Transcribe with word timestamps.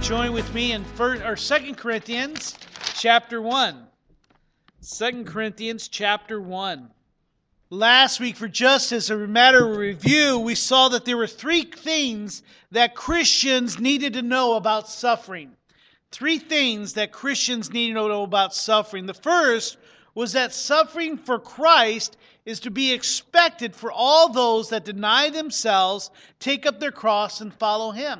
join 0.00 0.32
with 0.32 0.52
me 0.54 0.72
in 0.72 0.82
first 0.82 1.22
or 1.22 1.36
Second 1.36 1.76
Corinthians 1.76 2.56
chapter 2.94 3.40
one. 3.40 3.86
Second 4.80 5.26
Corinthians 5.26 5.88
chapter 5.88 6.40
one. 6.40 6.90
Last 7.68 8.18
week, 8.18 8.36
for 8.36 8.48
just 8.48 8.92
as 8.92 9.10
a 9.10 9.16
matter 9.16 9.70
of 9.70 9.76
review, 9.76 10.38
we 10.38 10.54
saw 10.54 10.88
that 10.88 11.04
there 11.04 11.18
were 11.18 11.26
three 11.26 11.64
things 11.64 12.42
that 12.70 12.94
Christians 12.94 13.78
needed 13.78 14.14
to 14.14 14.22
know 14.22 14.56
about 14.56 14.88
suffering. 14.88 15.52
Three 16.10 16.38
things 16.38 16.94
that 16.94 17.12
Christians 17.12 17.70
need 17.70 17.88
to 17.88 17.94
know 17.94 18.22
about 18.22 18.54
suffering. 18.54 19.04
The 19.04 19.14
first 19.14 19.76
was 20.14 20.32
that 20.32 20.54
suffering 20.54 21.18
for 21.18 21.38
Christ 21.38 22.16
is 22.46 22.60
to 22.60 22.70
be 22.70 22.92
expected 22.92 23.76
for 23.76 23.92
all 23.92 24.32
those 24.32 24.70
that 24.70 24.84
deny 24.86 25.28
themselves, 25.28 26.10
take 26.38 26.64
up 26.64 26.80
their 26.80 26.90
cross, 26.90 27.42
and 27.42 27.52
follow 27.52 27.90
Him. 27.90 28.18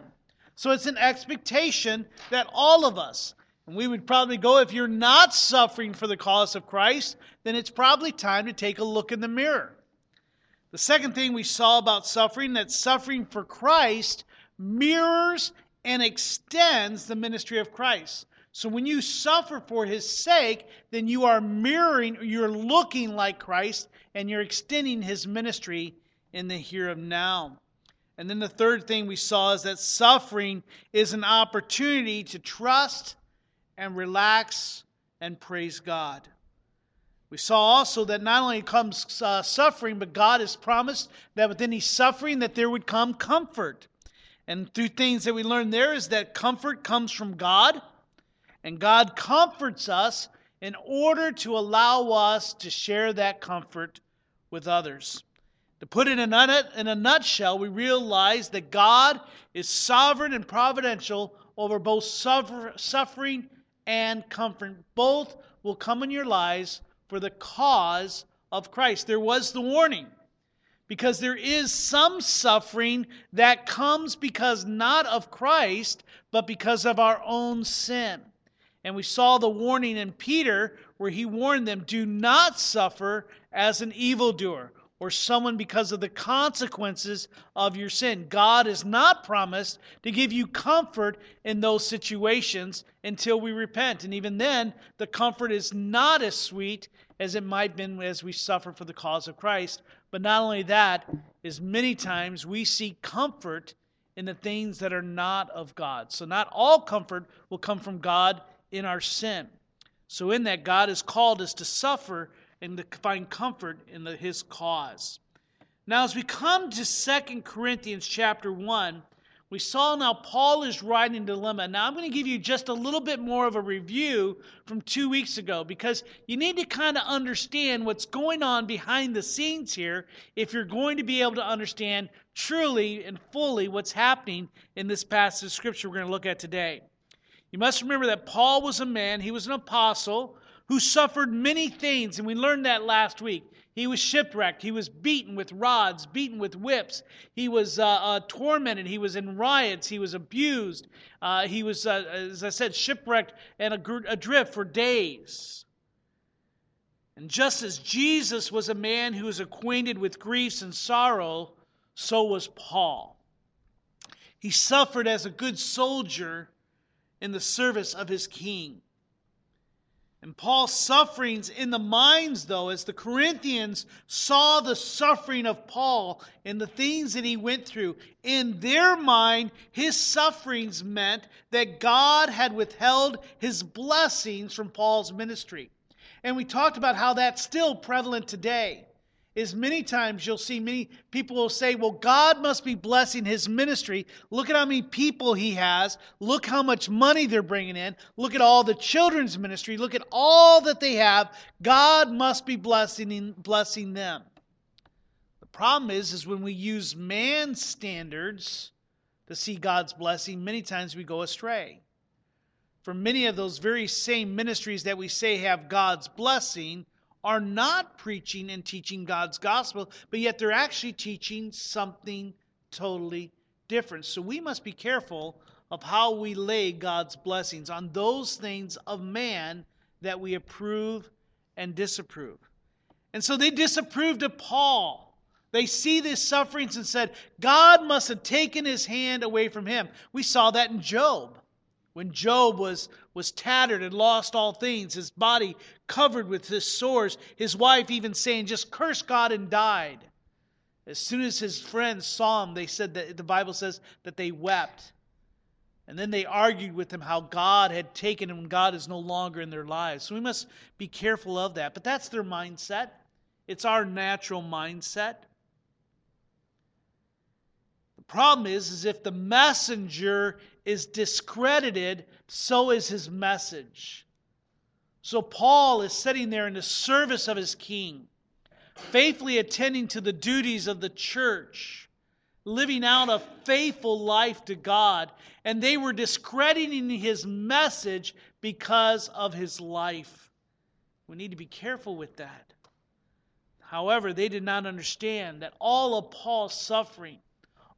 So 0.60 0.72
it's 0.72 0.84
an 0.84 0.98
expectation 0.98 2.04
that 2.28 2.46
all 2.52 2.84
of 2.84 2.98
us, 2.98 3.32
and 3.66 3.74
we 3.74 3.88
would 3.88 4.06
probably 4.06 4.36
go, 4.36 4.58
if 4.58 4.74
you're 4.74 4.88
not 4.88 5.32
suffering 5.32 5.94
for 5.94 6.06
the 6.06 6.18
cause 6.18 6.54
of 6.54 6.66
Christ, 6.66 7.16
then 7.44 7.56
it's 7.56 7.70
probably 7.70 8.12
time 8.12 8.44
to 8.44 8.52
take 8.52 8.78
a 8.78 8.84
look 8.84 9.10
in 9.10 9.20
the 9.20 9.26
mirror. 9.26 9.74
The 10.70 10.76
second 10.76 11.14
thing 11.14 11.32
we 11.32 11.44
saw 11.44 11.78
about 11.78 12.06
suffering, 12.06 12.52
that 12.52 12.70
suffering 12.70 13.24
for 13.24 13.42
Christ 13.42 14.24
mirrors 14.58 15.52
and 15.82 16.02
extends 16.02 17.06
the 17.06 17.16
ministry 17.16 17.58
of 17.58 17.72
Christ. 17.72 18.26
So 18.52 18.68
when 18.68 18.84
you 18.84 19.00
suffer 19.00 19.62
for 19.66 19.86
his 19.86 20.06
sake, 20.06 20.66
then 20.90 21.08
you 21.08 21.24
are 21.24 21.40
mirroring, 21.40 22.18
you're 22.20 22.50
looking 22.50 23.16
like 23.16 23.38
Christ, 23.38 23.88
and 24.14 24.28
you're 24.28 24.42
extending 24.42 25.00
his 25.00 25.26
ministry 25.26 25.94
in 26.34 26.48
the 26.48 26.58
here 26.58 26.90
and 26.90 27.08
now. 27.08 27.56
And 28.20 28.28
then 28.28 28.38
the 28.38 28.50
third 28.50 28.86
thing 28.86 29.06
we 29.06 29.16
saw 29.16 29.54
is 29.54 29.62
that 29.62 29.78
suffering 29.78 30.62
is 30.92 31.14
an 31.14 31.24
opportunity 31.24 32.22
to 32.24 32.38
trust 32.38 33.16
and 33.78 33.96
relax 33.96 34.84
and 35.22 35.40
praise 35.40 35.80
God. 35.80 36.28
We 37.30 37.38
saw 37.38 37.58
also 37.58 38.04
that 38.04 38.22
not 38.22 38.42
only 38.42 38.60
comes 38.60 39.22
uh, 39.22 39.40
suffering, 39.40 39.98
but 39.98 40.12
God 40.12 40.42
has 40.42 40.54
promised 40.54 41.08
that 41.34 41.48
with 41.48 41.62
any 41.62 41.80
suffering 41.80 42.40
that 42.40 42.54
there 42.54 42.68
would 42.68 42.86
come 42.86 43.14
comfort. 43.14 43.88
And 44.46 44.70
through 44.74 44.88
things 44.88 45.24
that 45.24 45.32
we 45.32 45.42
learned 45.42 45.72
there 45.72 45.94
is 45.94 46.08
that 46.08 46.34
comfort 46.34 46.84
comes 46.84 47.10
from 47.12 47.38
God, 47.38 47.80
and 48.62 48.78
God 48.78 49.16
comforts 49.16 49.88
us 49.88 50.28
in 50.60 50.76
order 50.84 51.32
to 51.32 51.56
allow 51.56 52.10
us 52.10 52.52
to 52.52 52.68
share 52.68 53.14
that 53.14 53.40
comfort 53.40 53.98
with 54.50 54.68
others. 54.68 55.24
To 55.80 55.86
put 55.86 56.08
it 56.08 56.18
in 56.18 56.32
a, 56.34 56.94
nutshell, 56.94 57.58
we 57.58 57.68
realize 57.68 58.50
that 58.50 58.70
God 58.70 59.18
is 59.54 59.66
sovereign 59.66 60.34
and 60.34 60.46
providential 60.46 61.34
over 61.56 61.78
both 61.78 62.04
suffer, 62.04 62.74
suffering 62.76 63.48
and 63.86 64.28
comfort. 64.28 64.76
Both 64.94 65.36
will 65.62 65.74
come 65.74 66.02
in 66.02 66.10
your 66.10 66.26
lives 66.26 66.82
for 67.08 67.18
the 67.18 67.30
cause 67.30 68.26
of 68.52 68.70
Christ. 68.70 69.06
There 69.06 69.18
was 69.18 69.52
the 69.52 69.62
warning 69.62 70.06
because 70.86 71.18
there 71.18 71.36
is 71.36 71.72
some 71.72 72.20
suffering 72.20 73.06
that 73.32 73.64
comes 73.64 74.16
because 74.16 74.66
not 74.66 75.06
of 75.06 75.30
Christ, 75.30 76.04
but 76.30 76.46
because 76.46 76.84
of 76.84 76.98
our 76.98 77.22
own 77.24 77.64
sin. 77.64 78.20
And 78.84 78.94
we 78.94 79.02
saw 79.02 79.38
the 79.38 79.48
warning 79.48 79.96
in 79.96 80.12
Peter 80.12 80.76
where 80.98 81.10
he 81.10 81.24
warned 81.24 81.66
them 81.66 81.84
do 81.86 82.04
not 82.04 82.60
suffer 82.60 83.28
as 83.50 83.80
an 83.80 83.92
evildoer 83.94 84.72
or 85.00 85.10
someone 85.10 85.56
because 85.56 85.92
of 85.92 86.00
the 86.00 86.08
consequences 86.08 87.26
of 87.56 87.76
your 87.76 87.88
sin. 87.88 88.26
God 88.28 88.66
has 88.66 88.84
not 88.84 89.24
promised 89.24 89.78
to 90.02 90.12
give 90.12 90.30
you 90.30 90.46
comfort 90.46 91.18
in 91.44 91.60
those 91.60 91.86
situations 91.86 92.84
until 93.02 93.40
we 93.40 93.52
repent. 93.52 94.04
And 94.04 94.12
even 94.12 94.36
then, 94.36 94.74
the 94.98 95.06
comfort 95.06 95.52
is 95.52 95.72
not 95.72 96.22
as 96.22 96.36
sweet 96.36 96.88
as 97.18 97.34
it 97.34 97.42
might 97.42 97.70
have 97.70 97.76
been 97.76 98.00
as 98.02 98.22
we 98.22 98.32
suffer 98.32 98.72
for 98.72 98.84
the 98.84 98.92
cause 98.92 99.26
of 99.26 99.38
Christ. 99.38 99.80
But 100.10 100.22
not 100.22 100.42
only 100.42 100.62
that, 100.64 101.08
is 101.42 101.60
many 101.60 101.94
times 101.94 102.46
we 102.46 102.64
seek 102.64 103.00
comfort 103.00 103.74
in 104.16 104.26
the 104.26 104.34
things 104.34 104.78
that 104.80 104.92
are 104.92 105.02
not 105.02 105.48
of 105.50 105.74
God. 105.74 106.12
So 106.12 106.26
not 106.26 106.48
all 106.52 106.80
comfort 106.80 107.24
will 107.48 107.58
come 107.58 107.78
from 107.78 107.98
God 107.98 108.42
in 108.70 108.84
our 108.84 109.00
sin. 109.00 109.48
So 110.08 110.32
in 110.32 110.42
that, 110.44 110.64
God 110.64 110.90
has 110.90 111.00
called 111.00 111.40
us 111.40 111.54
to 111.54 111.64
suffer 111.64 112.30
and 112.62 112.76
to 112.76 112.84
find 113.02 113.28
comfort 113.30 113.78
in 113.88 114.04
the, 114.04 114.16
his 114.16 114.42
cause. 114.42 115.18
Now, 115.86 116.04
as 116.04 116.14
we 116.14 116.22
come 116.22 116.70
to 116.70 116.84
Second 116.84 117.44
Corinthians 117.44 118.06
chapter 118.06 118.52
1, 118.52 119.02
we 119.50 119.58
saw 119.58 119.96
now 119.96 120.14
Paul 120.14 120.62
is 120.62 120.80
writing 120.80 121.24
dilemma. 121.24 121.66
Now, 121.66 121.86
I'm 121.86 121.94
going 121.94 122.08
to 122.08 122.16
give 122.16 122.28
you 122.28 122.38
just 122.38 122.68
a 122.68 122.72
little 122.72 123.00
bit 123.00 123.18
more 123.18 123.46
of 123.46 123.56
a 123.56 123.60
review 123.60 124.36
from 124.64 124.80
two 124.82 125.08
weeks 125.08 125.38
ago 125.38 125.64
because 125.64 126.04
you 126.28 126.36
need 126.36 126.56
to 126.58 126.64
kind 126.64 126.96
of 126.96 127.02
understand 127.04 127.84
what's 127.84 128.06
going 128.06 128.44
on 128.44 128.66
behind 128.66 129.16
the 129.16 129.22
scenes 129.22 129.74
here 129.74 130.06
if 130.36 130.52
you're 130.52 130.64
going 130.64 130.98
to 130.98 131.02
be 131.02 131.20
able 131.20 131.34
to 131.34 131.44
understand 131.44 132.08
truly 132.34 133.04
and 133.04 133.18
fully 133.32 133.66
what's 133.66 133.90
happening 133.90 134.48
in 134.76 134.86
this 134.86 135.02
passage 135.02 135.46
of 135.46 135.52
Scripture 135.52 135.88
we're 135.88 135.96
going 135.96 136.06
to 136.06 136.12
look 136.12 136.26
at 136.26 136.38
today. 136.38 136.82
You 137.50 137.58
must 137.58 137.82
remember 137.82 138.06
that 138.06 138.26
Paul 138.26 138.62
was 138.62 138.78
a 138.78 138.86
man, 138.86 139.20
he 139.20 139.32
was 139.32 139.48
an 139.48 139.52
apostle 139.54 140.36
who 140.70 140.78
suffered 140.78 141.32
many 141.32 141.68
things, 141.68 142.18
and 142.18 142.26
we 142.28 142.34
learned 142.36 142.64
that 142.64 142.84
last 142.84 143.20
week. 143.20 143.42
He 143.72 143.88
was 143.88 143.98
shipwrecked. 143.98 144.62
He 144.62 144.70
was 144.70 144.88
beaten 144.88 145.34
with 145.34 145.50
rods, 145.50 146.06
beaten 146.06 146.38
with 146.38 146.54
whips. 146.54 147.02
He 147.32 147.48
was 147.48 147.80
uh, 147.80 147.86
uh, 147.88 148.20
tormented. 148.28 148.86
He 148.86 148.98
was 148.98 149.16
in 149.16 149.36
riots. 149.36 149.88
He 149.88 149.98
was 149.98 150.14
abused. 150.14 150.86
Uh, 151.20 151.48
he 151.48 151.64
was, 151.64 151.88
uh, 151.88 152.04
as 152.12 152.44
I 152.44 152.50
said, 152.50 152.72
shipwrecked 152.72 153.32
and 153.58 153.74
adrift 153.74 154.54
for 154.54 154.62
days. 154.62 155.64
And 157.16 157.28
just 157.28 157.64
as 157.64 157.78
Jesus 157.78 158.52
was 158.52 158.68
a 158.68 158.74
man 158.74 159.12
who 159.12 159.26
was 159.26 159.40
acquainted 159.40 159.98
with 159.98 160.20
griefs 160.20 160.62
and 160.62 160.72
sorrow, 160.72 161.50
so 161.96 162.22
was 162.22 162.46
Paul. 162.46 163.18
He 164.38 164.50
suffered 164.50 165.08
as 165.08 165.26
a 165.26 165.30
good 165.30 165.58
soldier 165.58 166.48
in 167.20 167.32
the 167.32 167.40
service 167.40 167.92
of 167.92 168.08
his 168.08 168.28
king. 168.28 168.82
And 170.22 170.36
Paul's 170.36 170.74
sufferings 170.74 171.48
in 171.48 171.70
the 171.70 171.78
minds, 171.78 172.44
though, 172.44 172.68
as 172.68 172.84
the 172.84 172.92
Corinthians 172.92 173.86
saw 174.06 174.60
the 174.60 174.76
suffering 174.76 175.46
of 175.46 175.66
Paul 175.66 176.22
and 176.44 176.60
the 176.60 176.66
things 176.66 177.14
that 177.14 177.24
he 177.24 177.38
went 177.38 177.64
through, 177.64 177.96
in 178.22 178.60
their 178.60 178.96
mind, 178.96 179.50
his 179.72 179.96
sufferings 179.96 180.84
meant 180.84 181.26
that 181.52 181.80
God 181.80 182.28
had 182.28 182.54
withheld 182.54 183.18
his 183.38 183.62
blessings 183.62 184.52
from 184.52 184.68
Paul's 184.68 185.10
ministry. 185.10 185.70
And 186.22 186.36
we 186.36 186.44
talked 186.44 186.76
about 186.76 186.96
how 186.96 187.14
that's 187.14 187.40
still 187.40 187.74
prevalent 187.74 188.28
today 188.28 188.84
is 189.40 189.54
many 189.54 189.82
times 189.82 190.26
you'll 190.26 190.38
see 190.38 190.60
many 190.60 190.90
people 191.10 191.34
will 191.34 191.48
say, 191.48 191.74
Well, 191.74 191.92
God 191.92 192.40
must 192.40 192.64
be 192.64 192.74
blessing 192.74 193.24
his 193.24 193.48
ministry. 193.48 194.06
Look 194.30 194.50
at 194.50 194.56
how 194.56 194.64
many 194.64 194.82
people 194.82 195.34
he 195.34 195.52
has. 195.52 195.98
Look 196.20 196.46
how 196.46 196.62
much 196.62 196.88
money 196.88 197.26
they're 197.26 197.42
bringing 197.42 197.76
in. 197.76 197.96
Look 198.16 198.34
at 198.34 198.40
all 198.40 198.62
the 198.62 198.74
children's 198.74 199.38
ministry. 199.38 199.76
Look 199.76 199.94
at 199.94 200.06
all 200.12 200.60
that 200.62 200.80
they 200.80 200.94
have. 200.94 201.34
God 201.62 202.12
must 202.12 202.46
be 202.46 202.56
blessing, 202.56 203.34
blessing 203.38 203.94
them. 203.94 204.22
The 205.40 205.46
problem 205.46 205.90
is, 205.90 206.12
is 206.12 206.26
when 206.26 206.42
we 206.42 206.52
use 206.52 206.94
man's 206.94 207.64
standards 207.64 208.72
to 209.26 209.34
see 209.34 209.56
God's 209.56 209.92
blessing, 209.92 210.44
many 210.44 210.62
times 210.62 210.94
we 210.94 211.04
go 211.04 211.22
astray. 211.22 211.80
For 212.82 212.94
many 212.94 213.26
of 213.26 213.36
those 213.36 213.58
very 213.58 213.86
same 213.86 214.34
ministries 214.36 214.84
that 214.84 214.98
we 214.98 215.08
say 215.08 215.36
have 215.38 215.68
God's 215.68 216.08
blessing, 216.08 216.86
are 217.22 217.40
not 217.40 217.98
preaching 217.98 218.50
and 218.50 218.64
teaching 218.64 219.04
God's 219.04 219.38
gospel, 219.38 219.90
but 220.10 220.20
yet 220.20 220.38
they're 220.38 220.52
actually 220.52 220.92
teaching 220.92 221.52
something 221.52 222.32
totally 222.70 223.30
different. 223.68 224.04
So 224.04 224.22
we 224.22 224.40
must 224.40 224.64
be 224.64 224.72
careful 224.72 225.40
of 225.70 225.82
how 225.82 226.12
we 226.12 226.34
lay 226.34 226.72
God's 226.72 227.16
blessings 227.16 227.70
on 227.70 227.90
those 227.92 228.36
things 228.36 228.76
of 228.86 229.02
man 229.02 229.64
that 230.02 230.18
we 230.18 230.34
approve 230.34 231.08
and 231.56 231.74
disapprove. 231.74 232.38
And 233.12 233.22
so 233.22 233.36
they 233.36 233.50
disapproved 233.50 234.22
of 234.22 234.38
Paul. 234.38 235.14
They 235.52 235.66
see 235.66 236.00
these 236.00 236.22
sufferings 236.22 236.76
and 236.76 236.86
said, 236.86 237.12
God 237.40 237.84
must 237.84 238.08
have 238.08 238.22
taken 238.22 238.64
his 238.64 238.86
hand 238.86 239.24
away 239.24 239.48
from 239.48 239.66
him. 239.66 239.88
We 240.12 240.22
saw 240.22 240.52
that 240.52 240.70
in 240.70 240.80
Job. 240.80 241.38
When 241.92 242.12
Job 242.12 242.58
was, 242.58 242.88
was 243.14 243.32
tattered 243.32 243.82
and 243.82 243.92
lost 243.92 244.34
all 244.34 244.52
things, 244.52 244.94
his 244.94 245.10
body 245.10 245.56
covered 245.86 246.28
with 246.28 246.46
his 246.46 246.64
sores, 246.64 247.18
his 247.36 247.56
wife 247.56 247.90
even 247.90 248.14
saying, 248.14 248.46
Just 248.46 248.70
curse 248.70 249.02
God 249.02 249.32
and 249.32 249.50
died. 249.50 249.98
As 250.86 250.98
soon 250.98 251.20
as 251.22 251.38
his 251.38 251.60
friends 251.60 252.06
saw 252.06 252.44
him, 252.44 252.54
they 252.54 252.66
said 252.66 252.94
that 252.94 253.16
the 253.16 253.22
Bible 253.22 253.52
says 253.52 253.80
that 254.04 254.16
they 254.16 254.30
wept. 254.30 254.92
And 255.86 255.98
then 255.98 256.10
they 256.10 256.24
argued 256.24 256.74
with 256.74 256.92
him 256.92 257.00
how 257.00 257.20
God 257.20 257.72
had 257.72 257.94
taken 257.94 258.30
him 258.30 258.38
and 258.38 258.48
God 258.48 258.76
is 258.76 258.86
no 258.86 258.98
longer 258.98 259.40
in 259.40 259.50
their 259.50 259.64
lives. 259.64 260.04
So 260.04 260.14
we 260.14 260.20
must 260.20 260.46
be 260.78 260.86
careful 260.86 261.36
of 261.36 261.54
that. 261.54 261.74
But 261.74 261.82
that's 261.82 262.08
their 262.08 262.22
mindset. 262.22 262.90
It's 263.48 263.64
our 263.64 263.84
natural 263.84 264.42
mindset. 264.42 265.16
Problem 268.10 268.48
is, 268.48 268.72
is 268.72 268.86
if 268.86 269.04
the 269.04 269.12
messenger 269.12 270.40
is 270.64 270.86
discredited, 270.86 272.06
so 272.26 272.72
is 272.72 272.88
his 272.88 273.08
message. 273.08 274.04
So 275.00 275.22
Paul 275.22 275.82
is 275.82 275.92
sitting 275.92 276.28
there 276.28 276.48
in 276.48 276.54
the 276.54 276.60
service 276.60 277.28
of 277.28 277.36
his 277.36 277.54
king, 277.54 278.08
faithfully 278.74 279.38
attending 279.38 279.86
to 279.86 280.00
the 280.00 280.12
duties 280.12 280.66
of 280.66 280.80
the 280.80 280.88
church, 280.88 281.88
living 282.44 282.82
out 282.84 283.10
a 283.10 283.20
faithful 283.44 284.00
life 284.00 284.44
to 284.46 284.56
God, 284.56 285.12
and 285.44 285.62
they 285.62 285.76
were 285.76 285.92
discrediting 285.92 286.90
his 286.90 287.24
message 287.24 288.16
because 288.40 289.06
of 289.10 289.34
his 289.34 289.60
life. 289.60 290.32
We 291.06 291.16
need 291.16 291.30
to 291.30 291.36
be 291.36 291.46
careful 291.46 291.94
with 291.94 292.16
that. 292.16 292.54
However, 293.60 294.12
they 294.12 294.28
did 294.28 294.42
not 294.42 294.66
understand 294.66 295.42
that 295.42 295.54
all 295.60 295.96
of 295.96 296.10
Paul's 296.10 296.60
suffering, 296.60 297.20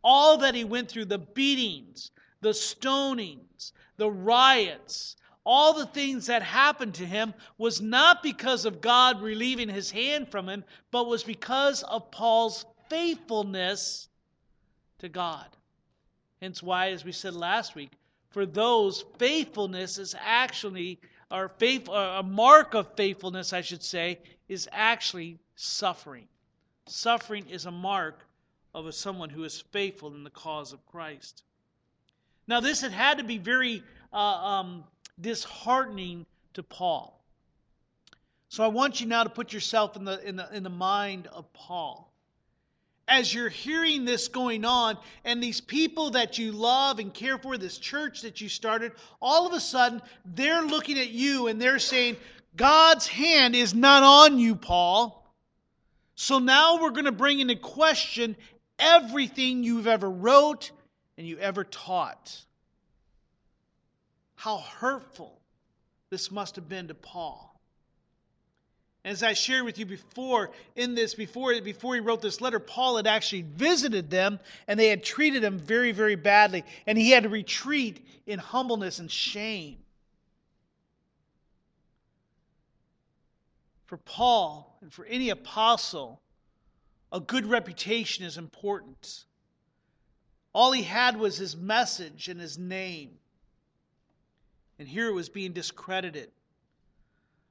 all 0.03 0.39
that 0.39 0.55
he 0.55 0.65
went 0.65 0.89
through, 0.89 1.07
the 1.07 1.19
beatings, 1.19 2.11
the 2.41 2.51
stonings, 2.51 3.73
the 3.97 4.11
riots, 4.11 5.17
all 5.45 5.75
the 5.75 5.87
things 5.87 6.27
that 6.27 6.43
happened 6.43 6.95
to 6.95 7.07
him 7.07 7.35
was 7.59 7.81
not 7.81 8.23
because 8.23 8.65
of 8.65 8.81
God 8.81 9.21
relieving 9.21 9.69
his 9.69 9.91
hand 9.91 10.29
from 10.29 10.49
him, 10.49 10.65
but 10.91 11.09
was 11.09 11.25
because 11.25 11.83
of 11.83 12.11
Paul's 12.11 12.65
faithfulness 12.89 14.09
to 14.99 15.09
God. 15.09 15.47
Hence 16.41 16.63
why, 16.63 16.91
as 16.91 17.05
we 17.05 17.13
said 17.13 17.35
last 17.35 17.75
week, 17.75 17.93
for 18.31 18.47
those, 18.47 19.05
faithfulness 19.19 19.99
is 19.99 20.15
actually, 20.19 21.01
or 21.31 21.49
faith, 21.59 21.89
or 21.89 22.03
a 22.03 22.23
mark 22.23 22.75
of 22.75 22.95
faithfulness, 22.97 23.53
I 23.53 23.61
should 23.61 23.83
say, 23.83 24.19
is 24.49 24.69
actually 24.73 25.39
suffering. 25.57 26.27
Suffering 26.87 27.49
is 27.49 27.67
a 27.67 27.71
mark 27.71 28.25
of 28.75 28.95
someone 28.95 29.31
who 29.31 29.45
is 29.45 29.61
faithful 29.73 30.15
in 30.15 30.25
the 30.25 30.31
cause 30.31 30.73
of 30.73 30.85
Christ. 30.87 31.43
Now, 32.47 32.61
this 32.61 32.81
had 32.81 32.93
had 32.93 33.19
to 33.19 33.25
be 33.25 33.39
very 33.39 33.83
uh, 34.13 34.17
um, 34.17 34.85
disheartening 35.21 36.27
to 36.55 36.63
Paul. 36.63 37.23
So 38.49 38.65
I 38.65 38.69
want 38.69 39.01
you 39.01 39.07
now 39.07 39.25
to 39.25 39.31
put 39.31 39.53
yourself 39.53 39.97
in 39.97 40.05
the, 40.05 40.27
in 40.27 40.37
the, 40.37 40.55
in 40.55 40.63
the 40.63 40.71
mind 40.71 41.27
of 41.29 41.51
Paul. 41.53 42.13
As 43.09 43.33
you're 43.33 43.49
hearing 43.49 44.05
this 44.05 44.29
going 44.29 44.65
on, 44.65 44.97
and 45.25 45.43
these 45.43 45.61
people 45.61 46.11
that 46.11 46.39
you 46.39 46.53
love 46.53 46.99
and 46.99 47.13
care 47.13 47.39
for, 47.39 47.59
this 47.59 47.79
church 47.79 48.23
that 48.23 48.41
you 48.41 48.49
started, 48.49 48.93
all 49.21 49.47
of 49.47 49.53
a 49.53 49.61
sudden 49.61 50.01
they're 50.25 50.63
looking 50.63 50.99
at 50.99 51.11
you 51.11 51.49
and 51.49 51.61
they're 51.61 51.79
saying, 51.79 52.17
God's 52.57 53.07
hand 53.07 53.57
is 53.57 53.75
not 53.75 54.03
on 54.03 54.39
you, 54.39 54.55
Paul. 54.55 55.19
So 56.15 56.39
now 56.39 56.81
we're 56.81 56.91
going 56.91 57.07
to 57.07 57.13
bring 57.13 57.41
into 57.41 57.57
question 57.57 58.37
everything 58.83 59.63
you've 59.63 59.87
ever 59.87 60.11
wrote 60.11 60.71
and 61.17 61.27
you 61.27 61.39
ever 61.39 61.65
taught. 61.65 62.37
How 64.35 64.59
hurtful 64.59 65.41
this 66.11 66.31
must 66.31 66.57
have 66.57 66.69
been 66.69 66.89
to 66.89 66.95
Paul. 66.95 67.49
As 69.05 69.23
I 69.23 69.33
shared 69.33 69.65
with 69.65 69.79
you 69.79 69.87
before, 69.87 70.51
in 70.77 70.95
this, 70.95 71.15
before, 71.15 71.61
before 71.61 71.95
he 71.95 72.01
wrote 72.01 72.23
this 72.23 72.41
letter, 72.41 72.61
Paul 72.61 72.99
had 72.99 73.07
actually 73.09 73.43
visited 73.43 74.11
them 74.11 74.39
and 74.69 74.79
they 74.79 74.89
had 74.89 75.03
treated 75.03 75.43
him 75.43 75.59
very, 75.59 75.91
very 75.91 76.15
badly. 76.15 76.65
And 76.87 76.97
he 76.97 77.11
had 77.11 77.25
to 77.25 77.29
retreat 77.29 78.07
in 78.27 78.39
humbleness 78.39 79.01
and 79.01 79.11
shame. 79.11 79.79
For 83.87 83.97
Paul 83.97 84.79
and 84.81 84.93
for 84.93 85.05
any 85.05 85.31
apostle, 85.31 86.22
a 87.13 87.21
good 87.21 87.47
reputation 87.47 88.25
is 88.25 88.39
important. 88.39 89.27
All 90.55 90.73
he 90.73 90.83
had 90.83 91.17
was 91.19 91.37
his 91.37 91.55
message 91.55 92.29
and 92.29 92.41
his 92.41 92.59
name. 92.59 93.11
And 94.79 94.89
here 94.89 95.09
it 95.09 95.13
was 95.13 95.29
being 95.29 95.53
discredited. 95.53 96.31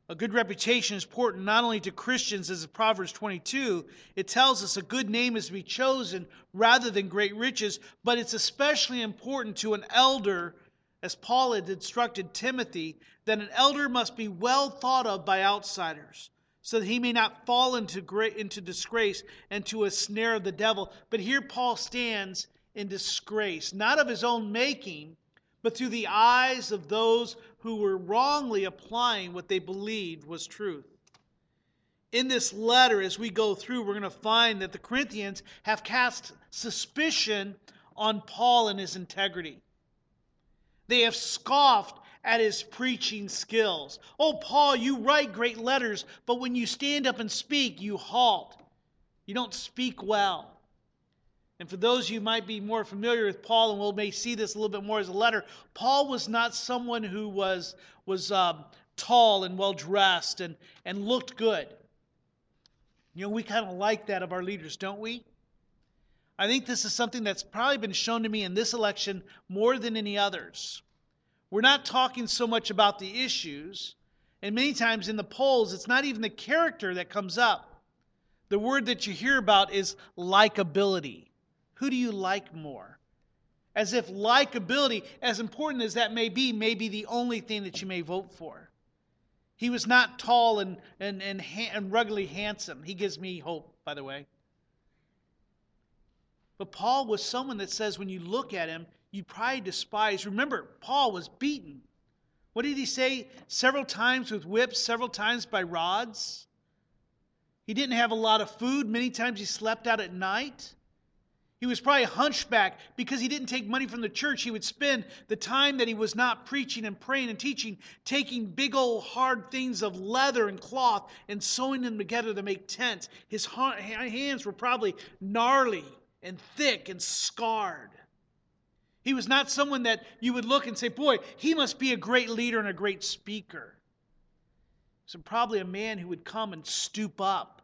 A 0.09 0.15
good 0.15 0.33
reputation 0.33 0.97
is 0.97 1.05
important 1.05 1.45
not 1.45 1.63
only 1.63 1.79
to 1.81 1.91
Christians, 1.91 2.49
as 2.49 2.65
Proverbs 2.65 3.13
22, 3.13 3.85
it 4.15 4.27
tells 4.27 4.63
us 4.63 4.75
a 4.75 4.81
good 4.81 5.09
name 5.09 5.37
is 5.37 5.47
to 5.47 5.53
be 5.53 5.63
chosen 5.63 6.27
rather 6.53 6.91
than 6.91 7.07
great 7.07 7.35
riches, 7.35 7.79
but 8.03 8.17
it's 8.17 8.33
especially 8.33 9.01
important 9.01 9.57
to 9.57 9.73
an 9.73 9.85
elder, 9.91 10.55
as 11.01 11.15
Paul 11.15 11.53
had 11.53 11.69
instructed 11.69 12.33
Timothy, 12.33 12.99
that 13.25 13.39
an 13.39 13.49
elder 13.53 13.87
must 13.87 14.17
be 14.17 14.27
well 14.27 14.69
thought 14.69 15.05
of 15.05 15.23
by 15.23 15.43
outsiders, 15.43 16.29
so 16.61 16.79
that 16.79 16.85
he 16.85 16.99
may 16.99 17.11
not 17.11 17.45
fall 17.45 17.75
into, 17.75 18.01
great, 18.01 18.35
into 18.35 18.61
disgrace 18.61 19.23
and 19.49 19.65
to 19.65 19.85
a 19.85 19.91
snare 19.91 20.35
of 20.35 20.43
the 20.43 20.51
devil. 20.51 20.91
But 21.09 21.19
here 21.19 21.41
Paul 21.41 21.75
stands 21.75 22.47
in 22.75 22.87
disgrace, 22.87 23.73
not 23.73 23.99
of 23.99 24.07
his 24.07 24.23
own 24.23 24.51
making, 24.51 25.17
but 25.61 25.75
through 25.75 25.89
the 25.89 26.07
eyes 26.07 26.71
of 26.71 26.87
those 26.87 27.35
who 27.59 27.77
were 27.77 27.97
wrongly 27.97 28.65
applying 28.65 29.33
what 29.33 29.47
they 29.47 29.59
believed 29.59 30.25
was 30.25 30.47
truth. 30.47 30.85
In 32.11 32.27
this 32.27 32.51
letter, 32.51 33.01
as 33.01 33.17
we 33.17 33.29
go 33.29 33.55
through, 33.55 33.83
we're 33.83 33.93
going 33.93 34.03
to 34.03 34.09
find 34.09 34.61
that 34.61 34.71
the 34.71 34.79
Corinthians 34.79 35.43
have 35.63 35.83
cast 35.83 36.33
suspicion 36.49 37.55
on 37.95 38.21
Paul 38.21 38.67
and 38.67 38.79
his 38.79 38.95
integrity. 38.95 39.59
They 40.87 41.01
have 41.01 41.15
scoffed 41.15 41.99
at 42.23 42.39
his 42.39 42.61
preaching 42.63 43.29
skills. 43.29 43.99
Oh, 44.19 44.33
Paul, 44.33 44.75
you 44.75 44.97
write 44.97 45.33
great 45.33 45.57
letters, 45.57 46.05
but 46.25 46.39
when 46.39 46.55
you 46.55 46.65
stand 46.65 47.07
up 47.07 47.19
and 47.19 47.31
speak, 47.31 47.81
you 47.81 47.97
halt. 47.97 48.55
You 49.25 49.33
don't 49.33 49.53
speak 49.53 50.03
well. 50.03 50.51
And 51.59 51.69
for 51.69 51.77
those 51.77 52.05
of 52.05 52.11
you 52.11 52.21
might 52.21 52.47
be 52.47 52.59
more 52.59 52.83
familiar 52.83 53.25
with 53.25 53.43
Paul, 53.43 53.71
and 53.71 53.79
we 53.79 53.91
may 54.05 54.11
see 54.11 54.35
this 54.35 54.55
a 54.55 54.57
little 54.57 54.69
bit 54.69 54.83
more 54.83 54.99
as 54.99 55.09
a 55.09 55.13
letter, 55.13 55.45
Paul 55.73 56.07
was 56.07 56.27
not 56.27 56.55
someone 56.55 57.03
who 57.03 57.29
was, 57.29 57.75
was 58.05 58.31
um, 58.31 58.65
tall 58.97 59.43
and 59.43 59.57
well 59.57 59.73
dressed 59.73 60.41
and, 60.41 60.55
and 60.85 61.07
looked 61.07 61.37
good. 61.37 61.67
You 63.13 63.23
know, 63.23 63.29
we 63.29 63.43
kind 63.43 63.65
of 63.65 63.75
like 63.75 64.07
that 64.07 64.23
of 64.23 64.31
our 64.33 64.41
leaders, 64.41 64.77
don't 64.77 64.99
we? 64.99 65.23
I 66.39 66.47
think 66.47 66.65
this 66.65 66.85
is 66.85 66.93
something 66.93 67.23
that's 67.23 67.43
probably 67.43 67.77
been 67.77 67.91
shown 67.91 68.23
to 68.23 68.29
me 68.29 68.43
in 68.43 68.53
this 68.53 68.73
election 68.73 69.23
more 69.47 69.77
than 69.77 69.95
any 69.95 70.17
others. 70.17 70.81
We're 71.51 71.61
not 71.61 71.85
talking 71.85 72.27
so 72.27 72.47
much 72.47 72.69
about 72.69 72.97
the 72.97 73.23
issues, 73.23 73.95
and 74.41 74.55
many 74.55 74.73
times 74.73 75.09
in 75.09 75.17
the 75.17 75.23
polls, 75.23 75.73
it's 75.73 75.87
not 75.87 76.05
even 76.05 76.21
the 76.21 76.29
character 76.29 76.95
that 76.95 77.09
comes 77.09 77.37
up. 77.37 77.81
The 78.47 78.57
word 78.57 78.85
that 78.87 79.05
you 79.05 79.13
hear 79.13 79.37
about 79.37 79.73
is 79.73 79.97
likability. 80.17 81.25
Who 81.75 81.89
do 81.89 81.95
you 81.95 82.13
like 82.13 82.55
more? 82.55 82.97
As 83.75 83.93
if 83.93 84.07
likability, 84.09 85.03
as 85.21 85.39
important 85.39 85.83
as 85.83 85.93
that 85.95 86.13
may 86.13 86.29
be, 86.29 86.53
may 86.53 86.73
be 86.73 86.87
the 86.87 87.05
only 87.07 87.41
thing 87.41 87.63
that 87.63 87.81
you 87.81 87.87
may 87.87 88.01
vote 88.01 88.31
for. 88.33 88.69
He 89.57 89.69
was 89.69 89.85
not 89.85 90.19
tall 90.19 90.59
and, 90.59 90.77
and, 90.99 91.21
and, 91.21 91.43
and 91.73 91.91
ruggedly 91.91 92.25
handsome. 92.27 92.81
He 92.81 92.93
gives 92.93 93.19
me 93.19 93.39
hope, 93.39 93.75
by 93.85 93.93
the 93.93 94.03
way. 94.03 94.25
But 96.57 96.71
Paul 96.71 97.07
was 97.07 97.23
someone 97.23 97.57
that 97.57 97.69
says 97.69 97.99
when 97.99 98.09
you 98.09 98.19
look 98.21 98.53
at 98.53 98.69
him, 98.69 98.85
you 99.11 99.23
probably 99.23 99.61
despise. 99.61 100.25
Remember, 100.25 100.67
Paul 100.79 101.11
was 101.11 101.27
beaten. 101.27 101.81
What 102.53 102.63
did 102.63 102.77
he 102.77 102.85
say? 102.85 103.27
Several 103.47 103.85
times 103.85 104.31
with 104.31 104.45
whips, 104.45 104.79
several 104.79 105.09
times 105.09 105.45
by 105.45 105.63
rods. 105.63 106.47
He 107.67 107.73
didn't 107.73 107.95
have 107.95 108.11
a 108.11 108.15
lot 108.15 108.41
of 108.41 108.51
food. 108.51 108.87
Many 108.87 109.09
times 109.09 109.39
he 109.39 109.45
slept 109.45 109.87
out 109.87 109.99
at 110.01 110.13
night. 110.13 110.73
He 111.59 111.67
was 111.67 111.79
probably 111.79 112.05
hunchback 112.05 112.79
because 112.95 113.19
he 113.19 113.27
didn't 113.27 113.47
take 113.47 113.67
money 113.67 113.85
from 113.85 114.01
the 114.01 114.09
church. 114.09 114.41
He 114.41 114.49
would 114.49 114.63
spend 114.63 115.05
the 115.27 115.35
time 115.35 115.77
that 115.77 115.87
he 115.87 115.93
was 115.93 116.15
not 116.15 116.47
preaching 116.47 116.85
and 116.85 116.99
praying 116.99 117.29
and 117.29 117.37
teaching, 117.37 117.77
taking 118.03 118.47
big 118.47 118.73
old 118.73 119.03
hard 119.03 119.51
things 119.51 119.83
of 119.83 119.99
leather 119.99 120.47
and 120.47 120.59
cloth 120.59 121.11
and 121.27 121.41
sewing 121.41 121.83
them 121.83 121.99
together 121.99 122.33
to 122.33 122.41
make 122.41 122.67
tents. 122.67 123.09
His 123.27 123.45
hands 123.45 124.43
were 124.43 124.53
probably 124.53 124.95
gnarly 125.21 125.85
and 126.23 126.39
thick 126.57 126.89
and 126.89 126.99
scarred. 126.99 127.91
He 129.03 129.13
was 129.13 129.27
not 129.27 129.49
someone 129.49 129.83
that 129.83 130.05
you 130.19 130.33
would 130.33 130.45
look 130.45 130.67
and 130.67 130.77
say, 130.77 130.87
boy, 130.87 131.17
he 131.37 131.53
must 131.53 131.79
be 131.79 131.91
a 131.91 131.97
great 131.97 132.29
leader 132.29 132.59
and 132.59 132.67
a 132.67 132.73
great 132.73 133.03
speaker. 133.03 133.73
So, 135.07 135.19
probably 135.19 135.59
a 135.59 135.65
man 135.65 135.97
who 135.97 136.07
would 136.09 136.23
come 136.23 136.53
and 136.53 136.65
stoop 136.65 137.19
up 137.19 137.61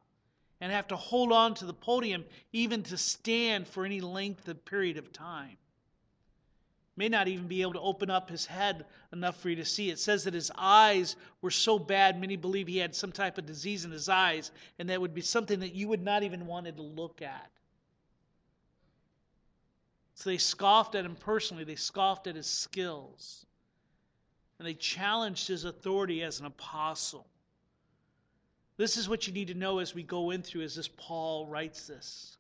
and 0.59 0.71
have 0.71 0.87
to 0.87 0.95
hold 0.95 1.31
on 1.31 1.53
to 1.55 1.65
the 1.65 1.73
podium 1.73 2.25
even 2.51 2.83
to 2.83 2.97
stand 2.97 3.67
for 3.67 3.85
any 3.85 4.01
length 4.01 4.47
of 4.47 4.65
period 4.65 4.97
of 4.97 5.13
time. 5.13 5.57
may 6.95 7.07
not 7.07 7.27
even 7.27 7.47
be 7.47 7.61
able 7.61 7.73
to 7.73 7.79
open 7.79 8.09
up 8.09 8.27
his 8.27 8.47
head 8.47 8.83
enough 9.13 9.39
for 9.39 9.49
you 9.49 9.55
to 9.57 9.65
see. 9.65 9.91
It 9.91 9.99
says 9.99 10.23
that 10.23 10.33
his 10.33 10.51
eyes 10.57 11.15
were 11.41 11.51
so 11.51 11.77
bad, 11.77 12.19
many 12.19 12.35
believe 12.35 12.67
he 12.67 12.79
had 12.79 12.95
some 12.95 13.11
type 13.11 13.37
of 13.37 13.45
disease 13.45 13.85
in 13.85 13.91
his 13.91 14.09
eyes, 14.09 14.51
and 14.79 14.89
that 14.89 14.99
would 14.99 15.13
be 15.13 15.21
something 15.21 15.59
that 15.59 15.75
you 15.75 15.87
would 15.87 16.01
not 16.01 16.23
even 16.23 16.47
want 16.47 16.65
to 16.65 16.81
look 16.81 17.21
at. 17.21 17.51
So 20.17 20.31
they 20.31 20.39
scoffed 20.39 20.95
at 20.95 21.05
him 21.05 21.15
personally, 21.15 21.63
they 21.63 21.75
scoffed 21.75 22.25
at 22.25 22.35
his 22.35 22.47
skills, 22.47 23.45
and 24.57 24.67
they 24.67 24.73
challenged 24.73 25.47
his 25.47 25.63
authority 25.63 26.23
as 26.23 26.39
an 26.39 26.47
apostle. 26.47 27.27
This 28.77 28.97
is 28.97 29.07
what 29.07 29.27
you 29.27 29.33
need 29.33 29.49
to 29.49 29.53
know 29.53 29.77
as 29.77 29.93
we 29.93 30.01
go 30.01 30.31
in 30.31 30.41
through 30.41 30.63
as 30.63 30.73
this 30.73 30.87
Paul 30.87 31.45
writes 31.45 31.85
this. 31.85 32.35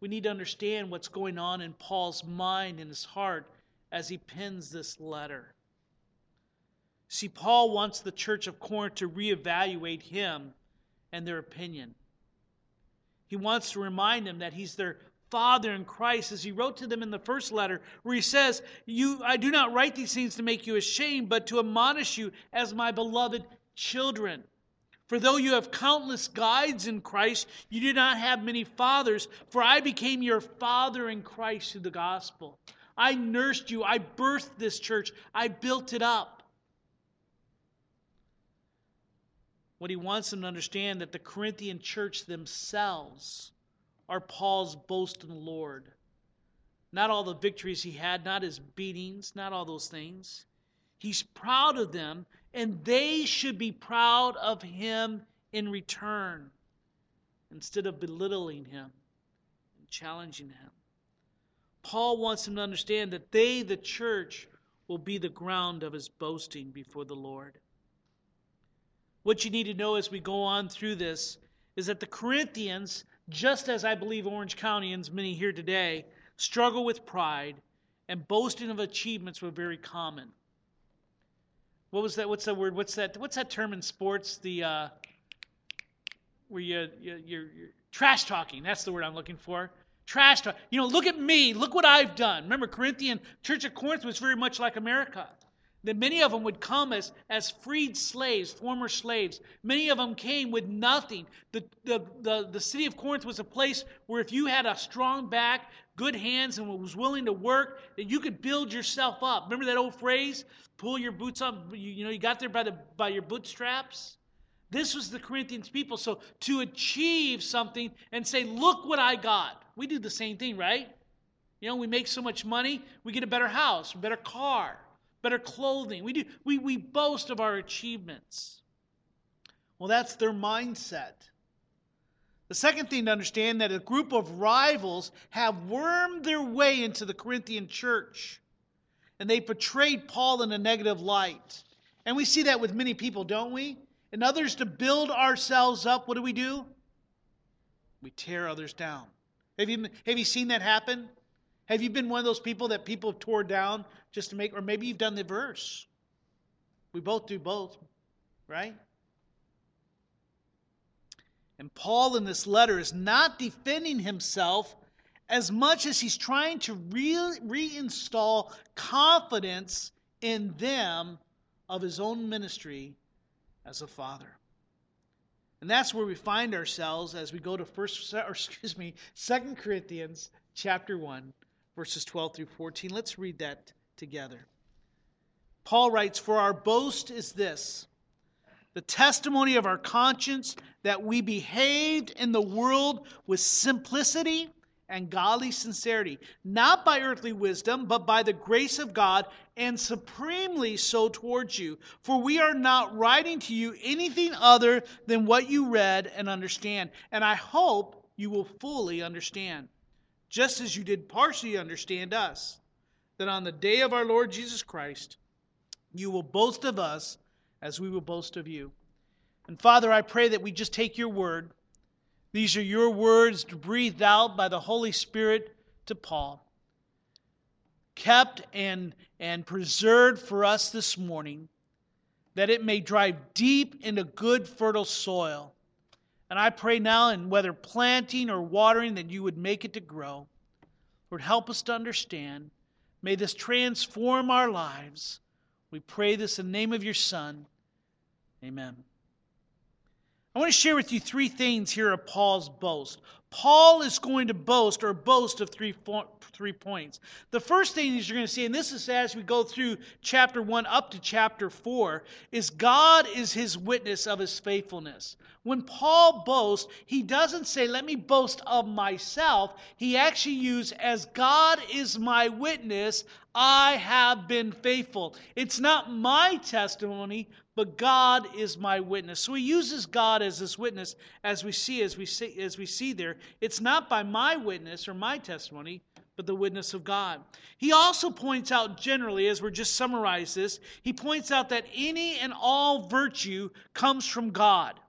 We 0.00 0.08
need 0.08 0.24
to 0.24 0.30
understand 0.30 0.90
what's 0.90 1.06
going 1.06 1.38
on 1.38 1.60
in 1.60 1.74
Paul's 1.74 2.24
mind 2.24 2.80
and 2.80 2.88
his 2.88 3.04
heart 3.04 3.48
as 3.92 4.08
he 4.08 4.18
pens 4.18 4.68
this 4.68 4.98
letter. 4.98 5.54
See, 7.06 7.28
Paul 7.28 7.70
wants 7.70 8.00
the 8.00 8.10
church 8.10 8.48
of 8.48 8.58
Corinth 8.58 8.96
to 8.96 9.08
reevaluate 9.08 10.02
him 10.02 10.52
and 11.12 11.24
their 11.24 11.38
opinion. 11.38 11.94
He 13.28 13.36
wants 13.36 13.70
to 13.70 13.80
remind 13.80 14.26
them 14.26 14.40
that 14.40 14.54
he's 14.54 14.74
their 14.74 14.96
father 15.36 15.74
in 15.74 15.84
Christ, 15.84 16.32
as 16.32 16.42
he 16.42 16.50
wrote 16.50 16.78
to 16.78 16.86
them 16.86 17.02
in 17.02 17.10
the 17.10 17.18
first 17.18 17.52
letter, 17.52 17.82
where 18.04 18.14
he 18.14 18.22
says, 18.22 18.62
you, 18.86 19.20
I 19.22 19.36
do 19.36 19.50
not 19.50 19.74
write 19.74 19.94
these 19.94 20.14
things 20.14 20.36
to 20.36 20.42
make 20.42 20.66
you 20.66 20.76
ashamed, 20.76 21.28
but 21.28 21.48
to 21.48 21.58
admonish 21.58 22.16
you 22.16 22.32
as 22.54 22.72
my 22.72 22.90
beloved 22.90 23.44
children. 23.74 24.42
For 25.08 25.20
though 25.20 25.36
you 25.36 25.52
have 25.52 25.70
countless 25.70 26.28
guides 26.28 26.86
in 26.86 27.02
Christ, 27.02 27.48
you 27.68 27.82
do 27.82 27.92
not 27.92 28.16
have 28.16 28.42
many 28.42 28.64
fathers, 28.64 29.28
for 29.50 29.62
I 29.62 29.80
became 29.80 30.22
your 30.22 30.40
father 30.40 31.10
in 31.10 31.20
Christ 31.20 31.72
through 31.72 31.82
the 31.82 31.90
gospel. 31.90 32.58
I 32.96 33.14
nursed 33.14 33.70
you. 33.70 33.84
I 33.84 33.98
birthed 33.98 34.56
this 34.56 34.80
church. 34.80 35.12
I 35.34 35.48
built 35.48 35.92
it 35.92 36.00
up. 36.00 36.42
What 39.76 39.90
he 39.90 39.96
wants 39.96 40.30
them 40.30 40.40
to 40.40 40.46
understand 40.46 41.02
that 41.02 41.12
the 41.12 41.18
Corinthian 41.18 41.78
church 41.78 42.24
themselves 42.24 43.52
are 44.08 44.20
Paul's 44.20 44.76
boast 44.76 45.22
in 45.22 45.28
the 45.28 45.34
Lord. 45.34 45.90
Not 46.92 47.10
all 47.10 47.24
the 47.24 47.34
victories 47.34 47.82
he 47.82 47.90
had, 47.92 48.24
not 48.24 48.42
his 48.42 48.58
beatings, 48.58 49.32
not 49.34 49.52
all 49.52 49.64
those 49.64 49.88
things. 49.88 50.44
He's 50.98 51.22
proud 51.22 51.78
of 51.78 51.92
them, 51.92 52.24
and 52.54 52.84
they 52.84 53.24
should 53.24 53.58
be 53.58 53.72
proud 53.72 54.36
of 54.36 54.62
him 54.62 55.22
in 55.52 55.70
return 55.70 56.50
instead 57.50 57.86
of 57.86 58.00
belittling 58.00 58.64
him 58.64 58.90
and 59.78 59.90
challenging 59.90 60.48
him. 60.48 60.70
Paul 61.82 62.18
wants 62.18 62.44
them 62.44 62.56
to 62.56 62.62
understand 62.62 63.12
that 63.12 63.30
they, 63.30 63.62
the 63.62 63.76
church, 63.76 64.48
will 64.88 64.98
be 64.98 65.18
the 65.18 65.28
ground 65.28 65.82
of 65.82 65.92
his 65.92 66.08
boasting 66.08 66.70
before 66.70 67.04
the 67.04 67.14
Lord. 67.14 67.58
What 69.22 69.44
you 69.44 69.50
need 69.50 69.64
to 69.64 69.74
know 69.74 69.96
as 69.96 70.10
we 70.10 70.20
go 70.20 70.42
on 70.42 70.68
through 70.68 70.96
this 70.96 71.38
is 71.74 71.86
that 71.86 72.00
the 72.00 72.06
Corinthians, 72.06 73.04
just 73.28 73.68
as 73.68 73.84
I 73.84 73.94
believe 73.94 74.26
Orange 74.26 74.56
Countyans, 74.56 75.12
many 75.12 75.34
here 75.34 75.52
today, 75.52 76.04
struggle 76.36 76.84
with 76.84 77.04
pride, 77.06 77.56
and 78.08 78.26
boasting 78.28 78.70
of 78.70 78.78
achievements 78.78 79.42
were 79.42 79.50
very 79.50 79.76
common. 79.76 80.28
What 81.90 82.02
was 82.02 82.16
that? 82.16 82.28
What's 82.28 82.44
that 82.44 82.56
word? 82.56 82.74
What's 82.74 82.96
that? 82.96 83.16
What's 83.16 83.36
that 83.36 83.50
term 83.50 83.72
in 83.72 83.82
sports? 83.82 84.38
The 84.38 84.64
uh, 84.64 84.88
where 86.48 86.60
you, 86.60 86.88
you 87.00 87.22
you're, 87.24 87.42
you're 87.52 87.70
trash 87.90 88.24
talking. 88.24 88.62
That's 88.62 88.84
the 88.84 88.92
word 88.92 89.04
I'm 89.04 89.14
looking 89.14 89.36
for 89.36 89.70
trash 90.06 90.40
talk. 90.40 90.56
You 90.70 90.80
know, 90.80 90.86
look 90.86 91.06
at 91.06 91.18
me. 91.18 91.52
Look 91.52 91.74
what 91.74 91.84
I've 91.84 92.14
done. 92.14 92.44
Remember, 92.44 92.66
Corinthian 92.66 93.20
Church 93.42 93.64
of 93.64 93.74
Corinth 93.74 94.04
was 94.04 94.18
very 94.18 94.36
much 94.36 94.58
like 94.58 94.76
America. 94.76 95.28
That 95.86 95.96
many 95.96 96.20
of 96.20 96.32
them 96.32 96.42
would 96.42 96.58
come 96.58 96.92
as, 96.92 97.12
as 97.30 97.48
freed 97.48 97.96
slaves, 97.96 98.52
former 98.52 98.88
slaves. 98.88 99.40
Many 99.62 99.88
of 99.88 99.98
them 99.98 100.16
came 100.16 100.50
with 100.50 100.66
nothing. 100.66 101.26
The, 101.52 101.64
the, 101.84 102.04
the, 102.22 102.48
the 102.50 102.60
city 102.60 102.86
of 102.86 102.96
Corinth 102.96 103.24
was 103.24 103.38
a 103.38 103.44
place 103.44 103.84
where 104.06 104.20
if 104.20 104.32
you 104.32 104.46
had 104.46 104.66
a 104.66 104.76
strong 104.76 105.30
back, 105.30 105.70
good 105.94 106.16
hands, 106.16 106.58
and 106.58 106.66
was 106.66 106.96
willing 106.96 107.24
to 107.26 107.32
work, 107.32 107.82
that 107.96 108.10
you 108.10 108.18
could 108.18 108.42
build 108.42 108.72
yourself 108.72 109.18
up. 109.22 109.44
Remember 109.44 109.64
that 109.66 109.76
old 109.76 109.94
phrase? 109.94 110.44
Pull 110.76 110.98
your 110.98 111.12
boots 111.12 111.40
up. 111.40 111.68
You, 111.70 111.92
you 111.92 112.04
know, 112.04 112.10
you 112.10 112.18
got 112.18 112.40
there 112.40 112.48
by, 112.48 112.64
the, 112.64 112.74
by 112.96 113.10
your 113.10 113.22
bootstraps. 113.22 114.16
This 114.72 114.92
was 114.92 115.08
the 115.08 115.20
Corinthians 115.20 115.68
people. 115.68 115.96
So 115.96 116.18
to 116.40 116.60
achieve 116.62 117.44
something 117.44 117.92
and 118.10 118.26
say, 118.26 118.42
look 118.42 118.84
what 118.86 118.98
I 118.98 119.14
got. 119.14 119.62
We 119.76 119.86
do 119.86 120.00
the 120.00 120.10
same 120.10 120.36
thing, 120.36 120.56
right? 120.56 120.88
You 121.60 121.68
know, 121.68 121.76
we 121.76 121.86
make 121.86 122.08
so 122.08 122.20
much 122.20 122.44
money, 122.44 122.84
we 123.04 123.12
get 123.12 123.22
a 123.22 123.28
better 123.28 123.48
house, 123.48 123.94
a 123.94 123.98
better 123.98 124.16
car, 124.16 124.76
better 125.22 125.38
clothing. 125.38 126.04
We 126.04 126.12
do 126.12 126.24
we, 126.44 126.58
we 126.58 126.76
boast 126.76 127.30
of 127.30 127.40
our 127.40 127.56
achievements. 127.56 128.60
Well, 129.78 129.88
that's 129.88 130.16
their 130.16 130.32
mindset. 130.32 131.14
The 132.48 132.54
second 132.54 132.88
thing 132.88 133.06
to 133.06 133.10
understand 133.10 133.60
that 133.60 133.72
a 133.72 133.78
group 133.78 134.12
of 134.12 134.38
rivals 134.38 135.10
have 135.30 135.66
wormed 135.66 136.24
their 136.24 136.40
way 136.40 136.82
into 136.84 137.04
the 137.04 137.14
Corinthian 137.14 137.68
church 137.68 138.40
and 139.18 139.28
they 139.28 139.40
portrayed 139.40 140.08
Paul 140.08 140.42
in 140.42 140.52
a 140.52 140.58
negative 140.58 141.00
light. 141.00 141.62
And 142.04 142.16
we 142.16 142.24
see 142.24 142.44
that 142.44 142.60
with 142.60 142.72
many 142.72 142.94
people, 142.94 143.24
don't 143.24 143.52
we? 143.52 143.76
and 144.12 144.22
others 144.22 144.54
to 144.56 144.66
build 144.66 145.10
ourselves 145.10 145.86
up, 145.86 146.08
what 146.08 146.14
do 146.14 146.22
we 146.22 146.32
do? 146.32 146.64
We 148.02 148.10
tear 148.10 148.48
others 148.48 148.72
down. 148.72 149.04
Have 149.58 149.68
you, 149.68 149.86
have 150.06 150.18
you 150.18 150.24
seen 150.24 150.48
that 150.48 150.62
happen? 150.62 151.08
Have 151.66 151.82
you 151.82 151.90
been 151.90 152.08
one 152.08 152.20
of 152.20 152.24
those 152.24 152.40
people 152.40 152.68
that 152.68 152.84
people 152.84 153.12
tore 153.12 153.42
down 153.44 153.84
just 154.16 154.30
to 154.30 154.36
make, 154.36 154.56
or 154.56 154.62
maybe 154.62 154.86
you've 154.86 154.96
done 154.96 155.14
the 155.14 155.22
verse? 155.22 155.86
We 156.94 157.00
both 157.00 157.26
do 157.26 157.38
both, 157.38 157.76
right? 158.48 158.74
And 161.58 161.72
Paul 161.74 162.16
in 162.16 162.24
this 162.24 162.46
letter 162.46 162.78
is 162.78 162.94
not 162.94 163.38
defending 163.38 163.98
himself 163.98 164.74
as 165.28 165.52
much 165.52 165.84
as 165.84 166.00
he's 166.00 166.16
trying 166.16 166.60
to 166.60 166.72
re- 166.72 167.38
reinstall 167.44 168.54
confidence 168.74 169.92
in 170.22 170.54
them 170.56 171.18
of 171.68 171.82
his 171.82 172.00
own 172.00 172.30
ministry 172.30 172.94
as 173.66 173.82
a 173.82 173.86
father. 173.86 174.32
And 175.60 175.68
that's 175.68 175.92
where 175.92 176.06
we 176.06 176.14
find 176.14 176.54
ourselves 176.54 177.14
as 177.14 177.34
we 177.34 177.38
go 177.38 177.54
to 177.54 177.66
first 177.66 178.14
or 178.14 178.30
excuse 178.30 178.78
me, 178.78 178.94
Second 179.12 179.58
Corinthians 179.58 180.30
chapter 180.54 180.96
1, 180.96 181.34
verses 181.76 182.02
12 182.06 182.34
through 182.34 182.46
14. 182.56 182.90
Let's 182.90 183.18
read 183.18 183.40
that 183.40 183.74
together. 183.96 184.46
Paul 185.64 185.90
writes, 185.90 186.18
For 186.18 186.38
our 186.38 186.52
boast 186.52 187.10
is 187.10 187.32
this 187.32 187.86
the 188.74 188.82
testimony 188.82 189.56
of 189.56 189.64
our 189.64 189.78
conscience 189.78 190.54
that 190.82 191.02
we 191.02 191.22
behaved 191.22 192.10
in 192.10 192.30
the 192.30 192.42
world 192.42 193.08
with 193.26 193.40
simplicity 193.40 194.50
and 194.88 195.10
godly 195.10 195.50
sincerity, 195.50 196.18
not 196.44 196.84
by 196.84 197.00
earthly 197.00 197.32
wisdom, 197.32 197.86
but 197.86 198.06
by 198.06 198.22
the 198.22 198.32
grace 198.32 198.78
of 198.78 198.92
God, 198.92 199.26
and 199.56 199.80
supremely 199.80 200.76
so 200.76 201.08
towards 201.08 201.58
you. 201.58 201.78
For 202.02 202.20
we 202.20 202.38
are 202.38 202.54
not 202.54 202.96
writing 202.96 203.40
to 203.40 203.54
you 203.54 203.74
anything 203.82 204.34
other 204.34 204.84
than 205.06 205.26
what 205.26 205.48
you 205.48 205.70
read 205.70 206.12
and 206.14 206.28
understand. 206.28 206.90
And 207.10 207.24
I 207.24 207.34
hope 207.34 208.06
you 208.16 208.30
will 208.30 208.44
fully 208.44 209.02
understand, 209.02 209.68
just 210.28 210.60
as 210.60 210.76
you 210.76 210.84
did 210.84 211.08
partially 211.08 211.56
understand 211.56 212.14
us, 212.14 212.58
that 213.18 213.28
on 213.28 213.44
the 213.44 213.52
day 213.52 213.80
of 213.80 213.92
our 213.92 214.04
Lord 214.04 214.30
Jesus 214.30 214.62
Christ, 214.62 215.16
you 215.94 216.10
will 216.10 216.22
boast 216.22 216.64
of 216.64 216.78
us 216.78 217.18
as 217.62 217.80
we 217.80 217.88
will 217.88 218.00
boast 218.00 218.36
of 218.36 218.46
you. 218.46 218.70
And 219.48 219.60
Father, 219.60 219.92
I 219.92 220.02
pray 220.02 220.28
that 220.28 220.42
we 220.42 220.52
just 220.52 220.72
take 220.72 220.98
your 220.98 221.08
word 221.08 221.50
these 222.36 222.54
are 222.58 222.62
your 222.62 222.90
words 222.90 223.44
breathed 223.44 224.02
out 224.02 224.36
by 224.36 224.48
the 224.48 224.60
Holy 224.60 224.92
Spirit 224.92 225.56
to 225.86 225.94
Paul, 225.94 226.46
kept 227.94 228.42
and, 228.52 228.94
and 229.18 229.46
preserved 229.46 230.20
for 230.20 230.44
us 230.44 230.68
this 230.68 230.98
morning, 230.98 231.48
that 232.34 232.50
it 232.50 232.62
may 232.62 232.80
drive 232.80 233.16
deep 233.32 233.82
into 233.82 234.04
good, 234.04 234.46
fertile 234.46 234.84
soil. 234.84 235.54
And 236.28 236.38
I 236.38 236.50
pray 236.50 236.78
now, 236.78 237.08
in 237.08 237.30
whether 237.30 237.54
planting 237.54 238.28
or 238.28 238.42
watering, 238.42 238.96
that 238.96 239.08
you 239.08 239.22
would 239.22 239.38
make 239.38 239.64
it 239.64 239.72
to 239.72 239.80
grow. 239.80 240.26
Lord, 241.10 241.22
help 241.22 241.48
us 241.48 241.62
to 241.62 241.72
understand. 241.72 242.50
May 243.06 243.14
this 243.14 243.34
transform 243.34 244.32
our 244.32 244.50
lives. 244.50 245.20
We 245.70 245.78
pray 245.78 246.16
this 246.16 246.40
in 246.40 246.46
the 246.46 246.50
name 246.50 246.72
of 246.72 246.82
your 246.82 246.92
Son. 246.92 247.46
Amen. 248.42 248.74
I 250.34 250.40
want 250.40 250.48
to 250.48 250.58
share 250.58 250.74
with 250.74 250.92
you 250.92 250.98
three 250.98 251.28
things 251.28 251.70
here 251.70 251.92
of 251.92 252.04
Paul's 252.04 252.48
boast. 252.48 253.00
Paul 253.30 253.82
is 253.82 254.00
going 254.00 254.26
to 254.26 254.34
boast 254.34 254.82
or 254.82 254.92
boast 254.92 255.40
of 255.40 255.50
three, 255.50 255.72
three 256.36 256.52
points. 256.52 257.00
The 257.30 257.40
first 257.40 257.74
thing 257.74 257.96
is 257.96 258.08
you're 258.08 258.16
going 258.16 258.26
to 258.26 258.32
see, 258.32 258.44
and 258.44 258.54
this 258.54 258.72
is 258.72 258.88
as 258.88 259.16
we 259.16 259.22
go 259.22 259.42
through 259.42 259.78
chapter 260.02 260.42
1 260.42 260.66
up 260.66 260.90
to 260.90 260.98
chapter 260.98 261.48
4, 261.48 262.04
is 262.30 262.50
God 262.50 263.08
is 263.14 263.32
his 263.32 263.56
witness 263.56 264.06
of 264.06 264.18
his 264.18 264.38
faithfulness. 264.38 265.16
When 265.44 265.62
Paul 265.62 266.24
boasts, 266.26 266.70
he 266.86 267.02
doesn't 267.02 267.46
say, 267.46 267.68
Let 267.68 267.84
me 267.84 267.94
boast 267.94 268.42
of 268.46 268.66
myself. 268.66 269.54
He 269.76 269.96
actually 269.96 270.34
uses, 270.34 270.72
As 270.72 271.06
God 271.06 271.60
is 271.72 271.98
my 271.98 272.28
witness, 272.28 273.04
I 273.32 273.76
have 273.76 274.26
been 274.26 274.50
faithful. 274.50 275.14
It's 275.36 275.60
not 275.60 275.92
my 275.92 276.40
testimony, 276.44 277.28
but 277.54 277.78
God 277.78 278.34
is 278.36 278.58
my 278.58 278.80
witness. 278.80 279.20
So 279.20 279.34
he 279.34 279.42
uses 279.42 279.86
God 279.86 280.20
as 280.20 280.38
his 280.38 280.58
witness 280.58 280.96
as 281.24 281.44
we 281.44 281.52
see 281.52 281.82
as 281.82 281.96
we 281.96 282.06
see 282.06 282.38
as 282.40 282.58
we 282.58 282.66
see 282.66 282.92
there. 282.92 283.16
It's 283.40 283.60
not 283.60 283.88
by 283.88 284.02
my 284.02 284.36
witness 284.36 284.88
or 284.88 284.94
my 284.94 285.16
testimony, 285.18 285.80
but 286.16 286.26
the 286.26 286.34
witness 286.34 286.72
of 286.72 286.82
God. 286.82 287.20
He 287.58 287.72
also 287.72 288.10
points 288.10 288.50
out 288.50 288.80
generally 288.80 289.28
as 289.28 289.42
we're 289.42 289.50
just 289.50 289.76
summarize 289.76 290.34
this, 290.34 290.58
he 290.82 290.92
points 290.92 291.30
out 291.30 291.50
that 291.50 291.66
any 291.74 292.18
and 292.18 292.32
all 292.34 292.88
virtue 292.88 293.50
comes 293.74 294.06
from 294.06 294.30
God 294.30 294.80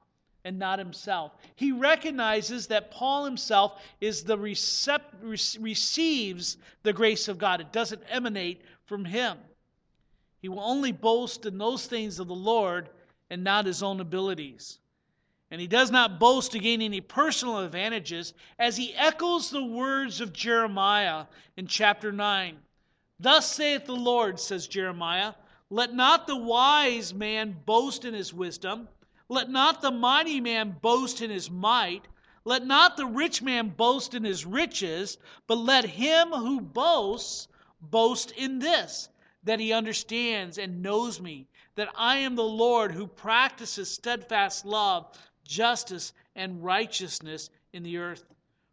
and 0.45 0.57
not 0.57 0.79
himself. 0.79 1.33
He 1.55 1.73
recognizes 1.73 2.67
that 2.67 2.91
Paul 2.91 3.25
himself 3.25 3.81
is 3.99 4.23
the 4.23 4.37
recept, 4.37 5.01
receives 5.21 6.57
the 6.83 6.93
grace 6.93 7.27
of 7.27 7.37
God. 7.37 7.59
It 7.59 7.73
doesn't 7.73 8.01
emanate 8.09 8.61
from 8.85 9.03
him. 9.03 9.37
He 10.41 10.47
will 10.47 10.61
only 10.61 10.93
boast 10.93 11.45
in 11.45 11.57
those 11.57 11.85
things 11.85 12.19
of 12.19 12.27
the 12.27 12.35
Lord 12.35 12.89
and 13.29 13.43
not 13.43 13.65
his 13.65 13.83
own 13.83 13.99
abilities. 13.99 14.79
And 15.49 15.61
he 15.61 15.67
does 15.67 15.91
not 15.91 16.19
boast 16.19 16.51
to 16.51 16.59
gain 16.59 16.81
any 16.81 16.99
personal 16.99 17.59
advantages 17.59 18.33
as 18.59 18.75
he 18.75 18.93
echoes 18.95 19.49
the 19.49 19.63
words 19.63 20.19
of 20.19 20.33
Jeremiah 20.33 21.25
in 21.55 21.67
chapter 21.67 22.11
9. 22.11 22.57
Thus 23.19 23.49
saith 23.49 23.85
the 23.85 23.95
Lord, 23.95 24.39
says 24.39 24.67
Jeremiah, 24.67 25.33
let 25.69 25.93
not 25.93 26.27
the 26.27 26.35
wise 26.35 27.13
man 27.13 27.55
boast 27.65 28.03
in 28.03 28.13
his 28.13 28.33
wisdom, 28.33 28.89
let 29.29 29.49
not 29.49 29.81
the 29.81 29.91
mighty 29.91 30.41
man 30.41 30.77
boast 30.81 31.21
in 31.21 31.29
his 31.29 31.49
might, 31.49 32.07
let 32.45 32.65
not 32.65 32.95
the 32.95 33.05
rich 33.05 33.41
man 33.41 33.69
boast 33.69 34.13
in 34.13 34.23
his 34.23 34.45
riches, 34.45 35.17
but 35.47 35.57
let 35.57 35.85
him 35.85 36.29
who 36.29 36.61
boasts 36.61 37.47
boast 37.81 38.31
in 38.31 38.59
this 38.59 39.09
that 39.43 39.59
he 39.59 39.73
understands 39.73 40.57
and 40.57 40.81
knows 40.81 41.19
me, 41.21 41.47
that 41.75 41.89
I 41.95 42.17
am 42.17 42.35
the 42.35 42.43
Lord 42.43 42.91
who 42.91 43.07
practices 43.07 43.89
steadfast 43.89 44.65
love, 44.65 45.17
justice, 45.47 46.13
and 46.35 46.63
righteousness 46.63 47.49
in 47.73 47.83
the 47.83 47.97
earth. 47.97 48.23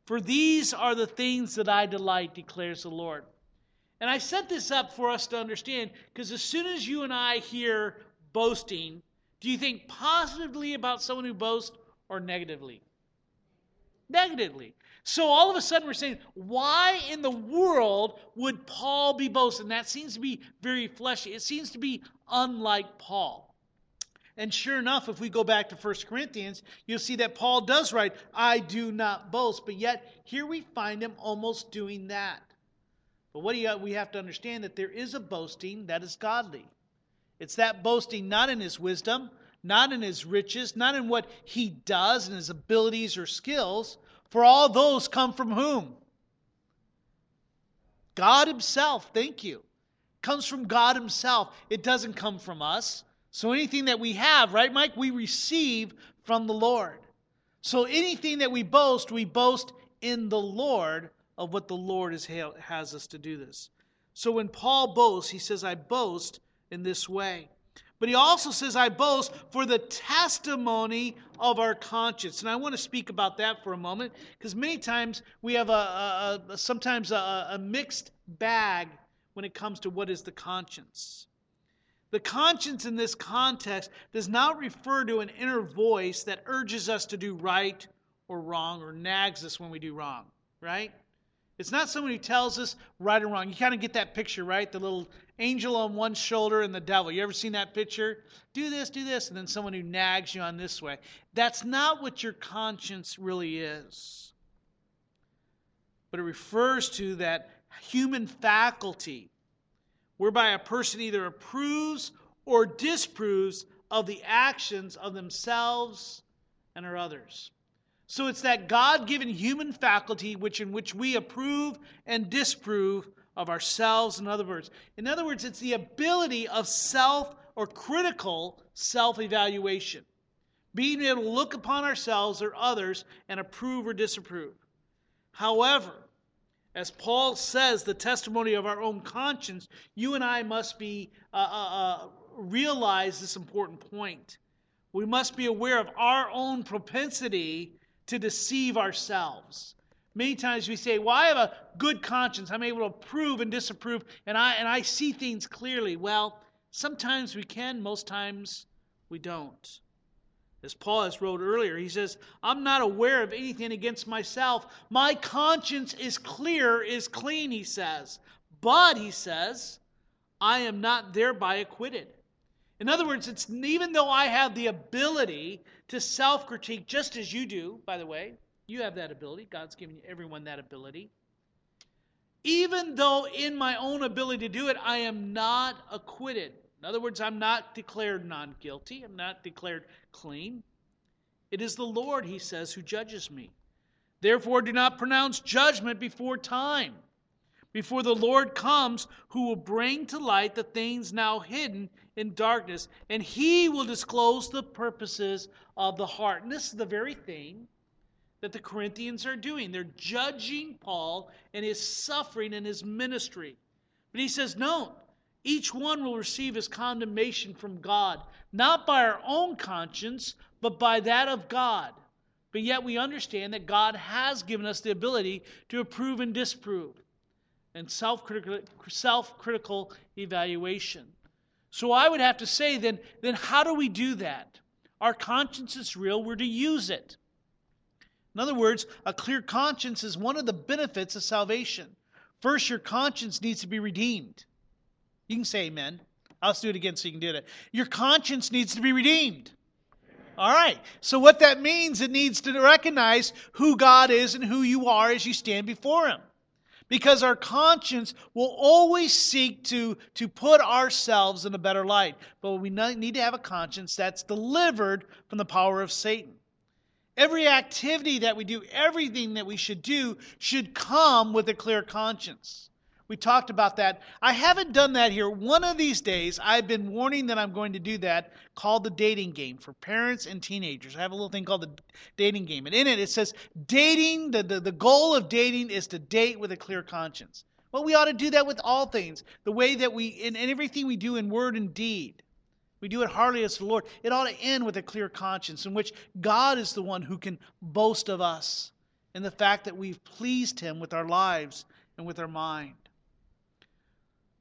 For 0.06 0.20
these 0.20 0.74
are 0.74 0.94
the 0.94 1.06
things 1.06 1.54
that 1.54 1.68
I 1.68 1.86
delight, 1.86 2.34
declares 2.34 2.82
the 2.82 2.90
Lord. 2.90 3.24
And 4.00 4.10
I 4.10 4.18
set 4.18 4.48
this 4.48 4.70
up 4.70 4.92
for 4.92 5.08
us 5.08 5.26
to 5.28 5.38
understand 5.38 5.90
because 6.12 6.30
as 6.30 6.42
soon 6.42 6.66
as 6.66 6.86
you 6.86 7.04
and 7.04 7.12
I 7.12 7.38
hear 7.38 7.96
boasting, 8.32 9.00
do 9.40 9.50
you 9.50 9.56
think 9.56 9.88
positively 9.88 10.74
about 10.74 11.02
someone 11.02 11.24
who 11.24 11.32
boasts 11.32 11.76
or 12.08 12.20
negatively? 12.20 12.82
Negatively. 14.10 14.74
So 15.04 15.26
all 15.26 15.50
of 15.50 15.56
a 15.56 15.62
sudden 15.62 15.86
we're 15.86 15.94
saying, 15.94 16.18
why 16.34 17.00
in 17.10 17.22
the 17.22 17.30
world 17.30 18.20
would 18.34 18.66
Paul 18.66 19.14
be 19.14 19.28
boasting? 19.28 19.68
That 19.68 19.88
seems 19.88 20.14
to 20.14 20.20
be 20.20 20.40
very 20.60 20.88
fleshy. 20.88 21.32
It 21.32 21.42
seems 21.42 21.70
to 21.70 21.78
be 21.78 22.02
unlike 22.30 22.98
Paul. 22.98 23.53
And 24.36 24.52
sure 24.52 24.78
enough, 24.78 25.08
if 25.08 25.20
we 25.20 25.28
go 25.28 25.44
back 25.44 25.68
to 25.68 25.76
1 25.76 25.94
Corinthians, 26.08 26.62
you'll 26.86 26.98
see 26.98 27.16
that 27.16 27.36
Paul 27.36 27.60
does 27.62 27.92
write, 27.92 28.14
I 28.34 28.58
do 28.58 28.90
not 28.90 29.30
boast. 29.30 29.64
But 29.64 29.76
yet, 29.76 30.12
here 30.24 30.44
we 30.44 30.62
find 30.74 31.02
him 31.02 31.12
almost 31.18 31.70
doing 31.70 32.08
that. 32.08 32.40
But 33.32 33.40
what 33.40 33.52
do 33.52 33.58
you, 33.58 33.76
we 33.76 33.92
have 33.92 34.10
to 34.12 34.18
understand 34.18 34.64
that 34.64 34.76
there 34.76 34.90
is 34.90 35.14
a 35.14 35.20
boasting 35.20 35.86
that 35.86 36.02
is 36.02 36.16
godly. 36.16 36.66
It's 37.38 37.56
that 37.56 37.82
boasting 37.82 38.28
not 38.28 38.48
in 38.48 38.60
his 38.60 38.78
wisdom, 38.78 39.30
not 39.62 39.92
in 39.92 40.02
his 40.02 40.24
riches, 40.24 40.76
not 40.76 40.94
in 40.94 41.08
what 41.08 41.26
he 41.44 41.70
does 41.70 42.28
and 42.28 42.36
his 42.36 42.50
abilities 42.50 43.16
or 43.16 43.26
skills, 43.26 43.98
for 44.30 44.44
all 44.44 44.68
those 44.68 45.06
come 45.06 45.32
from 45.32 45.52
whom? 45.52 45.94
God 48.14 48.48
Himself. 48.48 49.10
Thank 49.12 49.44
you. 49.44 49.62
Comes 50.22 50.46
from 50.46 50.66
God 50.66 50.96
Himself. 50.96 51.54
It 51.70 51.82
doesn't 51.82 52.14
come 52.14 52.38
from 52.38 52.62
us. 52.62 53.04
So 53.34 53.50
anything 53.50 53.86
that 53.86 53.98
we 53.98 54.12
have, 54.12 54.54
right, 54.54 54.72
Mike, 54.72 54.96
we 54.96 55.10
receive 55.10 55.92
from 56.22 56.46
the 56.46 56.54
Lord. 56.54 57.00
So 57.62 57.82
anything 57.82 58.38
that 58.38 58.52
we 58.52 58.62
boast, 58.62 59.10
we 59.10 59.24
boast 59.24 59.72
in 60.02 60.28
the 60.28 60.38
Lord 60.38 61.10
of 61.36 61.52
what 61.52 61.66
the 61.66 61.76
Lord 61.76 62.14
is, 62.14 62.24
has 62.24 62.94
us 62.94 63.08
to 63.08 63.18
do 63.18 63.36
this. 63.36 63.70
So 64.12 64.30
when 64.30 64.46
Paul 64.46 64.94
boasts, 64.94 65.32
he 65.32 65.40
says, 65.40 65.64
I 65.64 65.74
boast 65.74 66.38
in 66.70 66.84
this 66.84 67.08
way. 67.08 67.48
But 67.98 68.08
he 68.08 68.14
also 68.14 68.52
says, 68.52 68.76
I 68.76 68.88
boast 68.88 69.32
for 69.50 69.66
the 69.66 69.80
testimony 69.80 71.16
of 71.40 71.58
our 71.58 71.74
conscience. 71.74 72.38
And 72.38 72.48
I 72.48 72.54
want 72.54 72.72
to 72.74 72.78
speak 72.80 73.10
about 73.10 73.36
that 73.38 73.64
for 73.64 73.72
a 73.72 73.76
moment 73.76 74.12
because 74.38 74.54
many 74.54 74.78
times 74.78 75.22
we 75.42 75.54
have 75.54 75.70
a, 75.70 75.72
a, 75.72 76.42
a 76.50 76.56
sometimes 76.56 77.10
a, 77.10 77.48
a 77.50 77.58
mixed 77.58 78.12
bag 78.28 78.86
when 79.32 79.44
it 79.44 79.54
comes 79.54 79.80
to 79.80 79.90
what 79.90 80.08
is 80.08 80.22
the 80.22 80.30
conscience. 80.30 81.26
The 82.14 82.20
conscience 82.20 82.84
in 82.84 82.94
this 82.94 83.16
context 83.16 83.90
does 84.12 84.28
not 84.28 84.60
refer 84.60 85.04
to 85.04 85.18
an 85.18 85.30
inner 85.30 85.62
voice 85.62 86.22
that 86.22 86.44
urges 86.46 86.88
us 86.88 87.06
to 87.06 87.16
do 87.16 87.34
right 87.34 87.84
or 88.28 88.40
wrong 88.40 88.82
or 88.82 88.92
nags 88.92 89.44
us 89.44 89.58
when 89.58 89.68
we 89.68 89.80
do 89.80 89.94
wrong, 89.94 90.26
right? 90.60 90.92
It's 91.58 91.72
not 91.72 91.88
someone 91.88 92.12
who 92.12 92.18
tells 92.18 92.56
us 92.56 92.76
right 93.00 93.20
or 93.20 93.26
wrong. 93.26 93.48
You 93.48 93.56
kind 93.56 93.74
of 93.74 93.80
get 93.80 93.94
that 93.94 94.14
picture, 94.14 94.44
right? 94.44 94.70
The 94.70 94.78
little 94.78 95.08
angel 95.40 95.74
on 95.74 95.96
one 95.96 96.14
shoulder 96.14 96.62
and 96.62 96.72
the 96.72 96.78
devil. 96.78 97.10
You 97.10 97.20
ever 97.20 97.32
seen 97.32 97.50
that 97.52 97.74
picture? 97.74 98.22
Do 98.52 98.70
this, 98.70 98.90
do 98.90 99.04
this, 99.04 99.26
and 99.26 99.36
then 99.36 99.48
someone 99.48 99.72
who 99.72 99.82
nags 99.82 100.32
you 100.36 100.40
on 100.40 100.56
this 100.56 100.80
way. 100.80 100.98
That's 101.32 101.64
not 101.64 102.00
what 102.00 102.22
your 102.22 102.34
conscience 102.34 103.18
really 103.18 103.58
is. 103.58 104.32
But 106.12 106.20
it 106.20 106.22
refers 106.22 106.90
to 106.90 107.16
that 107.16 107.50
human 107.80 108.28
faculty 108.28 109.32
whereby 110.16 110.50
a 110.50 110.58
person 110.58 111.00
either 111.00 111.26
approves 111.26 112.12
or 112.44 112.66
disapproves 112.66 113.66
of 113.90 114.06
the 114.06 114.22
actions 114.24 114.96
of 114.96 115.14
themselves 115.14 116.22
and 116.74 116.84
or 116.86 116.96
others. 116.96 117.50
So 118.06 118.26
it's 118.26 118.42
that 118.42 118.68
God 118.68 119.06
given 119.06 119.28
human 119.28 119.72
faculty 119.72 120.36
which 120.36 120.60
in 120.60 120.72
which 120.72 120.94
we 120.94 121.16
approve 121.16 121.78
and 122.06 122.28
disprove 122.28 123.08
of 123.36 123.48
ourselves, 123.48 124.20
in 124.20 124.28
other 124.28 124.44
words. 124.44 124.70
In 124.96 125.06
other 125.06 125.24
words, 125.24 125.44
it's 125.44 125.58
the 125.58 125.72
ability 125.72 126.46
of 126.48 126.68
self 126.68 127.34
or 127.56 127.66
critical 127.66 128.60
self 128.74 129.20
evaluation. 129.20 130.04
Being 130.74 131.02
able 131.02 131.22
to 131.22 131.28
look 131.28 131.54
upon 131.54 131.84
ourselves 131.84 132.42
or 132.42 132.54
others 132.56 133.04
and 133.28 133.40
approve 133.40 133.86
or 133.86 133.94
disapprove. 133.94 134.54
However, 135.30 135.92
as 136.74 136.90
Paul 136.90 137.36
says, 137.36 137.84
the 137.84 137.94
testimony 137.94 138.54
of 138.54 138.66
our 138.66 138.80
own 138.80 139.00
conscience, 139.00 139.68
you 139.94 140.14
and 140.14 140.24
I 140.24 140.42
must 140.42 140.78
be 140.78 141.12
uh, 141.32 141.36
uh, 141.36 141.68
uh, 141.70 142.08
realize 142.36 143.20
this 143.20 143.36
important 143.36 143.78
point. 143.90 144.38
We 144.92 145.06
must 145.06 145.36
be 145.36 145.46
aware 145.46 145.78
of 145.78 145.88
our 145.96 146.30
own 146.30 146.64
propensity 146.64 147.78
to 148.06 148.18
deceive 148.18 148.76
ourselves. 148.76 149.74
Many 150.16 150.34
times 150.34 150.68
we 150.68 150.76
say, 150.76 150.98
Well, 150.98 151.14
I 151.14 151.26
have 151.28 151.36
a 151.36 151.56
good 151.78 152.02
conscience. 152.02 152.50
I'm 152.50 152.62
able 152.62 152.80
to 152.80 152.84
approve 152.86 153.40
and 153.40 153.50
disapprove, 153.50 154.04
and 154.26 154.36
I, 154.36 154.54
and 154.54 154.68
I 154.68 154.82
see 154.82 155.12
things 155.12 155.46
clearly. 155.46 155.96
Well, 155.96 156.40
sometimes 156.70 157.34
we 157.34 157.44
can, 157.44 157.82
most 157.82 158.06
times 158.06 158.66
we 159.08 159.18
don't. 159.18 159.80
As 160.64 160.74
Paulus 160.74 161.20
wrote 161.20 161.40
earlier, 161.40 161.76
he 161.76 161.90
says, 161.90 162.16
I'm 162.42 162.64
not 162.64 162.80
aware 162.80 163.22
of 163.22 163.32
anything 163.32 163.70
against 163.70 164.06
myself. 164.06 164.66
My 164.88 165.14
conscience 165.14 165.92
is 165.94 166.16
clear, 166.16 166.82
is 166.82 167.06
clean, 167.06 167.50
he 167.50 167.64
says. 167.64 168.18
But, 168.62 168.96
he 168.96 169.10
says, 169.10 169.78
I 170.40 170.60
am 170.60 170.80
not 170.80 171.12
thereby 171.12 171.56
acquitted. 171.56 172.08
In 172.80 172.88
other 172.88 173.06
words, 173.06 173.28
it's 173.28 173.48
even 173.50 173.92
though 173.92 174.08
I 174.08 174.26
have 174.26 174.54
the 174.54 174.68
ability 174.68 175.60
to 175.88 176.00
self 176.00 176.46
critique, 176.46 176.86
just 176.86 177.16
as 177.16 177.32
you 177.32 177.46
do, 177.46 177.80
by 177.84 177.98
the 177.98 178.06
way, 178.06 178.34
you 178.66 178.82
have 178.82 178.94
that 178.94 179.12
ability. 179.12 179.46
God's 179.50 179.74
given 179.74 179.98
everyone 180.08 180.44
that 180.44 180.58
ability. 180.58 181.10
Even 182.42 182.94
though 182.94 183.26
in 183.26 183.56
my 183.56 183.76
own 183.76 184.02
ability 184.02 184.48
to 184.48 184.52
do 184.52 184.68
it, 184.68 184.76
I 184.82 184.98
am 184.98 185.32
not 185.32 185.76
acquitted. 185.90 186.52
In 186.84 186.88
other 186.88 187.00
words, 187.00 187.18
I'm 187.18 187.38
not 187.38 187.74
declared 187.74 188.28
non 188.28 188.54
guilty. 188.60 189.04
I'm 189.04 189.16
not 189.16 189.42
declared 189.42 189.86
clean. 190.12 190.62
It 191.50 191.62
is 191.62 191.76
the 191.76 191.82
Lord, 191.82 192.26
he 192.26 192.38
says, 192.38 192.74
who 192.74 192.82
judges 192.82 193.30
me. 193.30 193.48
Therefore, 194.20 194.60
do 194.60 194.70
not 194.70 194.98
pronounce 194.98 195.40
judgment 195.40 195.98
before 195.98 196.36
time. 196.36 196.94
before 197.72 198.02
the 198.02 198.14
Lord 198.14 198.54
comes, 198.54 199.06
who 199.28 199.46
will 199.48 199.56
bring 199.56 200.04
to 200.08 200.18
light 200.18 200.54
the 200.54 200.62
things 200.62 201.10
now 201.10 201.38
hidden 201.38 201.88
in 202.16 202.34
darkness, 202.34 202.88
and 203.08 203.22
he 203.22 203.70
will 203.70 203.86
disclose 203.86 204.50
the 204.50 204.62
purposes 204.62 205.48
of 205.78 205.96
the 205.96 206.06
heart. 206.06 206.42
And 206.42 206.52
this 206.52 206.66
is 206.66 206.72
the 206.72 206.84
very 206.84 207.14
thing 207.14 207.66
that 208.42 208.52
the 208.52 208.58
Corinthians 208.58 209.24
are 209.24 209.36
doing. 209.36 209.72
They're 209.72 209.84
judging 209.96 210.74
Paul 210.74 211.30
and 211.54 211.64
his 211.64 211.80
suffering 211.80 212.52
and 212.52 212.66
his 212.66 212.84
ministry. 212.84 213.56
But 214.12 214.20
he 214.20 214.28
says, 214.28 214.54
no, 214.54 214.96
each 215.44 215.72
one 215.72 216.04
will 216.04 216.16
receive 216.16 216.54
his 216.54 216.68
condemnation 216.68 217.54
from 217.54 217.80
God, 217.80 218.20
not 218.52 218.86
by 218.86 219.04
our 219.04 219.20
own 219.26 219.56
conscience, 219.56 220.34
but 220.60 220.78
by 220.78 221.00
that 221.00 221.28
of 221.28 221.48
God. 221.48 221.92
But 222.50 222.62
yet 222.62 222.82
we 222.82 222.98
understand 222.98 223.52
that 223.52 223.66
God 223.66 223.96
has 223.96 224.42
given 224.42 224.64
us 224.64 224.80
the 224.80 224.90
ability 224.90 225.42
to 225.68 225.80
approve 225.80 226.20
and 226.20 226.32
disprove 226.32 226.94
and 227.74 227.90
self-critical 227.90 229.92
evaluation. 230.16 231.04
So 231.70 231.92
I 231.92 232.08
would 232.08 232.20
have 232.20 232.38
to 232.38 232.46
say 232.46 232.78
then, 232.78 232.98
then 233.20 233.34
how 233.34 233.64
do 233.64 233.74
we 233.74 233.88
do 233.88 234.14
that? 234.16 234.60
Our 235.00 235.12
conscience 235.12 235.76
is 235.76 235.96
real, 235.96 236.22
we're 236.22 236.36
to 236.36 236.44
use 236.44 236.88
it. 236.88 237.16
In 238.34 238.40
other 238.40 238.54
words, 238.54 238.86
a 239.04 239.12
clear 239.12 239.42
conscience 239.42 240.04
is 240.04 240.16
one 240.16 240.36
of 240.36 240.46
the 240.46 240.52
benefits 240.52 241.16
of 241.16 241.24
salvation. 241.24 241.88
First, 242.40 242.70
your 242.70 242.78
conscience 242.78 243.42
needs 243.42 243.62
to 243.62 243.66
be 243.66 243.80
redeemed. 243.80 244.44
You 245.28 245.36
can 245.36 245.44
say 245.44 245.66
amen. 245.66 246.00
I'll 246.42 246.52
do 246.52 246.68
it 246.68 246.76
again 246.76 246.96
so 246.96 247.08
you 247.08 247.12
can 247.12 247.20
do 247.20 247.30
it. 247.30 247.46
Your 247.72 247.86
conscience 247.86 248.52
needs 248.52 248.74
to 248.74 248.82
be 248.82 248.92
redeemed. 248.92 249.50
All 250.36 250.52
right. 250.52 250.78
So, 251.00 251.18
what 251.18 251.38
that 251.40 251.62
means, 251.62 252.00
it 252.00 252.10
needs 252.10 252.42
to 252.42 252.60
recognize 252.60 253.32
who 253.52 253.76
God 253.76 254.10
is 254.10 254.34
and 254.34 254.44
who 254.44 254.62
you 254.62 254.88
are 254.88 255.10
as 255.10 255.24
you 255.24 255.32
stand 255.32 255.66
before 255.66 256.08
Him 256.08 256.20
because 256.88 257.22
our 257.22 257.36
conscience 257.36 258.14
will 258.34 258.54
always 258.58 259.12
seek 259.12 259.64
to, 259.64 259.96
to 260.14 260.28
put 260.28 260.60
ourselves 260.60 261.46
in 261.46 261.54
a 261.54 261.58
better 261.58 261.84
light. 261.84 262.16
But 262.40 262.54
we 262.54 262.70
need 262.70 263.14
to 263.14 263.22
have 263.22 263.34
a 263.34 263.38
conscience 263.38 263.96
that's 263.96 264.22
delivered 264.22 265.06
from 265.28 265.38
the 265.38 265.44
power 265.44 265.82
of 265.82 265.90
Satan. 265.90 266.34
Every 267.16 267.46
activity 267.46 268.20
that 268.20 268.36
we 268.36 268.44
do, 268.44 268.62
everything 268.72 269.34
that 269.34 269.46
we 269.46 269.56
should 269.56 269.82
do, 269.82 270.18
should 270.38 270.74
come 270.74 271.32
with 271.32 271.48
a 271.48 271.54
clear 271.54 271.82
conscience. 271.82 272.70
We 273.06 273.16
talked 273.16 273.50
about 273.50 273.76
that. 273.76 274.00
I 274.22 274.32
haven't 274.32 274.72
done 274.72 274.94
that 274.94 275.12
here. 275.12 275.28
One 275.28 275.62
of 275.62 275.76
these 275.76 276.00
days, 276.00 276.40
I've 276.42 276.66
been 276.66 276.90
warning 276.90 277.26
that 277.26 277.38
I'm 277.38 277.52
going 277.52 277.74
to 277.74 277.78
do 277.78 277.98
that 277.98 278.32
called 278.54 278.82
the 278.82 278.90
dating 278.90 279.32
game 279.32 279.58
for 279.58 279.74
parents 279.74 280.24
and 280.24 280.42
teenagers. 280.42 280.96
I 280.96 281.00
have 281.00 281.12
a 281.12 281.14
little 281.14 281.28
thing 281.28 281.44
called 281.44 281.62
the 281.62 281.82
dating 282.16 282.46
game. 282.46 282.64
And 282.64 282.74
in 282.74 282.86
it, 282.86 282.98
it 282.98 283.10
says 283.10 283.34
dating, 283.66 284.30
the, 284.30 284.42
the, 284.42 284.60
the 284.60 284.72
goal 284.72 285.14
of 285.14 285.28
dating 285.28 285.70
is 285.70 285.88
to 285.88 285.98
date 285.98 286.40
with 286.40 286.50
a 286.50 286.56
clear 286.56 286.82
conscience. 286.82 287.44
Well, 287.72 287.84
we 287.84 287.94
ought 287.94 288.06
to 288.06 288.14
do 288.14 288.30
that 288.30 288.46
with 288.46 288.60
all 288.64 288.86
things. 288.86 289.22
The 289.44 289.52
way 289.52 289.74
that 289.74 289.92
we, 289.92 290.06
in, 290.06 290.34
in 290.34 290.48
everything 290.48 290.86
we 290.86 290.96
do 290.96 291.16
in 291.16 291.28
word 291.28 291.56
and 291.56 291.74
deed, 291.74 292.22
we 292.80 292.88
do 292.88 293.02
it 293.02 293.10
heartily 293.10 293.44
as 293.44 293.58
the 293.58 293.66
Lord. 293.66 293.84
It 294.02 294.12
ought 294.12 294.28
to 294.28 294.40
end 294.40 294.64
with 294.64 294.76
a 294.78 294.82
clear 294.82 295.10
conscience 295.10 295.66
in 295.66 295.74
which 295.74 295.92
God 296.20 296.56
is 296.56 296.72
the 296.72 296.82
one 296.82 297.02
who 297.02 297.18
can 297.18 297.38
boast 297.60 298.08
of 298.08 298.22
us 298.22 298.72
in 299.14 299.22
the 299.22 299.30
fact 299.30 299.64
that 299.64 299.76
we've 299.76 300.02
pleased 300.04 300.60
Him 300.60 300.80
with 300.80 300.94
our 300.94 301.06
lives 301.06 301.64
and 301.98 302.06
with 302.06 302.18
our 302.18 302.28
mind. 302.28 302.74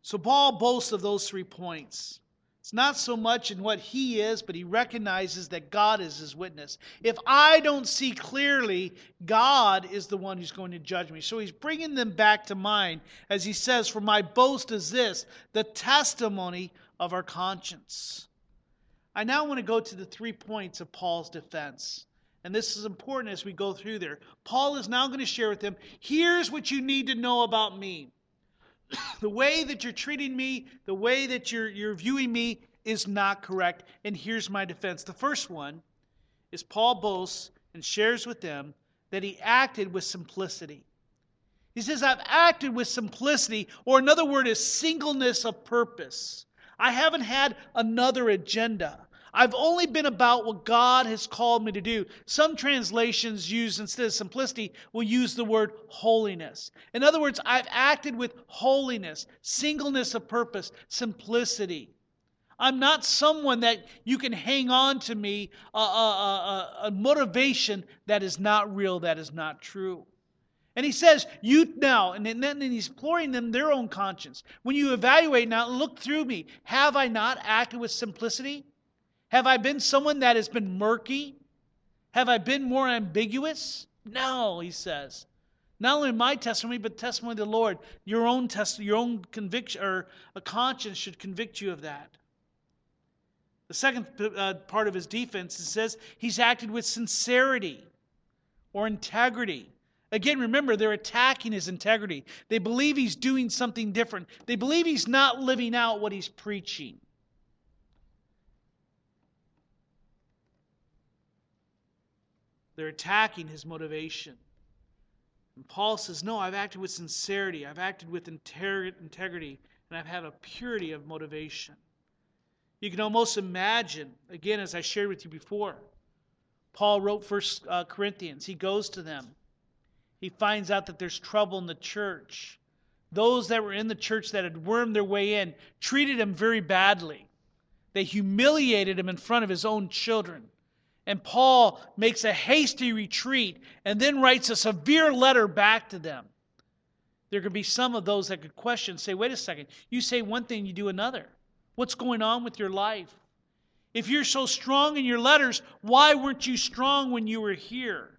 So 0.03 0.17
Paul 0.17 0.53
boasts 0.59 0.91
of 0.91 1.01
those 1.01 1.27
three 1.27 1.45
points. 1.45 2.19
It's 2.59 2.73
not 2.73 2.95
so 2.95 3.17
much 3.17 3.51
in 3.51 3.61
what 3.61 3.79
he 3.79 4.21
is, 4.21 4.41
but 4.41 4.55
he 4.55 4.63
recognizes 4.63 5.49
that 5.49 5.69
God 5.69 5.99
is 5.99 6.17
his 6.17 6.33
witness. 6.33 6.77
If 7.01 7.17
I 7.25 7.59
don't 7.61 7.87
see 7.87 8.11
clearly, 8.11 8.93
God 9.25 9.91
is 9.91 10.07
the 10.07 10.17
one 10.17 10.37
who's 10.37 10.51
going 10.51 10.71
to 10.71 10.79
judge 10.79 11.11
me. 11.11 11.19
So 11.19 11.39
he's 11.39 11.51
bringing 11.51 11.95
them 11.95 12.11
back 12.11 12.45
to 12.45 12.55
mind 12.55 13.01
as 13.29 13.43
he 13.43 13.51
says, 13.51 13.89
For 13.89 13.99
my 13.99 14.21
boast 14.21 14.71
is 14.71 14.91
this, 14.91 15.25
the 15.51 15.65
testimony 15.65 16.71
of 17.01 17.11
our 17.11 17.23
conscience. 17.23 18.27
I 19.15 19.25
now 19.25 19.45
want 19.45 19.57
to 19.57 19.63
go 19.63 19.81
to 19.81 19.95
the 19.95 20.05
three 20.05 20.33
points 20.33 20.79
of 20.79 20.91
Paul's 20.91 21.29
defense. 21.29 22.05
And 22.45 22.55
this 22.55 22.77
is 22.77 22.85
important 22.85 23.33
as 23.33 23.43
we 23.43 23.51
go 23.51 23.73
through 23.73 23.99
there. 23.99 24.19
Paul 24.45 24.77
is 24.77 24.87
now 24.87 25.07
going 25.07 25.19
to 25.19 25.25
share 25.25 25.49
with 25.49 25.59
them 25.59 25.75
here's 25.99 26.49
what 26.49 26.71
you 26.71 26.81
need 26.81 27.07
to 27.07 27.15
know 27.15 27.43
about 27.43 27.77
me. 27.77 28.12
the 29.21 29.29
way 29.29 29.63
that 29.63 29.83
you're 29.83 29.93
treating 29.93 30.35
me, 30.35 30.67
the 30.85 30.93
way 30.93 31.27
that 31.27 31.51
you're, 31.51 31.69
you're 31.69 31.95
viewing 31.95 32.31
me 32.31 32.61
is 32.85 33.07
not 33.07 33.41
correct. 33.41 33.83
And 34.03 34.15
here's 34.15 34.49
my 34.49 34.65
defense. 34.65 35.03
The 35.03 35.13
first 35.13 35.49
one 35.49 35.81
is 36.51 36.63
Paul 36.63 36.95
boasts 36.95 37.51
and 37.73 37.83
shares 37.83 38.25
with 38.27 38.41
them 38.41 38.73
that 39.11 39.23
he 39.23 39.39
acted 39.41 39.93
with 39.93 40.03
simplicity. 40.03 40.83
He 41.75 41.81
says, 41.81 42.03
I've 42.03 42.21
acted 42.25 42.75
with 42.75 42.87
simplicity, 42.87 43.67
or 43.85 43.97
another 43.97 44.25
word 44.25 44.47
is 44.47 44.63
singleness 44.63 45.43
of 45.43 45.65
purpose. 45.65 46.45
I 46.77 46.91
haven't 46.91 47.21
had 47.21 47.55
another 47.73 48.29
agenda. 48.29 49.02
I've 49.33 49.55
only 49.55 49.87
been 49.87 50.05
about 50.05 50.45
what 50.45 50.63
God 50.63 51.07
has 51.07 51.25
called 51.25 51.65
me 51.65 51.71
to 51.71 51.81
do. 51.81 52.05
Some 52.27 52.55
translations 52.55 53.51
use, 53.51 53.79
instead 53.79 54.05
of 54.05 54.13
simplicity, 54.13 54.73
will 54.91 55.03
use 55.03 55.33
the 55.33 55.43
word 55.43 55.71
holiness. 55.87 56.69
In 56.93 57.01
other 57.01 57.19
words, 57.19 57.39
I've 57.43 57.67
acted 57.69 58.15
with 58.15 58.35
holiness, 58.45 59.25
singleness 59.41 60.13
of 60.13 60.27
purpose, 60.27 60.71
simplicity. 60.87 61.89
I'm 62.59 62.77
not 62.79 63.03
someone 63.03 63.61
that 63.61 63.85
you 64.03 64.19
can 64.19 64.31
hang 64.31 64.69
on 64.69 64.99
to 65.01 65.15
me, 65.15 65.49
a, 65.73 65.79
a, 65.79 65.81
a, 65.81 66.87
a 66.87 66.91
motivation 66.91 67.83
that 68.05 68.21
is 68.21 68.39
not 68.39 68.75
real, 68.75 68.99
that 68.99 69.17
is 69.17 69.33
not 69.33 69.61
true. 69.61 70.05
And 70.75 70.85
he 70.85 70.91
says, 70.91 71.25
You 71.41 71.73
now, 71.77 72.13
and 72.13 72.25
then 72.25 72.43
and 72.43 72.61
he's 72.61 72.87
imploring 72.87 73.31
them 73.31 73.51
their 73.51 73.71
own 73.71 73.89
conscience. 73.89 74.43
When 74.61 74.75
you 74.75 74.93
evaluate 74.93 75.47
now, 75.49 75.67
look 75.67 75.99
through 75.99 76.25
me. 76.25 76.47
Have 76.63 76.95
I 76.95 77.07
not 77.07 77.39
acted 77.41 77.79
with 77.79 77.91
simplicity? 77.91 78.65
Have 79.33 79.47
I 79.47 79.57
been 79.57 79.79
someone 79.79 80.19
that 80.19 80.35
has 80.35 80.47
been 80.47 80.77
murky? 80.77 81.35
Have 82.11 82.29
I 82.29 82.37
been 82.37 82.61
more 82.61 82.87
ambiguous? 82.87 83.87
No, 84.05 84.59
he 84.59 84.69
says. 84.69 85.25
Not 85.79 85.97
only 85.97 86.11
my 86.11 86.35
testimony, 86.35 86.77
but 86.77 86.99
testimony 86.99 87.31
of 87.31 87.37
the 87.37 87.45
Lord. 87.47 87.79
Your 88.05 88.27
own 88.27 88.47
test, 88.47 88.77
your 88.77 88.95
own 88.95 89.25
conviction 89.31 89.83
or 89.83 90.07
a 90.35 90.41
conscience 90.41 90.99
should 90.99 91.17
convict 91.17 91.61
you 91.61 91.71
of 91.71 91.81
that. 91.81 92.11
The 93.69 93.73
second 93.73 94.05
uh, 94.19 94.53
part 94.67 94.87
of 94.87 94.93
his 94.93 95.07
defense 95.07 95.59
it 95.59 95.65
says 95.65 95.97
he's 96.19 96.37
acted 96.37 96.69
with 96.69 96.85
sincerity 96.85 97.83
or 98.71 98.85
integrity. 98.85 99.67
Again, 100.11 100.41
remember, 100.41 100.75
they're 100.75 100.91
attacking 100.91 101.53
his 101.53 101.69
integrity. 101.69 102.23
They 102.49 102.59
believe 102.59 102.97
he's 102.97 103.15
doing 103.15 103.49
something 103.49 103.93
different. 103.93 104.27
They 104.45 104.57
believe 104.57 104.85
he's 104.85 105.07
not 105.07 105.39
living 105.39 105.73
out 105.73 106.01
what 106.01 106.11
he's 106.11 106.29
preaching. 106.29 106.99
They're 112.75 112.87
attacking 112.87 113.47
his 113.47 113.65
motivation. 113.65 114.35
And 115.55 115.67
Paul 115.67 115.97
says, 115.97 116.23
No, 116.23 116.37
I've 116.37 116.53
acted 116.53 116.81
with 116.81 116.91
sincerity, 116.91 117.65
I've 117.65 117.79
acted 117.79 118.09
with 118.09 118.27
integrity, 118.27 119.59
and 119.89 119.97
I've 119.97 120.07
had 120.07 120.25
a 120.25 120.31
purity 120.31 120.91
of 120.91 121.05
motivation. 121.05 121.75
You 122.79 122.89
can 122.89 122.99
almost 122.99 123.37
imagine, 123.37 124.11
again, 124.29 124.59
as 124.59 124.75
I 124.75 124.81
shared 124.81 125.07
with 125.07 125.23
you 125.23 125.31
before, 125.31 125.75
Paul 126.73 126.99
wrote 126.99 127.23
First 127.23 127.65
uh, 127.67 127.85
Corinthians. 127.85 128.45
He 128.45 128.55
goes 128.55 128.89
to 128.89 129.03
them. 129.03 129.35
He 130.19 130.29
finds 130.29 130.71
out 130.71 130.87
that 130.87 130.97
there's 130.97 131.19
trouble 131.19 131.59
in 131.59 131.67
the 131.67 131.75
church. 131.75 132.59
Those 133.11 133.47
that 133.49 133.63
were 133.63 133.73
in 133.73 133.87
the 133.87 133.95
church 133.95 134.31
that 134.31 134.43
had 134.43 134.65
wormed 134.65 134.95
their 134.95 135.03
way 135.03 135.35
in 135.35 135.53
treated 135.79 136.19
him 136.19 136.33
very 136.33 136.61
badly. 136.61 137.27
They 137.93 138.03
humiliated 138.03 138.97
him 138.97 139.07
in 139.07 139.17
front 139.17 139.43
of 139.43 139.49
his 139.49 139.65
own 139.65 139.89
children. 139.89 140.49
And 141.05 141.23
Paul 141.23 141.81
makes 141.97 142.23
a 142.23 142.31
hasty 142.31 142.93
retreat 142.93 143.61
and 143.83 143.99
then 143.99 144.21
writes 144.21 144.49
a 144.49 144.55
severe 144.55 145.11
letter 145.11 145.47
back 145.47 145.89
to 145.89 145.99
them. 145.99 146.25
There 147.29 147.41
could 147.41 147.53
be 147.53 147.63
some 147.63 147.95
of 147.95 148.05
those 148.05 148.27
that 148.27 148.41
could 148.41 148.55
question, 148.55 148.97
say, 148.97 149.13
wait 149.13 149.31
a 149.31 149.37
second, 149.37 149.67
you 149.89 150.01
say 150.01 150.21
one 150.21 150.45
thing, 150.45 150.65
you 150.65 150.73
do 150.73 150.87
another. 150.87 151.27
What's 151.75 151.95
going 151.95 152.21
on 152.21 152.43
with 152.43 152.59
your 152.59 152.69
life? 152.69 153.13
If 153.93 154.07
you're 154.07 154.23
so 154.23 154.45
strong 154.45 154.97
in 154.97 155.05
your 155.05 155.19
letters, 155.19 155.61
why 155.81 156.15
weren't 156.15 156.47
you 156.47 156.57
strong 156.57 157.11
when 157.11 157.27
you 157.27 157.41
were 157.41 157.53
here? 157.53 158.09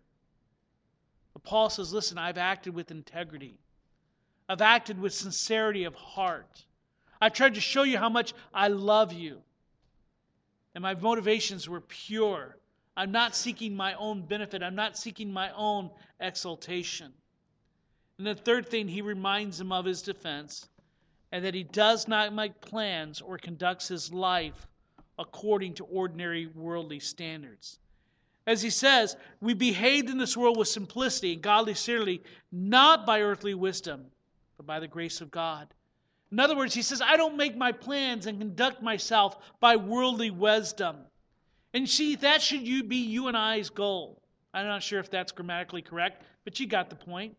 But 1.32 1.44
Paul 1.44 1.70
says, 1.70 1.92
listen, 1.92 2.18
I've 2.18 2.38
acted 2.38 2.74
with 2.74 2.90
integrity. 2.90 3.58
I've 4.48 4.60
acted 4.60 5.00
with 5.00 5.14
sincerity 5.14 5.84
of 5.84 5.94
heart. 5.94 6.64
I've 7.20 7.32
tried 7.32 7.54
to 7.54 7.60
show 7.60 7.82
you 7.82 7.98
how 7.98 8.08
much 8.08 8.34
I 8.52 8.68
love 8.68 9.12
you. 9.12 9.40
And 10.74 10.82
my 10.82 10.94
motivations 10.94 11.68
were 11.68 11.80
pure. 11.80 12.56
I'm 12.96 13.12
not 13.12 13.34
seeking 13.34 13.74
my 13.74 13.94
own 13.94 14.22
benefit. 14.22 14.62
I'm 14.62 14.74
not 14.74 14.96
seeking 14.96 15.32
my 15.32 15.50
own 15.56 15.90
exaltation. 16.20 17.12
And 18.18 18.26
the 18.26 18.34
third 18.34 18.68
thing 18.68 18.86
he 18.86 19.02
reminds 19.02 19.60
him 19.60 19.72
of 19.72 19.84
his 19.84 20.02
defense, 20.02 20.68
and 21.32 21.44
that 21.44 21.54
he 21.54 21.64
does 21.64 22.06
not 22.06 22.32
make 22.32 22.60
plans 22.60 23.20
or 23.20 23.38
conducts 23.38 23.88
his 23.88 24.12
life 24.12 24.68
according 25.18 25.74
to 25.74 25.84
ordinary 25.84 26.46
worldly 26.46 27.00
standards. 27.00 27.80
As 28.46 28.62
he 28.62 28.70
says, 28.70 29.16
we 29.40 29.54
behaved 29.54 30.10
in 30.10 30.18
this 30.18 30.36
world 30.36 30.56
with 30.56 30.68
simplicity 30.68 31.32
and 31.32 31.42
godly 31.42 31.74
sincerity, 31.74 32.22
not 32.52 33.06
by 33.06 33.22
earthly 33.22 33.54
wisdom, 33.54 34.06
but 34.56 34.66
by 34.66 34.80
the 34.80 34.88
grace 34.88 35.20
of 35.20 35.30
God. 35.30 35.66
In 36.30 36.40
other 36.40 36.56
words, 36.56 36.74
he 36.74 36.82
says, 36.82 37.00
I 37.00 37.16
don't 37.16 37.36
make 37.36 37.56
my 37.56 37.72
plans 37.72 38.26
and 38.26 38.38
conduct 38.38 38.82
myself 38.82 39.38
by 39.60 39.76
worldly 39.76 40.30
wisdom. 40.30 40.96
And 41.74 41.88
see, 41.88 42.14
that 42.16 42.40
should 42.40 42.88
be 42.88 42.96
you 42.96 43.26
and 43.28 43.36
I's 43.36 43.68
goal. 43.68 44.22
I'm 44.54 44.66
not 44.66 44.82
sure 44.82 45.00
if 45.00 45.10
that's 45.10 45.32
grammatically 45.32 45.82
correct, 45.82 46.22
but 46.44 46.60
you 46.60 46.66
got 46.66 46.88
the 46.88 46.96
point. 46.96 47.36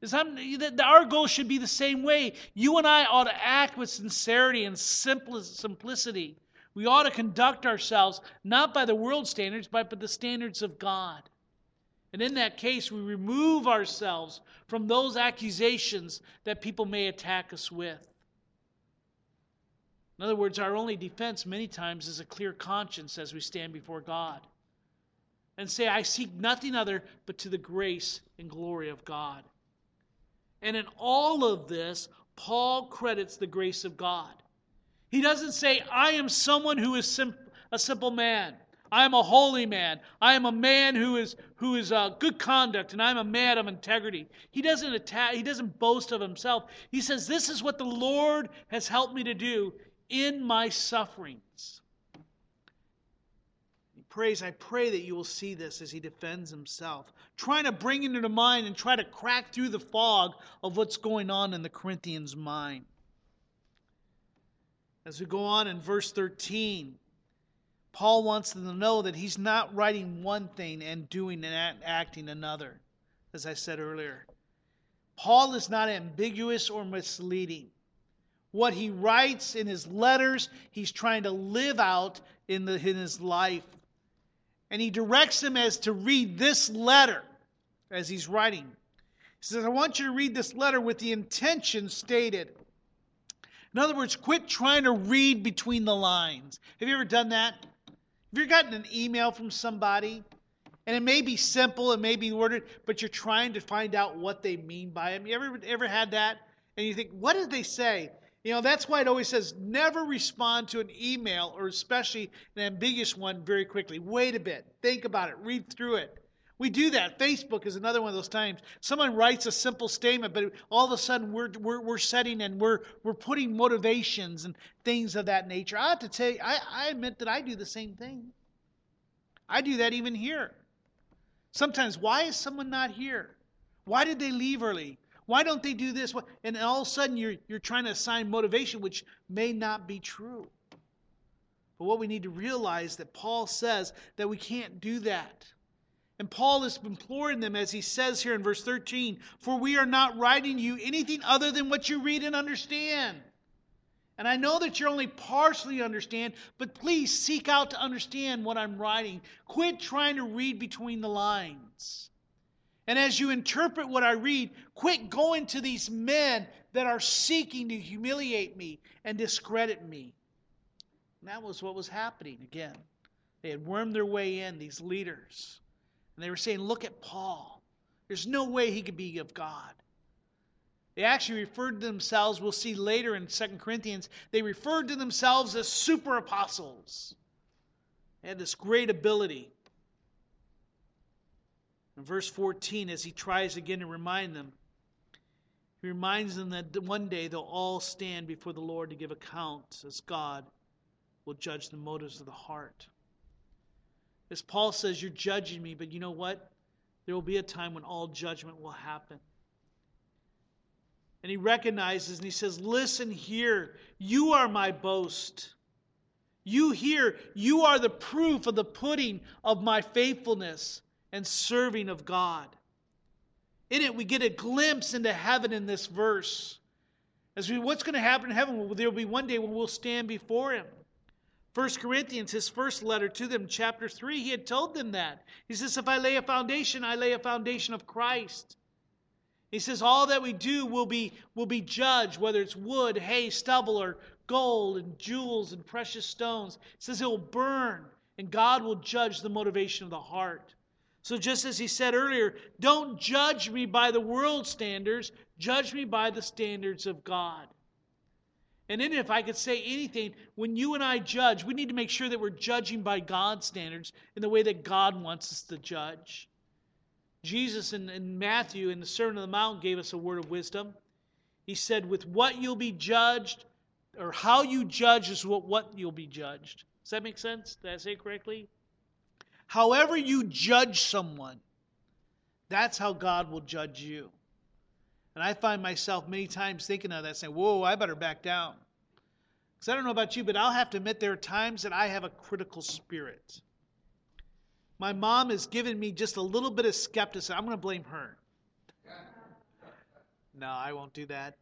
Is 0.00 0.14
Our 0.14 1.04
goal 1.04 1.26
should 1.26 1.48
be 1.48 1.58
the 1.58 1.66
same 1.66 2.04
way. 2.04 2.34
You 2.54 2.78
and 2.78 2.86
I 2.86 3.04
ought 3.04 3.24
to 3.24 3.44
act 3.44 3.76
with 3.76 3.90
sincerity 3.90 4.64
and 4.64 4.78
simplicity. 4.78 6.36
We 6.74 6.86
ought 6.86 7.02
to 7.02 7.10
conduct 7.10 7.66
ourselves 7.66 8.20
not 8.44 8.72
by 8.72 8.84
the 8.84 8.94
world 8.94 9.26
standards, 9.26 9.66
but 9.66 9.90
by 9.90 9.96
the 9.96 10.06
standards 10.06 10.62
of 10.62 10.78
God. 10.78 11.28
And 12.12 12.22
in 12.22 12.34
that 12.34 12.56
case, 12.58 12.92
we 12.92 13.00
remove 13.00 13.66
ourselves 13.66 14.40
from 14.68 14.86
those 14.86 15.16
accusations 15.16 16.20
that 16.44 16.62
people 16.62 16.86
may 16.86 17.08
attack 17.08 17.52
us 17.52 17.72
with. 17.72 18.06
In 20.18 20.24
other 20.24 20.34
words, 20.34 20.58
our 20.58 20.74
only 20.74 20.96
defense 20.96 21.46
many 21.46 21.68
times 21.68 22.08
is 22.08 22.18
a 22.18 22.24
clear 22.24 22.52
conscience 22.52 23.18
as 23.18 23.32
we 23.32 23.40
stand 23.40 23.72
before 23.72 24.00
God 24.00 24.40
and 25.56 25.70
say, 25.70 25.86
I 25.86 26.02
seek 26.02 26.32
nothing 26.34 26.74
other 26.74 27.04
but 27.26 27.38
to 27.38 27.48
the 27.48 27.58
grace 27.58 28.20
and 28.38 28.50
glory 28.50 28.88
of 28.88 29.04
God. 29.04 29.44
And 30.60 30.76
in 30.76 30.86
all 30.96 31.44
of 31.44 31.68
this, 31.68 32.08
Paul 32.34 32.86
credits 32.86 33.36
the 33.36 33.46
grace 33.46 33.84
of 33.84 33.96
God. 33.96 34.32
He 35.08 35.20
doesn't 35.20 35.52
say, 35.52 35.82
I 35.90 36.12
am 36.12 36.28
someone 36.28 36.78
who 36.78 36.96
is 36.96 37.06
sim- 37.06 37.34
a 37.70 37.78
simple 37.78 38.10
man. 38.10 38.54
I 38.90 39.04
am 39.04 39.14
a 39.14 39.22
holy 39.22 39.66
man. 39.66 40.00
I 40.20 40.34
am 40.34 40.46
a 40.46 40.52
man 40.52 40.94
who 40.94 41.16
is 41.16 41.36
who 41.56 41.74
is 41.74 41.92
uh, 41.92 42.10
good 42.18 42.38
conduct, 42.38 42.94
and 42.94 43.02
I 43.02 43.10
am 43.10 43.18
a 43.18 43.24
man 43.24 43.58
of 43.58 43.66
integrity. 43.66 44.26
He 44.50 44.62
doesn't 44.62 44.94
attack. 44.94 45.34
He 45.34 45.42
doesn't 45.42 45.78
boast 45.78 46.10
of 46.10 46.22
himself. 46.22 46.64
He 46.90 47.02
says, 47.02 47.26
"This 47.26 47.50
is 47.50 47.62
what 47.62 47.76
the 47.76 47.84
Lord 47.84 48.48
has 48.68 48.88
helped 48.88 49.14
me 49.14 49.24
to 49.24 49.34
do 49.34 49.74
in 50.08 50.42
my 50.42 50.68
sufferings." 50.68 51.80
He 53.94 54.02
prays, 54.08 54.42
I 54.42 54.52
pray 54.52 54.90
that 54.90 55.02
you 55.02 55.14
will 55.14 55.24
see 55.24 55.54
this 55.54 55.82
as 55.82 55.90
he 55.90 56.00
defends 56.00 56.50
himself, 56.50 57.12
trying 57.36 57.64
to 57.64 57.72
bring 57.72 58.04
into 58.04 58.28
mind 58.28 58.66
and 58.66 58.76
try 58.76 58.96
to 58.96 59.04
crack 59.04 59.52
through 59.52 59.70
the 59.70 59.80
fog 59.80 60.34
of 60.62 60.76
what's 60.76 60.96
going 60.96 61.30
on 61.30 61.54
in 61.54 61.62
the 61.62 61.68
Corinthians' 61.68 62.36
mind. 62.36 62.84
As 65.04 65.20
we 65.20 65.26
go 65.26 65.44
on 65.44 65.66
in 65.66 65.80
verse 65.80 66.12
13, 66.12 66.98
Paul 67.92 68.22
wants 68.22 68.52
them 68.52 68.66
to 68.66 68.74
know 68.74 69.02
that 69.02 69.16
he's 69.16 69.38
not 69.38 69.74
writing 69.74 70.22
one 70.22 70.48
thing 70.48 70.82
and 70.82 71.08
doing 71.08 71.42
and 71.44 71.82
acting 71.82 72.28
another, 72.28 72.78
as 73.32 73.46
I 73.46 73.54
said 73.54 73.80
earlier. 73.80 74.26
Paul 75.16 75.54
is 75.54 75.68
not 75.68 75.88
ambiguous 75.88 76.70
or 76.70 76.84
misleading. 76.84 77.70
What 78.58 78.74
he 78.74 78.90
writes 78.90 79.54
in 79.54 79.68
his 79.68 79.86
letters, 79.86 80.48
he's 80.72 80.90
trying 80.90 81.22
to 81.22 81.30
live 81.30 81.78
out 81.78 82.20
in, 82.48 82.64
the, 82.64 82.74
in 82.74 82.96
his 82.96 83.20
life 83.20 83.62
and 84.68 84.82
he 84.82 84.90
directs 84.90 85.38
them 85.38 85.56
as 85.56 85.76
to 85.76 85.92
read 85.92 86.40
this 86.40 86.68
letter 86.68 87.22
as 87.92 88.08
he's 88.08 88.26
writing. 88.26 88.64
He 88.64 89.42
says, 89.42 89.64
I 89.64 89.68
want 89.68 90.00
you 90.00 90.06
to 90.06 90.12
read 90.12 90.34
this 90.34 90.54
letter 90.54 90.80
with 90.80 90.98
the 90.98 91.12
intention 91.12 91.88
stated. 91.88 92.48
In 93.74 93.78
other 93.78 93.94
words, 93.94 94.16
quit 94.16 94.48
trying 94.48 94.82
to 94.82 94.92
read 94.92 95.44
between 95.44 95.84
the 95.84 95.94
lines. 95.94 96.58
Have 96.80 96.88
you 96.88 96.96
ever 96.96 97.04
done 97.04 97.28
that? 97.28 97.54
Have 97.86 98.42
you 98.42 98.46
gotten 98.46 98.74
an 98.74 98.86
email 98.92 99.30
from 99.30 99.52
somebody? 99.52 100.24
And 100.88 100.96
it 100.96 101.02
may 101.04 101.22
be 101.22 101.36
simple, 101.36 101.92
it 101.92 102.00
may 102.00 102.16
be 102.16 102.32
worded, 102.32 102.64
but 102.86 103.02
you're 103.02 103.08
trying 103.08 103.52
to 103.52 103.60
find 103.60 103.94
out 103.94 104.16
what 104.16 104.42
they 104.42 104.56
mean 104.56 104.90
by 104.90 105.12
it. 105.12 105.24
You 105.24 105.36
ever 105.36 105.60
ever 105.64 105.86
had 105.86 106.10
that? 106.10 106.38
And 106.76 106.84
you 106.84 106.94
think, 106.94 107.10
what 107.12 107.34
did 107.34 107.52
they 107.52 107.62
say? 107.62 108.10
You 108.44 108.54
know, 108.54 108.60
that's 108.60 108.88
why 108.88 109.00
it 109.00 109.08
always 109.08 109.28
says 109.28 109.54
never 109.58 110.00
respond 110.04 110.68
to 110.68 110.80
an 110.80 110.90
email 111.00 111.54
or 111.56 111.66
especially 111.66 112.30
an 112.56 112.62
ambiguous 112.62 113.16
one 113.16 113.44
very 113.44 113.64
quickly. 113.64 113.98
Wait 113.98 114.34
a 114.34 114.40
bit, 114.40 114.64
think 114.80 115.04
about 115.04 115.28
it, 115.30 115.36
read 115.42 115.72
through 115.72 115.96
it. 115.96 116.14
We 116.58 116.70
do 116.70 116.90
that. 116.90 117.20
Facebook 117.20 117.66
is 117.66 117.76
another 117.76 118.02
one 118.02 118.08
of 118.08 118.16
those 118.16 118.28
times. 118.28 118.58
Someone 118.80 119.14
writes 119.14 119.46
a 119.46 119.52
simple 119.52 119.86
statement, 119.86 120.34
but 120.34 120.52
all 120.70 120.86
of 120.86 120.90
a 120.92 120.98
sudden 120.98 121.32
we're, 121.32 121.50
we're, 121.60 121.80
we're 121.80 121.98
setting 121.98 122.40
and 122.40 122.60
we're, 122.60 122.80
we're 123.04 123.14
putting 123.14 123.56
motivations 123.56 124.44
and 124.44 124.56
things 124.84 125.14
of 125.14 125.26
that 125.26 125.46
nature. 125.46 125.78
I 125.78 125.90
have 125.90 126.00
to 126.00 126.08
tell 126.08 126.30
you, 126.30 126.38
I, 126.42 126.58
I 126.72 126.88
admit 126.88 127.20
that 127.20 127.28
I 127.28 127.42
do 127.42 127.54
the 127.54 127.66
same 127.66 127.94
thing. 127.94 128.32
I 129.48 129.60
do 129.60 129.78
that 129.78 129.92
even 129.92 130.16
here. 130.16 130.50
Sometimes, 131.52 131.96
why 131.96 132.24
is 132.24 132.36
someone 132.36 132.70
not 132.70 132.90
here? 132.90 133.30
Why 133.84 134.04
did 134.04 134.18
they 134.18 134.32
leave 134.32 134.62
early? 134.62 134.98
Why 135.28 135.42
don't 135.42 135.62
they 135.62 135.74
do 135.74 135.92
this? 135.92 136.14
And 136.42 136.56
all 136.56 136.80
of 136.80 136.86
a 136.86 136.90
sudden 136.90 137.18
you're, 137.18 137.34
you're 137.48 137.58
trying 137.58 137.84
to 137.84 137.90
assign 137.90 138.30
motivation, 138.30 138.80
which 138.80 139.04
may 139.28 139.52
not 139.52 139.86
be 139.86 139.98
true. 139.98 140.48
But 141.78 141.84
what 141.84 141.98
we 141.98 142.06
need 142.06 142.22
to 142.22 142.30
realize 142.30 142.96
that 142.96 143.12
Paul 143.12 143.46
says 143.46 143.92
that 144.16 144.26
we 144.26 144.38
can't 144.38 144.80
do 144.80 145.00
that. 145.00 145.44
And 146.18 146.30
Paul 146.30 146.64
is 146.64 146.80
imploring 146.82 147.40
them, 147.40 147.56
as 147.56 147.70
he 147.70 147.82
says 147.82 148.22
here 148.22 148.34
in 148.34 148.42
verse 148.42 148.64
13, 148.64 149.18
for 149.38 149.58
we 149.58 149.76
are 149.76 149.84
not 149.84 150.16
writing 150.16 150.58
you 150.58 150.78
anything 150.82 151.22
other 151.22 151.52
than 151.52 151.68
what 151.68 151.90
you 151.90 152.00
read 152.00 152.24
and 152.24 152.34
understand. 152.34 153.20
And 154.16 154.26
I 154.26 154.36
know 154.36 154.58
that 154.60 154.80
you're 154.80 154.88
only 154.88 155.08
partially 155.08 155.82
understand, 155.82 156.32
but 156.56 156.74
please 156.74 157.16
seek 157.16 157.50
out 157.50 157.72
to 157.72 157.78
understand 157.78 158.46
what 158.46 158.56
I'm 158.56 158.78
writing. 158.78 159.20
Quit 159.46 159.78
trying 159.78 160.16
to 160.16 160.24
read 160.24 160.58
between 160.58 161.02
the 161.02 161.08
lines. 161.10 162.08
And 162.88 162.98
as 162.98 163.20
you 163.20 163.28
interpret 163.28 163.90
what 163.90 164.02
I 164.02 164.12
read, 164.12 164.48
quit 164.74 165.10
going 165.10 165.44
to 165.48 165.60
these 165.60 165.90
men 165.90 166.46
that 166.72 166.86
are 166.86 167.00
seeking 167.00 167.68
to 167.68 167.78
humiliate 167.78 168.56
me 168.56 168.80
and 169.04 169.18
discredit 169.18 169.86
me. 169.86 170.14
And 171.20 171.28
that 171.28 171.42
was 171.42 171.62
what 171.62 171.74
was 171.74 171.86
happening 171.86 172.38
again. 172.42 172.76
They 173.42 173.50
had 173.50 173.66
wormed 173.66 173.94
their 173.94 174.06
way 174.06 174.40
in, 174.40 174.58
these 174.58 174.80
leaders. 174.80 175.60
And 176.16 176.24
they 176.24 176.30
were 176.30 176.36
saying, 176.36 176.60
Look 176.60 176.86
at 176.86 177.02
Paul. 177.02 177.62
There's 178.06 178.26
no 178.26 178.44
way 178.44 178.70
he 178.70 178.80
could 178.80 178.96
be 178.96 179.18
of 179.18 179.34
God. 179.34 179.74
They 180.94 181.04
actually 181.04 181.40
referred 181.40 181.82
to 181.82 181.86
themselves, 181.86 182.40
we'll 182.40 182.52
see 182.52 182.74
later 182.74 183.14
in 183.14 183.26
2 183.26 183.48
Corinthians, 183.58 184.08
they 184.30 184.40
referred 184.40 184.88
to 184.88 184.96
themselves 184.96 185.54
as 185.56 185.68
super 185.68 186.16
apostles. 186.16 187.14
They 188.22 188.28
had 188.28 188.38
this 188.38 188.54
great 188.54 188.88
ability. 188.88 189.52
In 191.98 192.04
verse 192.04 192.30
14, 192.30 192.90
as 192.90 193.02
he 193.02 193.10
tries 193.10 193.56
again 193.56 193.80
to 193.80 193.86
remind 193.86 194.34
them, 194.36 194.52
he 195.82 195.88
reminds 195.88 196.36
them 196.36 196.50
that 196.50 196.80
one 196.84 197.08
day 197.08 197.26
they'll 197.26 197.40
all 197.40 197.80
stand 197.80 198.28
before 198.28 198.52
the 198.52 198.60
Lord 198.60 198.90
to 198.90 198.96
give 198.96 199.10
account 199.10 199.82
as 199.84 200.00
God 200.02 200.44
will 201.24 201.34
judge 201.34 201.70
the 201.70 201.76
motives 201.76 202.20
of 202.20 202.26
the 202.26 202.32
heart. 202.32 202.86
As 204.30 204.42
Paul 204.42 204.70
says, 204.70 205.02
You're 205.02 205.10
judging 205.10 205.60
me, 205.60 205.74
but 205.74 205.90
you 205.90 205.98
know 205.98 206.12
what? 206.12 206.52
There 207.04 207.16
will 207.16 207.22
be 207.22 207.38
a 207.38 207.42
time 207.42 207.74
when 207.74 207.82
all 207.82 208.06
judgment 208.06 208.60
will 208.60 208.70
happen. 208.70 209.18
And 211.24 211.30
he 211.30 211.36
recognizes 211.36 212.18
and 212.18 212.24
he 212.24 212.30
says, 212.30 212.60
Listen 212.60 213.10
here, 213.10 213.74
you 213.98 214.34
are 214.34 214.46
my 214.46 214.70
boast. 214.70 215.52
You 216.44 216.70
here, 216.70 217.16
you 217.34 217.62
are 217.62 217.80
the 217.80 217.90
proof 217.90 218.46
of 218.46 218.54
the 218.54 218.64
pudding 218.64 219.20
of 219.42 219.64
my 219.64 219.80
faithfulness 219.82 220.80
and 221.12 221.26
serving 221.26 221.88
of 221.88 222.04
God. 222.04 222.46
In 223.70 223.82
it, 223.82 223.94
we 223.94 224.04
get 224.04 224.22
a 224.22 224.28
glimpse 224.28 224.94
into 224.94 225.12
heaven 225.12 225.52
in 225.52 225.66
this 225.66 225.86
verse. 225.86 226.58
As 227.36 227.50
we, 227.50 227.58
what's 227.58 227.82
going 227.82 227.94
to 227.94 228.00
happen 228.00 228.30
in 228.30 228.36
heaven? 228.36 228.74
There 228.74 228.88
will 228.88 228.96
be 228.96 229.04
one 229.04 229.26
day 229.26 229.38
when 229.38 229.54
we'll 229.54 229.66
stand 229.66 230.08
before 230.08 230.52
Him. 230.52 230.66
First 231.54 231.80
Corinthians, 231.80 232.30
his 232.30 232.48
first 232.48 232.82
letter 232.82 233.08
to 233.08 233.26
them, 233.26 233.46
chapter 233.48 233.88
3, 233.88 234.22
he 234.22 234.30
had 234.30 234.46
told 234.46 234.74
them 234.74 234.92
that. 234.92 235.24
He 235.48 235.54
says, 235.54 235.76
If 235.76 235.88
I 235.88 235.98
lay 235.98 236.16
a 236.16 236.22
foundation, 236.22 236.84
I 236.84 236.94
lay 236.94 237.12
a 237.12 237.18
foundation 237.18 237.74
of 237.74 237.86
Christ. 237.86 238.56
He 239.50 239.58
says, 239.58 239.82
All 239.82 240.06
that 240.06 240.22
we 240.22 240.32
do 240.32 240.66
will 240.66 240.86
be, 240.86 241.14
will 241.34 241.46
be 241.46 241.60
judged, 241.60 242.20
whether 242.20 242.40
it's 242.40 242.54
wood, 242.54 242.98
hay, 242.98 243.30
stubble, 243.30 243.76
or 243.76 243.96
gold, 244.26 244.76
and 244.76 244.98
jewels, 244.98 245.52
and 245.52 245.66
precious 245.66 246.06
stones. 246.06 246.58
He 246.62 246.76
says 246.78 247.00
it 247.00 247.06
will 247.06 247.18
burn, 247.18 247.84
and 248.18 248.30
God 248.30 248.62
will 248.62 248.76
judge 248.76 249.20
the 249.20 249.28
motivation 249.28 249.84
of 249.84 249.90
the 249.90 250.00
heart. 250.00 250.54
So, 251.08 251.16
just 251.16 251.46
as 251.46 251.56
he 251.56 251.68
said 251.68 251.94
earlier, 251.94 252.34
don't 252.60 253.00
judge 253.00 253.48
me 253.48 253.64
by 253.64 253.92
the 253.92 253.98
world 253.98 254.46
standards, 254.46 255.10
judge 255.38 255.72
me 255.72 255.86
by 255.86 256.10
the 256.10 256.20
standards 256.20 256.86
of 256.86 257.02
God. 257.02 257.48
And 258.68 258.78
then, 258.78 258.92
if 258.92 259.10
I 259.10 259.22
could 259.22 259.38
say 259.38 259.62
anything, 259.62 260.12
when 260.34 260.54
you 260.54 260.74
and 260.74 260.84
I 260.84 260.98
judge, 260.98 261.44
we 261.44 261.54
need 261.54 261.70
to 261.70 261.74
make 261.74 261.88
sure 261.88 262.10
that 262.10 262.20
we're 262.20 262.28
judging 262.28 262.82
by 262.82 263.00
God's 263.00 263.46
standards 263.46 263.94
in 264.16 264.20
the 264.20 264.28
way 264.28 264.42
that 264.42 264.64
God 264.64 265.00
wants 265.00 265.32
us 265.32 265.42
to 265.44 265.56
judge. 265.56 266.28
Jesus 267.22 267.72
in, 267.72 267.88
in 267.88 268.18
Matthew, 268.18 268.68
in 268.68 268.78
the 268.78 268.84
Sermon 268.84 269.16
on 269.16 269.22
the 269.22 269.32
Mount, 269.32 269.62
gave 269.62 269.78
us 269.78 269.94
a 269.94 269.96
word 269.96 270.18
of 270.18 270.28
wisdom. 270.28 270.74
He 271.46 271.54
said, 271.54 271.88
With 271.88 272.04
what 272.04 272.36
you'll 272.36 272.54
be 272.54 272.72
judged, 272.72 273.46
or 273.98 274.12
how 274.12 274.42
you 274.42 274.62
judge, 274.62 275.08
is 275.08 275.24
what, 275.24 275.46
what 275.46 275.70
you'll 275.74 275.90
be 275.90 276.06
judged. 276.06 276.64
Does 276.84 276.90
that 276.90 277.02
make 277.02 277.16
sense? 277.16 277.54
Did 277.54 277.72
I 277.72 277.76
say 277.78 277.92
it 277.92 278.04
correctly? 278.04 278.50
However, 279.48 279.96
you 279.96 280.24
judge 280.24 280.82
someone, 280.82 281.40
that's 282.50 282.78
how 282.78 282.92
God 282.92 283.30
will 283.30 283.40
judge 283.40 283.80
you. 283.80 284.10
And 285.14 285.24
I 285.24 285.34
find 285.34 285.62
myself 285.62 286.06
many 286.06 286.26
times 286.26 286.66
thinking 286.66 286.92
of 286.92 287.02
that, 287.02 287.16
saying, 287.16 287.34
Whoa, 287.34 287.62
I 287.62 287.74
better 287.74 287.94
back 287.94 288.22
down. 288.22 288.54
Because 289.56 289.70
I 289.70 289.74
don't 289.74 289.84
know 289.84 289.90
about 289.90 290.14
you, 290.16 290.22
but 290.22 290.36
I'll 290.36 290.52
have 290.52 290.70
to 290.70 290.76
admit 290.76 291.00
there 291.00 291.12
are 291.12 291.16
times 291.16 291.62
that 291.62 291.72
I 291.72 291.88
have 291.88 292.04
a 292.04 292.10
critical 292.10 292.62
spirit. 292.62 293.40
My 294.78 294.92
mom 294.92 295.30
has 295.30 295.46
given 295.46 295.80
me 295.80 295.92
just 295.92 296.16
a 296.16 296.22
little 296.22 296.50
bit 296.50 296.66
of 296.66 296.74
skepticism. 296.74 297.36
I'm 297.36 297.44
going 297.44 297.56
to 297.56 297.60
blame 297.60 297.84
her. 297.84 298.16
No, 300.38 300.46
I 300.46 300.72
won't 300.74 300.92
do 300.92 301.06
that. 301.06 301.36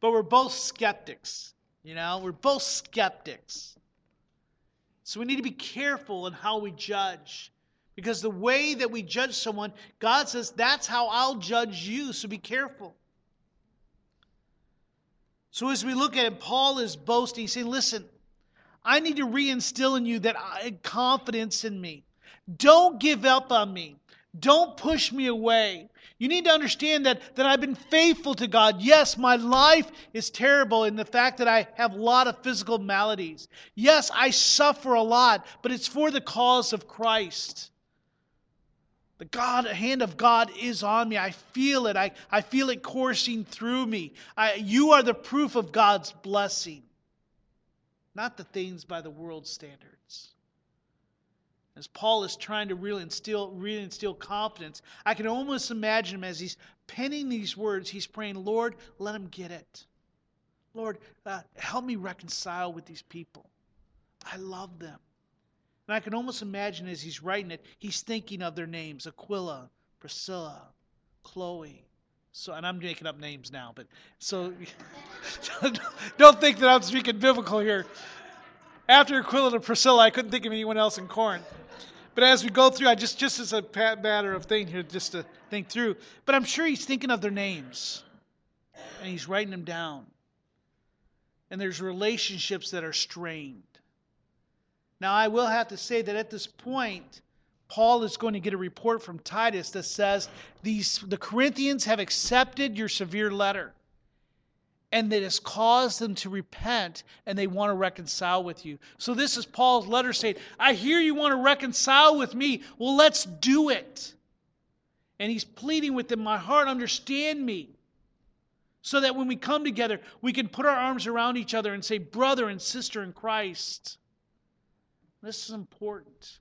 But 0.00 0.10
we're 0.10 0.22
both 0.22 0.52
skeptics. 0.52 1.54
You 1.84 1.94
know, 1.94 2.20
we're 2.22 2.32
both 2.32 2.62
skeptics. 2.62 3.76
So 5.04 5.20
we 5.20 5.26
need 5.26 5.36
to 5.36 5.42
be 5.42 5.52
careful 5.52 6.26
in 6.26 6.32
how 6.32 6.58
we 6.58 6.72
judge. 6.72 7.51
Because 8.02 8.20
the 8.20 8.30
way 8.30 8.74
that 8.74 8.90
we 8.90 9.04
judge 9.04 9.34
someone, 9.34 9.72
God 10.00 10.28
says, 10.28 10.50
that's 10.50 10.88
how 10.88 11.06
I'll 11.06 11.36
judge 11.36 11.86
you. 11.86 12.12
So 12.12 12.26
be 12.26 12.36
careful. 12.36 12.96
So 15.52 15.68
as 15.68 15.84
we 15.84 15.94
look 15.94 16.16
at 16.16 16.26
it, 16.26 16.40
Paul 16.40 16.80
is 16.80 16.96
boasting, 16.96 17.46
saying, 17.46 17.68
Listen, 17.68 18.04
I 18.84 18.98
need 18.98 19.18
to 19.18 19.26
reinstill 19.26 19.96
in 19.96 20.04
you 20.04 20.18
that 20.20 20.82
confidence 20.82 21.64
in 21.64 21.80
me. 21.80 22.02
Don't 22.56 22.98
give 22.98 23.24
up 23.24 23.52
on 23.52 23.72
me. 23.72 23.98
Don't 24.36 24.76
push 24.76 25.12
me 25.12 25.26
away. 25.26 25.88
You 26.18 26.28
need 26.28 26.46
to 26.46 26.50
understand 26.50 27.06
that, 27.06 27.20
that 27.36 27.46
I've 27.46 27.60
been 27.60 27.74
faithful 27.74 28.34
to 28.36 28.46
God. 28.46 28.80
Yes, 28.80 29.18
my 29.18 29.36
life 29.36 29.90
is 30.12 30.30
terrible 30.30 30.84
in 30.84 30.96
the 30.96 31.04
fact 31.04 31.38
that 31.38 31.48
I 31.48 31.68
have 31.74 31.92
a 31.92 31.98
lot 31.98 32.26
of 32.26 32.42
physical 32.42 32.78
maladies. 32.78 33.46
Yes, 33.74 34.10
I 34.12 34.30
suffer 34.30 34.94
a 34.94 35.02
lot, 35.02 35.46
but 35.62 35.70
it's 35.70 35.88
for 35.88 36.10
the 36.10 36.20
cause 36.20 36.72
of 36.72 36.88
Christ. 36.88 37.71
The 39.22 39.28
God, 39.28 39.66
hand 39.66 40.02
of 40.02 40.16
God 40.16 40.50
is 40.60 40.82
on 40.82 41.08
me. 41.08 41.16
I 41.16 41.30
feel 41.30 41.86
it. 41.86 41.96
I, 41.96 42.10
I 42.28 42.40
feel 42.40 42.70
it 42.70 42.82
coursing 42.82 43.44
through 43.44 43.86
me. 43.86 44.14
I, 44.36 44.54
you 44.54 44.94
are 44.94 45.02
the 45.04 45.14
proof 45.14 45.54
of 45.54 45.70
God's 45.70 46.10
blessing, 46.10 46.82
not 48.16 48.36
the 48.36 48.42
things 48.42 48.84
by 48.84 49.00
the 49.00 49.10
world's 49.10 49.48
standards. 49.48 50.32
As 51.76 51.86
Paul 51.86 52.24
is 52.24 52.34
trying 52.34 52.70
to 52.70 52.74
really 52.74 53.00
instill, 53.00 53.52
really 53.52 53.84
instill 53.84 54.12
confidence, 54.12 54.82
I 55.06 55.14
can 55.14 55.28
almost 55.28 55.70
imagine 55.70 56.16
him 56.16 56.24
as 56.24 56.40
he's 56.40 56.56
penning 56.88 57.28
these 57.28 57.56
words, 57.56 57.88
he's 57.88 58.08
praying, 58.08 58.44
Lord, 58.44 58.74
let 58.98 59.14
him 59.14 59.28
get 59.28 59.52
it. 59.52 59.86
Lord, 60.74 60.98
uh, 61.24 61.42
help 61.54 61.84
me 61.84 61.94
reconcile 61.94 62.72
with 62.72 62.86
these 62.86 63.02
people. 63.02 63.48
I 64.24 64.38
love 64.38 64.80
them. 64.80 64.98
And 65.88 65.94
I 65.94 66.00
can 66.00 66.14
almost 66.14 66.42
imagine 66.42 66.88
as 66.88 67.02
he's 67.02 67.22
writing 67.22 67.50
it, 67.50 67.64
he's 67.78 68.00
thinking 68.02 68.42
of 68.42 68.54
their 68.54 68.66
names 68.66 69.06
Aquila, 69.06 69.68
Priscilla, 70.00 70.62
Chloe. 71.22 71.84
So, 72.32 72.54
and 72.54 72.66
I'm 72.66 72.78
making 72.78 73.06
up 73.06 73.18
names 73.18 73.52
now, 73.52 73.72
but 73.74 73.86
so 74.18 74.54
don't 76.16 76.40
think 76.40 76.58
that 76.58 76.68
I'm 76.68 76.82
speaking 76.82 77.18
biblical 77.18 77.58
here. 77.58 77.84
After 78.88 79.18
Aquila 79.18 79.52
and 79.54 79.62
Priscilla, 79.62 80.02
I 80.02 80.10
couldn't 80.10 80.30
think 80.30 80.46
of 80.46 80.52
anyone 80.52 80.78
else 80.78 80.98
in 80.98 81.08
Corinth. 81.08 81.46
But 82.14 82.24
as 82.24 82.44
we 82.44 82.50
go 82.50 82.70
through, 82.70 82.88
I 82.88 82.94
just 82.94 83.18
just 83.18 83.38
as 83.38 83.52
a 83.52 83.62
matter 84.02 84.32
of 84.34 84.44
thing 84.46 84.66
here, 84.66 84.82
just 84.82 85.12
to 85.12 85.24
think 85.50 85.68
through. 85.68 85.96
But 86.24 86.34
I'm 86.34 86.44
sure 86.44 86.66
he's 86.66 86.84
thinking 86.84 87.10
of 87.10 87.20
their 87.20 87.30
names, 87.30 88.02
and 89.00 89.10
he's 89.10 89.28
writing 89.28 89.50
them 89.50 89.64
down. 89.64 90.06
And 91.50 91.60
there's 91.60 91.80
relationships 91.80 92.70
that 92.70 92.84
are 92.84 92.92
strained. 92.92 93.62
Now, 95.02 95.14
I 95.14 95.26
will 95.26 95.48
have 95.48 95.66
to 95.68 95.76
say 95.76 96.00
that 96.00 96.14
at 96.14 96.30
this 96.30 96.46
point, 96.46 97.22
Paul 97.66 98.04
is 98.04 98.16
going 98.16 98.34
to 98.34 98.40
get 98.40 98.54
a 98.54 98.56
report 98.56 99.02
from 99.02 99.18
Titus 99.18 99.70
that 99.70 99.82
says 99.82 100.28
these 100.62 100.98
the 100.98 101.16
Corinthians 101.16 101.84
have 101.86 101.98
accepted 101.98 102.78
your 102.78 102.88
severe 102.88 103.28
letter 103.28 103.72
and 104.92 105.10
that 105.10 105.24
has 105.24 105.40
caused 105.40 105.98
them 105.98 106.14
to 106.14 106.30
repent 106.30 107.02
and 107.26 107.36
they 107.36 107.48
want 107.48 107.70
to 107.70 107.74
reconcile 107.74 108.44
with 108.44 108.64
you. 108.64 108.78
So 108.96 109.12
this 109.12 109.36
is 109.36 109.44
Paul's 109.44 109.88
letter 109.88 110.12
saying, 110.12 110.36
I 110.56 110.74
hear 110.74 111.00
you 111.00 111.16
want 111.16 111.32
to 111.32 111.42
reconcile 111.42 112.16
with 112.16 112.36
me. 112.36 112.62
Well, 112.78 112.94
let's 112.94 113.24
do 113.24 113.70
it. 113.70 114.14
And 115.18 115.32
he's 115.32 115.42
pleading 115.42 115.94
with 115.94 116.06
them, 116.06 116.22
my 116.22 116.38
heart, 116.38 116.68
understand 116.68 117.44
me. 117.44 117.70
So 118.82 119.00
that 119.00 119.16
when 119.16 119.26
we 119.26 119.34
come 119.34 119.64
together, 119.64 119.98
we 120.20 120.32
can 120.32 120.46
put 120.46 120.64
our 120.64 120.76
arms 120.76 121.08
around 121.08 121.38
each 121.38 121.54
other 121.54 121.74
and 121.74 121.84
say, 121.84 121.98
brother 121.98 122.48
and 122.48 122.62
sister 122.62 123.02
in 123.02 123.12
Christ. 123.12 123.98
This 125.22 125.44
is 125.44 125.54
important. 125.54 126.38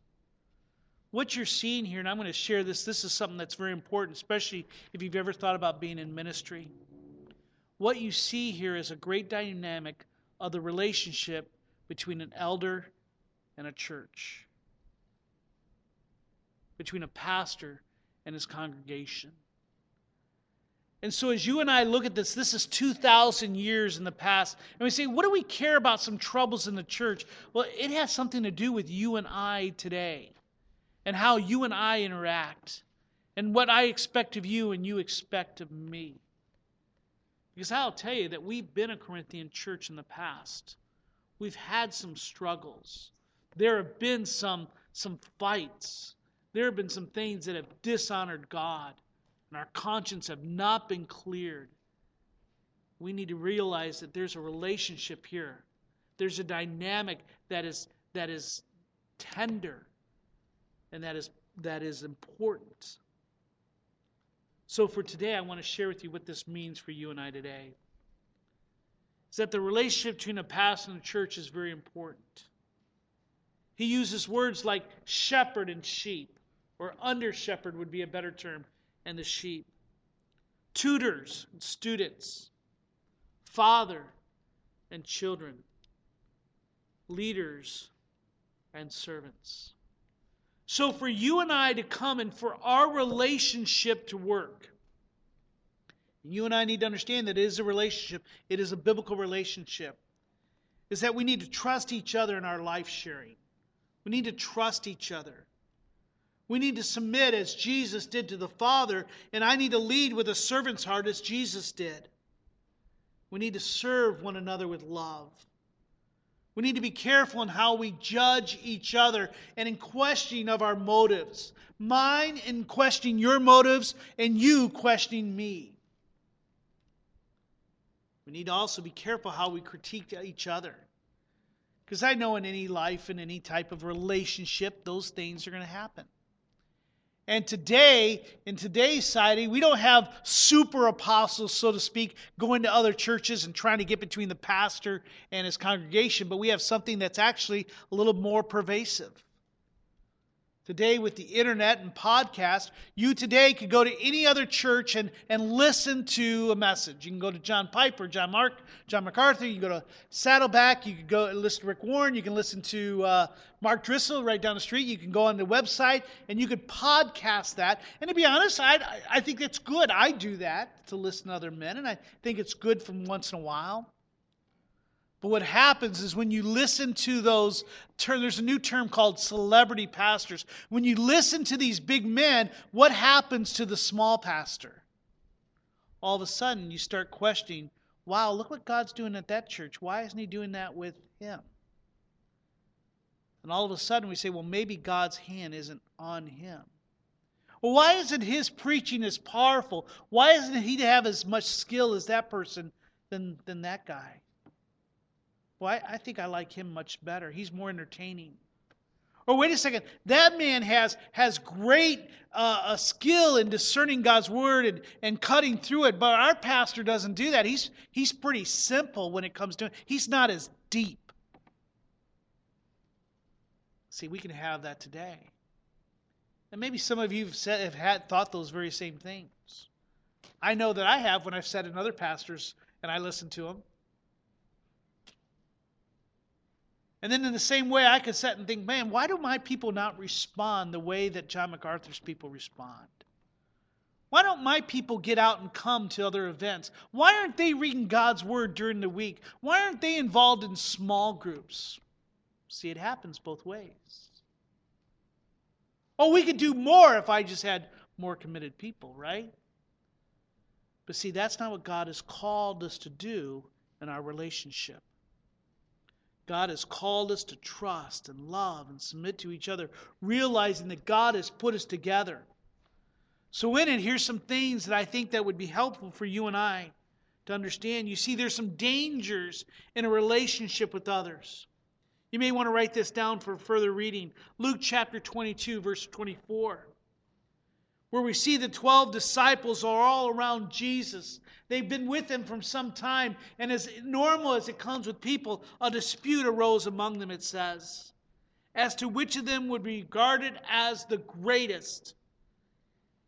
What 1.11 1.35
you're 1.35 1.45
seeing 1.45 1.85
here, 1.85 1.99
and 1.99 2.09
I'm 2.09 2.17
going 2.17 2.27
to 2.27 2.33
share 2.33 2.63
this, 2.63 2.83
this 2.83 3.03
is 3.03 3.13
something 3.13 3.37
that's 3.37 3.55
very 3.55 3.73
important, 3.73 4.17
especially 4.17 4.65
if 4.93 5.03
you've 5.03 5.15
ever 5.15 5.33
thought 5.33 5.55
about 5.55 5.79
being 5.79 5.99
in 5.99 6.15
ministry. 6.15 6.67
What 7.77 7.99
you 7.99 8.11
see 8.11 8.51
here 8.51 8.75
is 8.75 8.91
a 8.91 8.95
great 8.95 9.29
dynamic 9.29 10.05
of 10.39 10.51
the 10.51 10.61
relationship 10.61 11.51
between 11.87 12.21
an 12.21 12.31
elder 12.35 12.85
and 13.57 13.67
a 13.67 13.71
church, 13.71 14.47
between 16.77 17.03
a 17.03 17.07
pastor 17.07 17.81
and 18.25 18.33
his 18.33 18.45
congregation. 18.45 19.31
And 21.03 21.11
so, 21.11 21.31
as 21.31 21.47
you 21.47 21.61
and 21.61 21.71
I 21.71 21.83
look 21.83 22.05
at 22.05 22.13
this, 22.13 22.35
this 22.35 22.53
is 22.53 22.67
2,000 22.67 23.55
years 23.55 23.97
in 23.97 24.03
the 24.03 24.11
past, 24.11 24.55
and 24.73 24.83
we 24.83 24.91
say, 24.91 25.07
what 25.07 25.23
do 25.23 25.31
we 25.31 25.41
care 25.41 25.75
about 25.75 25.99
some 25.99 26.19
troubles 26.19 26.67
in 26.67 26.75
the 26.75 26.83
church? 26.83 27.25
Well, 27.53 27.65
it 27.75 27.89
has 27.89 28.11
something 28.11 28.43
to 28.43 28.51
do 28.51 28.71
with 28.71 28.87
you 28.87 29.15
and 29.15 29.27
I 29.27 29.73
today, 29.77 30.31
and 31.05 31.15
how 31.15 31.37
you 31.37 31.63
and 31.63 31.73
I 31.73 32.03
interact, 32.03 32.83
and 33.35 33.55
what 33.55 33.67
I 33.67 33.85
expect 33.85 34.37
of 34.37 34.45
you 34.45 34.73
and 34.73 34.85
you 34.85 34.99
expect 34.99 35.59
of 35.59 35.71
me. 35.71 36.21
Because 37.55 37.71
I'll 37.71 37.91
tell 37.91 38.13
you 38.13 38.29
that 38.29 38.43
we've 38.43 38.71
been 38.71 38.91
a 38.91 38.97
Corinthian 38.97 39.49
church 39.49 39.89
in 39.89 39.95
the 39.95 40.03
past. 40.03 40.77
We've 41.39 41.55
had 41.55 41.95
some 41.95 42.15
struggles. 42.15 43.09
There 43.55 43.77
have 43.77 43.97
been 43.97 44.27
some, 44.27 44.67
some 44.93 45.19
fights. 45.39 46.13
There 46.53 46.65
have 46.65 46.75
been 46.75 46.89
some 46.89 47.07
things 47.07 47.45
that 47.45 47.55
have 47.55 47.81
dishonored 47.81 48.47
God 48.49 48.93
and 49.51 49.57
our 49.57 49.67
conscience 49.73 50.27
have 50.27 50.43
not 50.43 50.87
been 50.87 51.05
cleared, 51.05 51.67
we 52.99 53.11
need 53.11 53.27
to 53.27 53.35
realize 53.35 53.99
that 53.99 54.13
there's 54.13 54.35
a 54.35 54.39
relationship 54.39 55.25
here. 55.25 55.57
There's 56.17 56.39
a 56.39 56.43
dynamic 56.43 57.19
that 57.49 57.65
is 57.65 57.87
that 58.13 58.29
is 58.29 58.61
tender 59.17 59.85
and 60.91 61.03
that 61.03 61.15
is 61.15 61.29
that 61.57 61.83
is 61.83 62.03
important. 62.03 62.97
So 64.67 64.87
for 64.87 65.03
today 65.03 65.35
I 65.35 65.41
want 65.41 65.59
to 65.59 65.65
share 65.65 65.89
with 65.89 66.03
you 66.03 66.11
what 66.11 66.25
this 66.25 66.47
means 66.47 66.79
for 66.79 66.91
you 66.91 67.11
and 67.11 67.19
I 67.19 67.31
today. 67.31 67.73
Is 69.31 69.37
that 69.37 69.51
the 69.51 69.59
relationship 69.59 70.17
between 70.17 70.37
a 70.37 70.43
pastor 70.43 70.91
and 70.91 71.01
a 71.01 71.03
church 71.03 71.37
is 71.37 71.47
very 71.47 71.71
important. 71.71 72.45
He 73.75 73.85
uses 73.85 74.29
words 74.29 74.63
like 74.63 74.83
shepherd 75.05 75.69
and 75.69 75.83
sheep, 75.83 76.37
or 76.77 76.93
under 77.01 77.33
shepherd 77.33 77.77
would 77.77 77.91
be 77.91 78.03
a 78.03 78.07
better 78.07 78.31
term 78.31 78.65
and 79.05 79.17
the 79.17 79.23
sheep, 79.23 79.65
tutors 80.73 81.47
and 81.51 81.61
students, 81.61 82.49
father 83.45 84.03
and 84.91 85.03
children, 85.03 85.55
leaders 87.07 87.89
and 88.73 88.91
servants. 88.91 89.73
So, 90.65 90.93
for 90.93 91.07
you 91.07 91.41
and 91.41 91.51
I 91.51 91.73
to 91.73 91.83
come 91.83 92.19
and 92.19 92.33
for 92.33 92.55
our 92.63 92.93
relationship 92.93 94.07
to 94.07 94.17
work, 94.17 94.69
you 96.23 96.45
and 96.45 96.53
I 96.53 96.65
need 96.65 96.81
to 96.81 96.85
understand 96.85 97.27
that 97.27 97.37
it 97.37 97.43
is 97.43 97.59
a 97.59 97.63
relationship, 97.63 98.23
it 98.49 98.59
is 98.59 98.71
a 98.71 98.77
biblical 98.77 99.15
relationship, 99.15 99.97
is 100.89 101.01
that 101.01 101.15
we 101.15 101.23
need 101.23 101.41
to 101.41 101.49
trust 101.49 101.91
each 101.91 102.15
other 102.15 102.37
in 102.37 102.45
our 102.45 102.61
life 102.61 102.87
sharing. 102.87 103.35
We 104.05 104.11
need 104.11 104.25
to 104.25 104.31
trust 104.31 104.87
each 104.87 105.11
other. 105.11 105.45
We 106.51 106.59
need 106.59 106.75
to 106.75 106.83
submit 106.83 107.33
as 107.33 107.55
Jesus 107.55 108.05
did 108.05 108.27
to 108.27 108.35
the 108.35 108.49
Father, 108.49 109.05
and 109.31 109.41
I 109.41 109.55
need 109.55 109.71
to 109.71 109.77
lead 109.77 110.11
with 110.11 110.27
a 110.27 110.35
servant's 110.35 110.83
heart 110.83 111.07
as 111.07 111.21
Jesus 111.21 111.71
did. 111.71 112.09
We 113.29 113.39
need 113.39 113.53
to 113.53 113.61
serve 113.61 114.21
one 114.21 114.35
another 114.35 114.67
with 114.67 114.83
love. 114.83 115.29
We 116.53 116.63
need 116.63 116.75
to 116.75 116.81
be 116.81 116.91
careful 116.91 117.41
in 117.41 117.47
how 117.47 117.75
we 117.75 117.95
judge 118.01 118.59
each 118.65 118.95
other 118.95 119.29
and 119.55 119.65
in 119.65 119.77
questioning 119.77 120.49
of 120.49 120.61
our 120.61 120.75
motives. 120.75 121.53
Mine 121.79 122.41
in 122.45 122.65
questioning 122.65 123.17
your 123.17 123.39
motives, 123.39 123.95
and 124.17 124.37
you 124.37 124.67
questioning 124.67 125.33
me. 125.33 125.71
We 128.25 128.33
need 128.33 128.47
to 128.47 128.51
also 128.51 128.81
be 128.81 128.89
careful 128.89 129.31
how 129.31 129.51
we 129.51 129.61
critique 129.61 130.13
each 130.21 130.47
other. 130.47 130.75
Because 131.85 132.03
I 132.03 132.15
know 132.15 132.35
in 132.35 132.43
any 132.43 132.67
life, 132.67 133.09
in 133.09 133.19
any 133.19 133.39
type 133.39 133.71
of 133.71 133.85
relationship, 133.85 134.83
those 134.83 135.11
things 135.11 135.47
are 135.47 135.51
going 135.51 135.63
to 135.63 135.69
happen. 135.69 136.03
And 137.31 137.47
today, 137.47 138.25
in 138.45 138.57
today's 138.57 139.05
society, 139.05 139.47
we 139.47 139.61
don't 139.61 139.77
have 139.77 140.13
super 140.23 140.87
apostles, 140.87 141.53
so 141.53 141.71
to 141.71 141.79
speak, 141.79 142.15
going 142.37 142.61
to 142.63 142.73
other 142.73 142.91
churches 142.91 143.45
and 143.45 143.55
trying 143.55 143.77
to 143.77 143.85
get 143.85 144.01
between 144.01 144.27
the 144.27 144.35
pastor 144.35 145.01
and 145.31 145.45
his 145.45 145.55
congregation, 145.55 146.27
but 146.27 146.39
we 146.39 146.49
have 146.49 146.61
something 146.61 146.99
that's 146.99 147.19
actually 147.19 147.67
a 147.89 147.95
little 147.95 148.11
more 148.13 148.43
pervasive. 148.43 149.23
Today, 150.63 150.99
with 150.99 151.15
the 151.15 151.23
internet 151.23 151.79
and 151.79 151.93
podcast, 151.93 152.69
you 152.93 153.15
today 153.15 153.51
could 153.51 153.71
go 153.71 153.83
to 153.83 153.91
any 153.99 154.27
other 154.27 154.45
church 154.45 154.95
and, 154.95 155.09
and 155.27 155.51
listen 155.51 156.05
to 156.05 156.51
a 156.51 156.55
message. 156.55 157.03
You 157.03 157.11
can 157.11 157.19
go 157.19 157.31
to 157.31 157.39
John 157.39 157.67
Piper, 157.71 158.07
John 158.07 158.29
Mark, 158.29 158.53
John 158.85 159.03
MacArthur. 159.03 159.47
You 159.47 159.53
can 159.53 159.61
go 159.61 159.69
to 159.69 159.83
Saddleback. 160.11 160.85
You 160.85 160.95
can 160.95 161.07
go 161.07 161.31
listen 161.33 161.61
to 161.61 161.67
Rick 161.67 161.83
Warren. 161.83 162.13
You 162.13 162.21
can 162.21 162.35
listen 162.35 162.61
to 162.61 163.03
uh, 163.03 163.27
Mark 163.61 163.83
Driscoll 163.83 164.23
right 164.23 164.39
down 164.39 164.53
the 164.53 164.61
street. 164.61 164.85
You 164.85 164.99
can 164.99 165.09
go 165.09 165.23
on 165.23 165.37
the 165.37 165.45
website 165.47 166.03
and 166.29 166.39
you 166.39 166.47
could 166.47 166.67
podcast 166.67 167.55
that. 167.55 167.81
And 167.99 168.07
to 168.07 168.13
be 168.13 168.25
honest, 168.25 168.59
I, 168.59 168.79
I 169.09 169.19
think 169.19 169.41
it's 169.41 169.57
good. 169.57 169.89
I 169.89 170.11
do 170.11 170.37
that 170.37 170.85
to 170.87 170.95
listen 170.95 171.29
to 171.29 171.33
other 171.33 171.49
men, 171.49 171.77
and 171.77 171.87
I 171.87 171.97
think 172.21 172.37
it's 172.37 172.53
good 172.53 172.83
from 172.83 173.05
once 173.05 173.31
in 173.31 173.39
a 173.39 173.41
while. 173.41 173.91
But 175.21 175.29
what 175.29 175.43
happens 175.43 176.01
is 176.01 176.15
when 176.15 176.31
you 176.31 176.41
listen 176.41 176.95
to 176.95 177.21
those, 177.21 177.63
there's 178.07 178.39
a 178.39 178.43
new 178.43 178.57
term 178.57 178.89
called 178.89 179.19
celebrity 179.19 179.85
pastors. 179.85 180.45
When 180.69 180.83
you 180.83 180.95
listen 180.95 181.43
to 181.45 181.57
these 181.57 181.79
big 181.79 182.05
men, 182.05 182.49
what 182.71 182.91
happens 182.91 183.53
to 183.53 183.65
the 183.65 183.77
small 183.77 184.17
pastor? 184.17 184.73
All 186.01 186.15
of 186.15 186.23
a 186.23 186.27
sudden, 186.27 186.71
you 186.71 186.79
start 186.79 187.11
questioning, 187.11 187.69
wow, 188.05 188.31
look 188.31 188.49
what 188.49 188.65
God's 188.65 188.93
doing 188.93 189.15
at 189.15 189.27
that 189.27 189.47
church. 189.47 189.79
Why 189.79 190.01
isn't 190.01 190.17
He 190.17 190.25
doing 190.25 190.53
that 190.53 190.75
with 190.75 190.95
him? 191.19 191.39
And 193.43 193.51
all 193.51 193.65
of 193.65 193.71
a 193.71 193.77
sudden, 193.77 194.09
we 194.09 194.15
say, 194.15 194.29
well, 194.29 194.43
maybe 194.43 194.75
God's 194.75 195.17
hand 195.17 195.53
isn't 195.53 195.81
on 195.97 196.27
him. 196.27 196.61
Well, 197.61 197.73
why 197.73 197.93
isn't 197.93 198.21
his 198.21 198.49
preaching 198.49 199.03
as 199.03 199.17
powerful? 199.17 199.87
Why 200.09 200.31
isn't 200.31 200.61
he 200.61 200.77
to 200.77 200.85
have 200.85 201.05
as 201.05 201.25
much 201.25 201.43
skill 201.43 201.93
as 201.93 202.07
that 202.07 202.29
person 202.29 202.71
than, 203.09 203.37
than 203.45 203.61
that 203.61 203.85
guy? 203.85 204.19
Well, 205.61 205.71
I, 205.71 205.93
I 205.93 205.97
think 205.99 206.17
I 206.17 206.25
like 206.25 206.51
him 206.51 206.73
much 206.73 206.97
better. 207.05 207.29
He's 207.29 207.51
more 207.51 207.69
entertaining. 207.69 208.33
Or 209.27 209.37
wait 209.37 209.51
a 209.51 209.57
second, 209.57 209.83
that 210.07 210.35
man 210.39 210.63
has 210.63 210.97
has 211.11 211.37
great 211.37 212.09
uh, 212.33 212.75
skill 212.75 213.37
in 213.37 213.51
discerning 213.51 214.01
God's 214.01 214.27
word 214.27 214.65
and, 214.65 214.81
and 215.03 215.21
cutting 215.21 215.59
through 215.59 215.85
it, 215.85 215.99
but 215.99 216.19
our 216.19 216.33
pastor 216.33 216.81
doesn't 216.81 217.13
do 217.13 217.29
that. 217.31 217.45
He's 217.45 217.69
he's 217.91 218.11
pretty 218.11 218.43
simple 218.43 219.11
when 219.11 219.23
it 219.23 219.35
comes 219.35 219.55
to 219.57 219.65
it. 219.65 219.73
He's 219.85 220.09
not 220.09 220.31
as 220.31 220.49
deep. 220.71 221.11
See, 223.91 224.07
we 224.07 224.17
can 224.17 224.31
have 224.31 224.63
that 224.63 224.79
today, 224.79 225.19
and 226.51 226.59
maybe 226.59 226.79
some 226.79 226.97
of 226.97 227.13
you 227.13 227.25
have, 227.25 227.35
said, 227.35 227.61
have 227.61 227.75
had 227.75 228.09
thought 228.09 228.31
those 228.31 228.49
very 228.49 228.71
same 228.71 228.97
things. 228.97 229.29
I 230.41 230.55
know 230.55 230.73
that 230.73 230.87
I 230.87 230.97
have 230.97 231.23
when 231.23 231.35
I've 231.35 231.45
sat 231.45 231.67
in 231.67 231.77
other 231.77 231.93
pastors 231.93 232.55
and 232.81 232.91
I 232.91 232.97
listen 232.97 233.29
to 233.29 233.43
them. 233.43 233.61
And 237.01 237.11
then 237.11 237.25
in 237.25 237.33
the 237.33 237.39
same 237.39 237.69
way, 237.69 237.85
I 237.85 237.99
could 237.99 238.15
sit 238.15 238.37
and 238.37 238.45
think, 238.45 238.65
man, 238.65 238.91
why 238.91 239.07
do 239.07 239.17
my 239.17 239.39
people 239.39 239.71
not 239.71 239.97
respond 239.97 240.73
the 240.73 240.79
way 240.79 241.09
that 241.09 241.27
John 241.27 241.51
MacArthur's 241.51 241.99
people 241.99 242.29
respond? 242.29 242.87
Why 244.09 244.23
don't 244.23 244.43
my 244.43 244.61
people 244.61 244.97
get 244.97 245.17
out 245.17 245.39
and 245.39 245.51
come 245.53 245.87
to 245.89 246.05
other 246.05 246.27
events? 246.27 246.69
Why 246.91 247.15
aren't 247.15 247.37
they 247.37 247.53
reading 247.53 247.87
God's 247.87 248.23
Word 248.23 248.55
during 248.55 248.81
the 248.81 248.89
week? 248.89 249.21
Why 249.39 249.63
aren't 249.63 249.81
they 249.81 249.97
involved 249.97 250.43
in 250.43 250.55
small 250.55 251.13
groups? 251.13 251.79
See, 252.49 252.69
it 252.69 252.77
happens 252.77 253.19
both 253.19 253.45
ways. 253.45 253.71
Oh, 255.97 256.11
we 256.11 256.23
could 256.23 256.37
do 256.37 256.53
more 256.53 256.97
if 256.97 257.09
I 257.09 257.23
just 257.23 257.43
had 257.43 257.67
more 257.97 258.15
committed 258.15 258.57
people, 258.57 258.93
right? 258.95 259.33
But 260.85 260.95
see, 260.95 261.11
that's 261.11 261.39
not 261.39 261.51
what 261.51 261.63
God 261.63 261.87
has 261.87 262.01
called 262.01 262.63
us 262.63 262.79
to 262.79 262.89
do 262.89 263.43
in 263.81 263.87
our 263.87 264.01
relationship. 264.01 264.83
God 266.31 266.49
has 266.49 266.63
called 266.63 267.11
us 267.11 267.25
to 267.25 267.35
trust 267.35 268.07
and 268.07 268.29
love 268.29 268.69
and 268.69 268.81
submit 268.81 269.17
to 269.17 269.33
each 269.33 269.49
other, 269.49 269.69
realizing 270.01 270.69
that 270.69 270.85
God 270.85 271.15
has 271.15 271.29
put 271.29 271.53
us 271.53 271.65
together. 271.65 272.21
So 273.31 273.57
in 273.57 273.67
it, 273.67 273.81
here's 273.81 274.05
some 274.05 274.19
things 274.19 274.67
that 274.67 274.77
I 274.77 274.85
think 274.85 275.11
that 275.11 275.25
would 275.25 275.37
be 275.37 275.45
helpful 275.45 275.91
for 275.91 276.05
you 276.05 276.27
and 276.27 276.37
I 276.37 276.71
to 277.25 277.33
understand. 277.33 277.89
You 277.89 277.97
see, 277.97 278.15
there's 278.15 278.33
some 278.33 278.55
dangers 278.55 279.43
in 279.75 279.83
a 279.83 279.89
relationship 279.89 280.73
with 280.73 280.87
others. 280.87 281.47
You 282.13 282.19
may 282.19 282.31
want 282.31 282.47
to 282.47 282.51
write 282.51 282.73
this 282.73 282.91
down 282.91 283.19
for 283.19 283.35
further 283.35 283.69
reading. 283.69 284.13
Luke 284.37 284.59
chapter 284.61 285.01
22, 285.01 285.59
verse 285.59 285.85
24 285.85 286.65
where 287.91 288.01
we 288.01 288.13
see 288.13 288.37
the 288.37 288.47
12 288.47 288.91
disciples 288.91 289.63
are 289.63 289.81
all 289.81 290.09
around 290.09 290.49
Jesus. 290.49 291.19
They've 291.49 291.67
been 291.67 291.87
with 291.87 292.09
him 292.09 292.23
from 292.23 292.41
some 292.41 292.71
time, 292.71 293.17
and 293.37 293.51
as 293.51 293.69
normal 293.83 294.33
as 294.33 294.47
it 294.47 294.57
comes 294.57 294.87
with 294.87 295.01
people, 295.01 295.43
a 295.59 295.69
dispute 295.69 296.25
arose 296.25 296.67
among 296.67 296.99
them, 296.99 297.11
it 297.11 297.21
says, 297.21 297.91
as 298.55 298.75
to 298.75 298.87
which 298.87 299.17
of 299.17 299.25
them 299.25 299.49
would 299.49 299.61
be 299.61 299.81
regarded 299.81 300.39
as 300.49 300.85
the 300.85 300.97
greatest. 300.97 301.93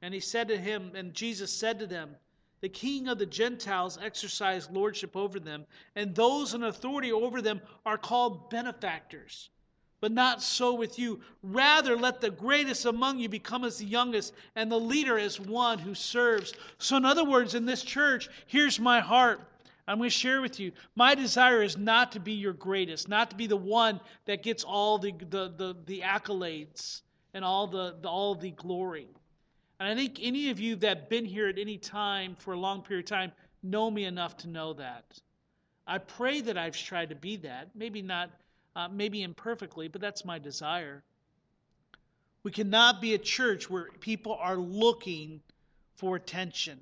And 0.02 0.14
he 0.14 0.20
said 0.20 0.50
to 0.50 0.58
him, 0.58 0.92
and 0.96 1.14
Jesus 1.14 1.52
said 1.52 1.80
to 1.80 1.88
them, 1.88 2.18
The 2.60 2.68
king 2.68 3.08
of 3.08 3.18
the 3.18 3.26
Gentiles 3.26 3.98
exercise 4.02 4.70
lordship 4.70 5.16
over 5.16 5.40
them, 5.40 5.66
and 5.96 6.14
those 6.14 6.54
in 6.54 6.64
authority 6.64 7.14
over 7.14 7.42
them 7.42 7.62
are 7.86 7.98
called 7.98 8.50
benefactors. 8.50 9.50
But 10.04 10.12
not 10.12 10.44
so 10.44 10.74
with 10.74 11.00
you. 11.00 11.22
Rather, 11.44 11.96
let 11.96 12.20
the 12.20 12.30
greatest 12.30 12.84
among 12.84 13.20
you 13.20 13.30
become 13.30 13.64
as 13.64 13.78
the 13.78 13.86
youngest, 13.86 14.34
and 14.54 14.70
the 14.70 14.78
leader 14.78 15.18
as 15.18 15.40
one 15.40 15.80
who 15.80 15.96
serves. 15.96 16.52
So, 16.78 16.98
in 16.98 17.06
other 17.06 17.24
words, 17.24 17.56
in 17.56 17.66
this 17.66 17.84
church, 17.84 18.28
here's 18.48 18.82
my 18.82 19.00
heart. 19.00 19.40
I'm 19.88 20.00
going 20.00 20.10
to 20.10 20.14
share 20.14 20.42
with 20.42 20.60
you. 20.60 20.74
My 20.98 21.16
desire 21.16 21.64
is 21.64 21.78
not 21.78 22.12
to 22.12 22.20
be 22.20 22.34
your 22.34 22.52
greatest, 22.52 23.08
not 23.08 23.30
to 23.30 23.38
be 23.38 23.48
the 23.48 23.56
one 23.56 24.02
that 24.26 24.44
gets 24.44 24.66
all 24.66 24.98
the, 24.98 25.14
the, 25.30 25.54
the, 25.56 25.76
the 25.86 26.02
accolades 26.02 27.00
and 27.34 27.46
all 27.46 27.68
the, 27.68 27.96
the, 28.02 28.10
all 28.10 28.36
the 28.36 28.52
glory. 28.52 29.08
And 29.80 29.88
I 29.88 29.96
think 29.96 30.20
any 30.22 30.50
of 30.50 30.60
you 30.60 30.76
that 30.76 30.98
have 30.98 31.10
been 31.10 31.24
here 31.24 31.48
at 31.48 31.58
any 31.58 31.78
time 31.78 32.36
for 32.40 32.56
a 32.56 32.60
long 32.60 32.82
period 32.82 33.06
of 33.06 33.10
time 33.10 33.32
know 33.64 33.90
me 33.90 34.04
enough 34.04 34.36
to 34.40 34.50
know 34.50 34.74
that. 34.74 35.06
I 35.88 36.00
pray 36.00 36.42
that 36.42 36.58
I've 36.58 36.76
tried 36.76 37.08
to 37.08 37.16
be 37.16 37.38
that. 37.38 37.70
Maybe 37.74 38.02
not 38.02 38.30
uh, 38.76 38.88
maybe 38.92 39.24
imperfectly, 39.24 39.88
but 39.88 40.02
that's 40.02 40.26
my 40.26 40.40
desire. 40.40 41.04
We 42.44 42.52
cannot 42.52 43.02
be 43.02 43.14
a 43.14 43.18
church 43.18 43.70
where 43.70 43.88
people 44.00 44.34
are 44.34 44.58
looking 44.58 45.42
for 45.96 46.16
attention 46.16 46.80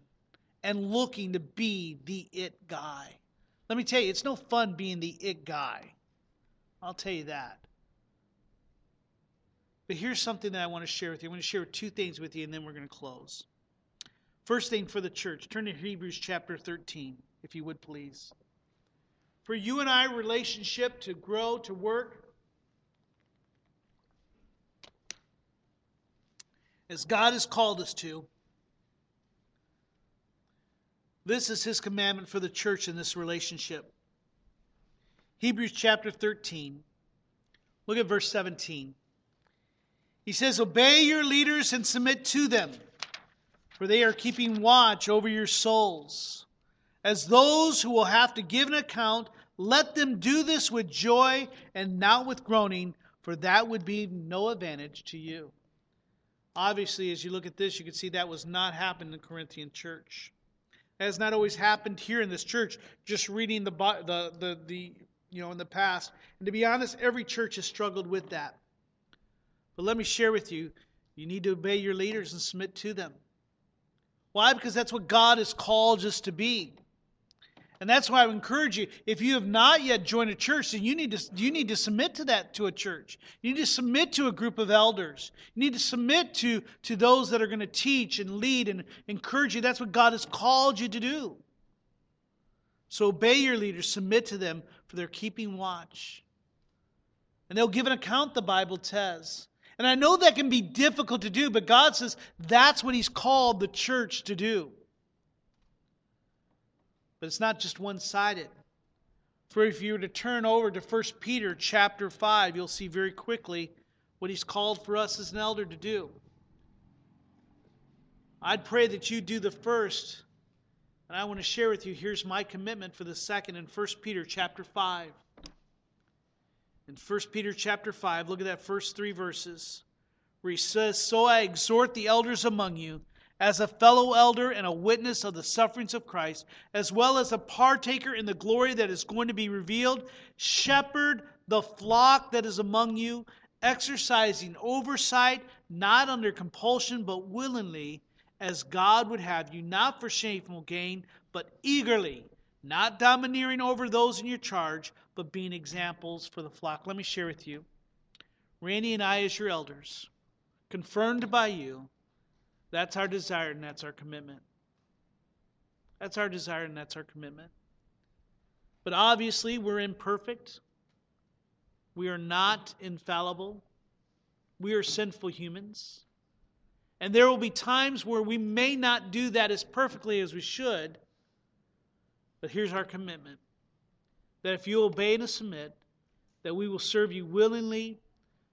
and 0.63 0.91
looking 0.91 1.33
to 1.33 1.39
be 1.39 1.97
the 2.05 2.27
it 2.31 2.67
guy. 2.67 3.07
Let 3.69 3.77
me 3.77 3.83
tell 3.83 4.01
you, 4.01 4.09
it's 4.09 4.23
no 4.23 4.35
fun 4.35 4.73
being 4.73 4.99
the 4.99 5.09
it 5.09 5.45
guy. 5.45 5.93
I'll 6.81 6.93
tell 6.93 7.13
you 7.13 7.25
that. 7.25 7.59
But 9.87 9.97
here's 9.97 10.21
something 10.21 10.53
that 10.53 10.61
I 10.61 10.67
want 10.67 10.83
to 10.83 10.87
share 10.87 11.11
with 11.11 11.21
you. 11.21 11.29
I 11.29 11.31
want 11.31 11.41
to 11.41 11.47
share 11.47 11.65
two 11.65 11.89
things 11.89 12.19
with 12.19 12.35
you, 12.35 12.43
and 12.43 12.53
then 12.53 12.63
we're 12.63 12.71
going 12.71 12.87
to 12.87 12.89
close. 12.89 13.43
First 14.45 14.69
thing 14.69 14.87
for 14.87 15.01
the 15.01 15.09
church, 15.09 15.49
turn 15.49 15.65
to 15.65 15.73
Hebrews 15.73 16.17
chapter 16.17 16.57
13, 16.57 17.17
if 17.43 17.55
you 17.55 17.63
would 17.63 17.81
please 17.81 18.31
for 19.51 19.55
you 19.55 19.81
and 19.81 19.89
I 19.89 20.05
relationship 20.05 21.01
to 21.01 21.13
grow, 21.13 21.57
to 21.65 21.73
work. 21.73 22.23
As 26.89 27.03
God 27.03 27.33
has 27.33 27.45
called 27.45 27.81
us 27.81 27.93
to. 27.95 28.23
This 31.25 31.49
is 31.49 31.65
his 31.65 31.81
commandment 31.81 32.29
for 32.29 32.39
the 32.39 32.47
church 32.47 32.87
in 32.87 32.95
this 32.95 33.17
relationship. 33.17 33.91
Hebrews 35.39 35.73
chapter 35.73 36.11
13. 36.11 36.81
Look 37.87 37.97
at 37.97 38.05
verse 38.05 38.31
17. 38.31 38.93
He 40.23 40.31
says, 40.31 40.61
Obey 40.61 41.01
your 41.01 41.25
leaders 41.25 41.73
and 41.73 41.85
submit 41.85 42.23
to 42.23 42.47
them, 42.47 42.71
for 43.71 43.85
they 43.85 44.03
are 44.05 44.13
keeping 44.13 44.61
watch 44.61 45.09
over 45.09 45.27
your 45.27 45.45
souls 45.45 46.45
as 47.03 47.25
those 47.25 47.81
who 47.81 47.91
will 47.91 48.05
have 48.05 48.33
to 48.35 48.41
give 48.41 48.67
an 48.67 48.75
account, 48.75 49.29
let 49.61 49.93
them 49.93 50.19
do 50.19 50.41
this 50.41 50.71
with 50.71 50.89
joy 50.89 51.47
and 51.75 51.99
not 51.99 52.25
with 52.25 52.43
groaning, 52.43 52.95
for 53.21 53.35
that 53.37 53.67
would 53.67 53.85
be 53.85 54.07
no 54.07 54.49
advantage 54.49 55.03
to 55.11 55.19
you. 55.19 55.51
Obviously, 56.55 57.11
as 57.11 57.23
you 57.23 57.31
look 57.31 57.45
at 57.45 57.57
this, 57.57 57.77
you 57.77 57.85
can 57.85 57.93
see 57.93 58.09
that 58.09 58.27
was 58.27 58.45
not 58.45 58.73
happening 58.73 59.13
in 59.13 59.19
the 59.19 59.27
Corinthian 59.27 59.69
church. 59.71 60.33
That 60.97 61.05
has 61.05 61.19
not 61.19 61.33
always 61.33 61.55
happened 61.55 61.99
here 61.99 62.21
in 62.21 62.29
this 62.29 62.43
church, 62.43 62.79
just 63.05 63.29
reading 63.29 63.63
the, 63.63 63.71
the, 63.71 64.33
the, 64.39 64.57
the, 64.65 64.93
you 65.29 65.41
know, 65.41 65.51
in 65.51 65.59
the 65.59 65.65
past. 65.65 66.11
And 66.39 66.47
to 66.47 66.51
be 66.51 66.65
honest, 66.65 66.97
every 66.99 67.23
church 67.23 67.55
has 67.57 67.65
struggled 67.65 68.07
with 68.07 68.29
that. 68.31 68.55
But 69.75 69.85
let 69.85 69.95
me 69.95 70.03
share 70.03 70.31
with 70.31 70.51
you, 70.51 70.71
you 71.15 71.27
need 71.27 71.43
to 71.43 71.51
obey 71.51 71.75
your 71.75 71.93
leaders 71.93 72.33
and 72.33 72.41
submit 72.41 72.73
to 72.77 72.93
them. 72.93 73.13
Why? 74.31 74.53
Because 74.53 74.73
that's 74.73 74.91
what 74.91 75.07
God 75.07 75.37
has 75.37 75.53
called 75.53 76.03
us 76.03 76.21
to 76.21 76.31
be. 76.31 76.73
And 77.81 77.89
that's 77.89 78.11
why 78.11 78.23
I 78.23 78.29
encourage 78.29 78.77
you, 78.77 78.85
if 79.07 79.21
you 79.21 79.33
have 79.33 79.47
not 79.47 79.81
yet 79.81 80.03
joined 80.03 80.29
a 80.29 80.35
church, 80.35 80.71
then 80.71 80.83
you 80.83 80.95
need 80.95 81.11
to 81.11 81.35
you 81.35 81.49
need 81.49 81.69
to 81.69 81.75
submit 81.75 82.13
to 82.15 82.25
that 82.25 82.53
to 82.53 82.67
a 82.67 82.71
church. 82.71 83.17
You 83.41 83.55
need 83.55 83.59
to 83.59 83.65
submit 83.65 84.13
to 84.13 84.27
a 84.27 84.31
group 84.31 84.59
of 84.59 84.69
elders. 84.69 85.31
You 85.55 85.61
need 85.61 85.73
to 85.73 85.79
submit 85.79 86.35
to, 86.35 86.61
to 86.83 86.95
those 86.95 87.31
that 87.31 87.41
are 87.41 87.47
going 87.47 87.59
to 87.59 87.65
teach 87.65 88.19
and 88.19 88.37
lead 88.37 88.69
and 88.69 88.83
encourage 89.07 89.55
you. 89.55 89.61
That's 89.61 89.79
what 89.79 89.91
God 89.91 90.13
has 90.13 90.25
called 90.25 90.79
you 90.79 90.89
to 90.89 90.99
do. 90.99 91.35
So 92.89 93.07
obey 93.07 93.35
your 93.35 93.57
leaders, 93.57 93.89
submit 93.89 94.27
to 94.27 94.37
them, 94.37 94.61
for 94.85 94.95
they're 94.95 95.07
keeping 95.07 95.57
watch. 95.57 96.23
And 97.49 97.57
they'll 97.57 97.67
give 97.67 97.87
an 97.87 97.93
account, 97.93 98.35
the 98.35 98.43
Bible 98.43 98.77
says. 98.79 99.47
And 99.79 99.87
I 99.87 99.95
know 99.95 100.17
that 100.17 100.35
can 100.35 100.49
be 100.49 100.61
difficult 100.61 101.23
to 101.23 101.31
do, 101.31 101.49
but 101.49 101.65
God 101.65 101.95
says 101.95 102.15
that's 102.37 102.83
what 102.83 102.93
He's 102.93 103.09
called 103.09 103.59
the 103.59 103.67
church 103.67 104.25
to 104.25 104.35
do. 104.35 104.71
But 107.21 107.27
it's 107.27 107.39
not 107.39 107.59
just 107.59 107.79
one 107.79 107.99
sided. 107.99 108.49
For 109.49 109.63
if 109.63 109.81
you 109.81 109.93
were 109.93 109.99
to 109.99 110.07
turn 110.07 110.43
over 110.43 110.71
to 110.71 110.79
1 110.79 111.03
Peter 111.19 111.53
chapter 111.53 112.09
5, 112.09 112.55
you'll 112.55 112.67
see 112.67 112.87
very 112.87 113.11
quickly 113.11 113.71
what 114.17 114.31
he's 114.31 114.43
called 114.43 114.83
for 114.83 114.97
us 114.97 115.19
as 115.19 115.31
an 115.31 115.37
elder 115.37 115.63
to 115.63 115.75
do. 115.75 116.09
I'd 118.41 118.65
pray 118.65 118.87
that 118.87 119.11
you 119.11 119.21
do 119.21 119.39
the 119.39 119.51
first, 119.51 120.23
and 121.09 121.17
I 121.17 121.25
want 121.25 121.39
to 121.39 121.43
share 121.43 121.69
with 121.69 121.85
you 121.85 121.93
here's 121.93 122.25
my 122.25 122.43
commitment 122.43 122.95
for 122.95 123.03
the 123.03 123.13
second 123.13 123.55
in 123.55 123.65
1 123.65 123.87
Peter 124.01 124.25
chapter 124.25 124.63
5. 124.63 125.11
In 126.87 126.95
1 126.95 127.19
Peter 127.31 127.53
chapter 127.53 127.93
5, 127.93 128.29
look 128.29 128.39
at 128.39 128.47
that 128.47 128.61
first 128.61 128.95
three 128.95 129.11
verses 129.11 129.83
where 130.41 130.51
he 130.51 130.57
says, 130.57 130.99
So 130.99 131.25
I 131.25 131.41
exhort 131.41 131.93
the 131.93 132.07
elders 132.07 132.45
among 132.45 132.77
you 132.77 132.99
as 133.41 133.59
a 133.59 133.67
fellow 133.67 134.13
elder 134.13 134.51
and 134.51 134.67
a 134.67 134.71
witness 134.71 135.23
of 135.23 135.33
the 135.33 135.41
sufferings 135.41 135.95
of 135.95 136.05
Christ, 136.05 136.45
as 136.75 136.91
well 136.91 137.17
as 137.17 137.31
a 137.31 137.39
partaker 137.39 138.13
in 138.13 138.27
the 138.27 138.35
glory 138.35 138.75
that 138.75 138.91
is 138.91 139.03
going 139.03 139.29
to 139.29 139.33
be 139.33 139.49
revealed, 139.49 140.07
shepherd 140.37 141.23
the 141.47 141.63
flock 141.63 142.31
that 142.33 142.45
is 142.45 142.59
among 142.59 142.97
you, 142.97 143.25
exercising 143.63 144.55
oversight, 144.61 145.43
not 145.71 146.07
under 146.07 146.31
compulsion, 146.31 147.03
but 147.03 147.29
willingly, 147.29 147.99
as 148.39 148.61
God 148.61 149.09
would 149.09 149.19
have 149.19 149.51
you, 149.51 149.63
not 149.63 149.99
for 149.99 150.09
shameful 150.09 150.61
gain, 150.61 151.03
but 151.31 151.49
eagerly, 151.63 152.23
not 152.61 152.99
domineering 152.99 153.59
over 153.59 153.89
those 153.89 154.19
in 154.19 154.27
your 154.27 154.37
charge, 154.37 154.93
but 155.15 155.31
being 155.31 155.51
examples 155.51 156.27
for 156.27 156.43
the 156.43 156.49
flock. 156.49 156.85
Let 156.85 156.95
me 156.95 157.01
share 157.01 157.25
with 157.25 157.47
you. 157.47 157.65
Randy 158.61 158.93
and 158.93 159.01
I, 159.01 159.23
as 159.23 159.39
your 159.39 159.49
elders, 159.49 160.07
confirmed 160.69 161.31
by 161.31 161.47
you, 161.47 161.89
that's 162.71 162.97
our 162.97 163.07
desire 163.07 163.51
and 163.51 163.63
that's 163.63 163.83
our 163.83 163.91
commitment. 163.91 164.39
That's 165.99 166.17
our 166.17 166.29
desire 166.29 166.63
and 166.63 166.75
that's 166.75 166.97
our 166.97 167.03
commitment. 167.03 167.51
But 168.83 168.93
obviously, 168.93 169.57
we're 169.57 169.79
imperfect. 169.79 170.59
We 171.95 172.07
are 172.07 172.17
not 172.17 172.73
infallible. 172.79 173.61
We 174.59 174.73
are 174.73 174.83
sinful 174.83 175.29
humans. 175.29 176.01
And 176.99 177.13
there 177.13 177.27
will 177.27 177.37
be 177.37 177.49
times 177.49 178.05
where 178.05 178.21
we 178.21 178.37
may 178.37 178.75
not 178.75 179.11
do 179.11 179.31
that 179.31 179.51
as 179.51 179.63
perfectly 179.63 180.21
as 180.21 180.33
we 180.33 180.41
should. 180.41 180.97
But 182.39 182.51
here's 182.51 182.73
our 182.73 182.83
commitment 182.83 183.39
that 184.43 184.53
if 184.53 184.67
you 184.67 184.83
obey 184.83 185.13
and 185.13 185.29
submit, 185.29 185.75
that 186.41 186.55
we 186.55 186.67
will 186.67 186.79
serve 186.79 187.11
you 187.11 187.25
willingly, 187.25 187.99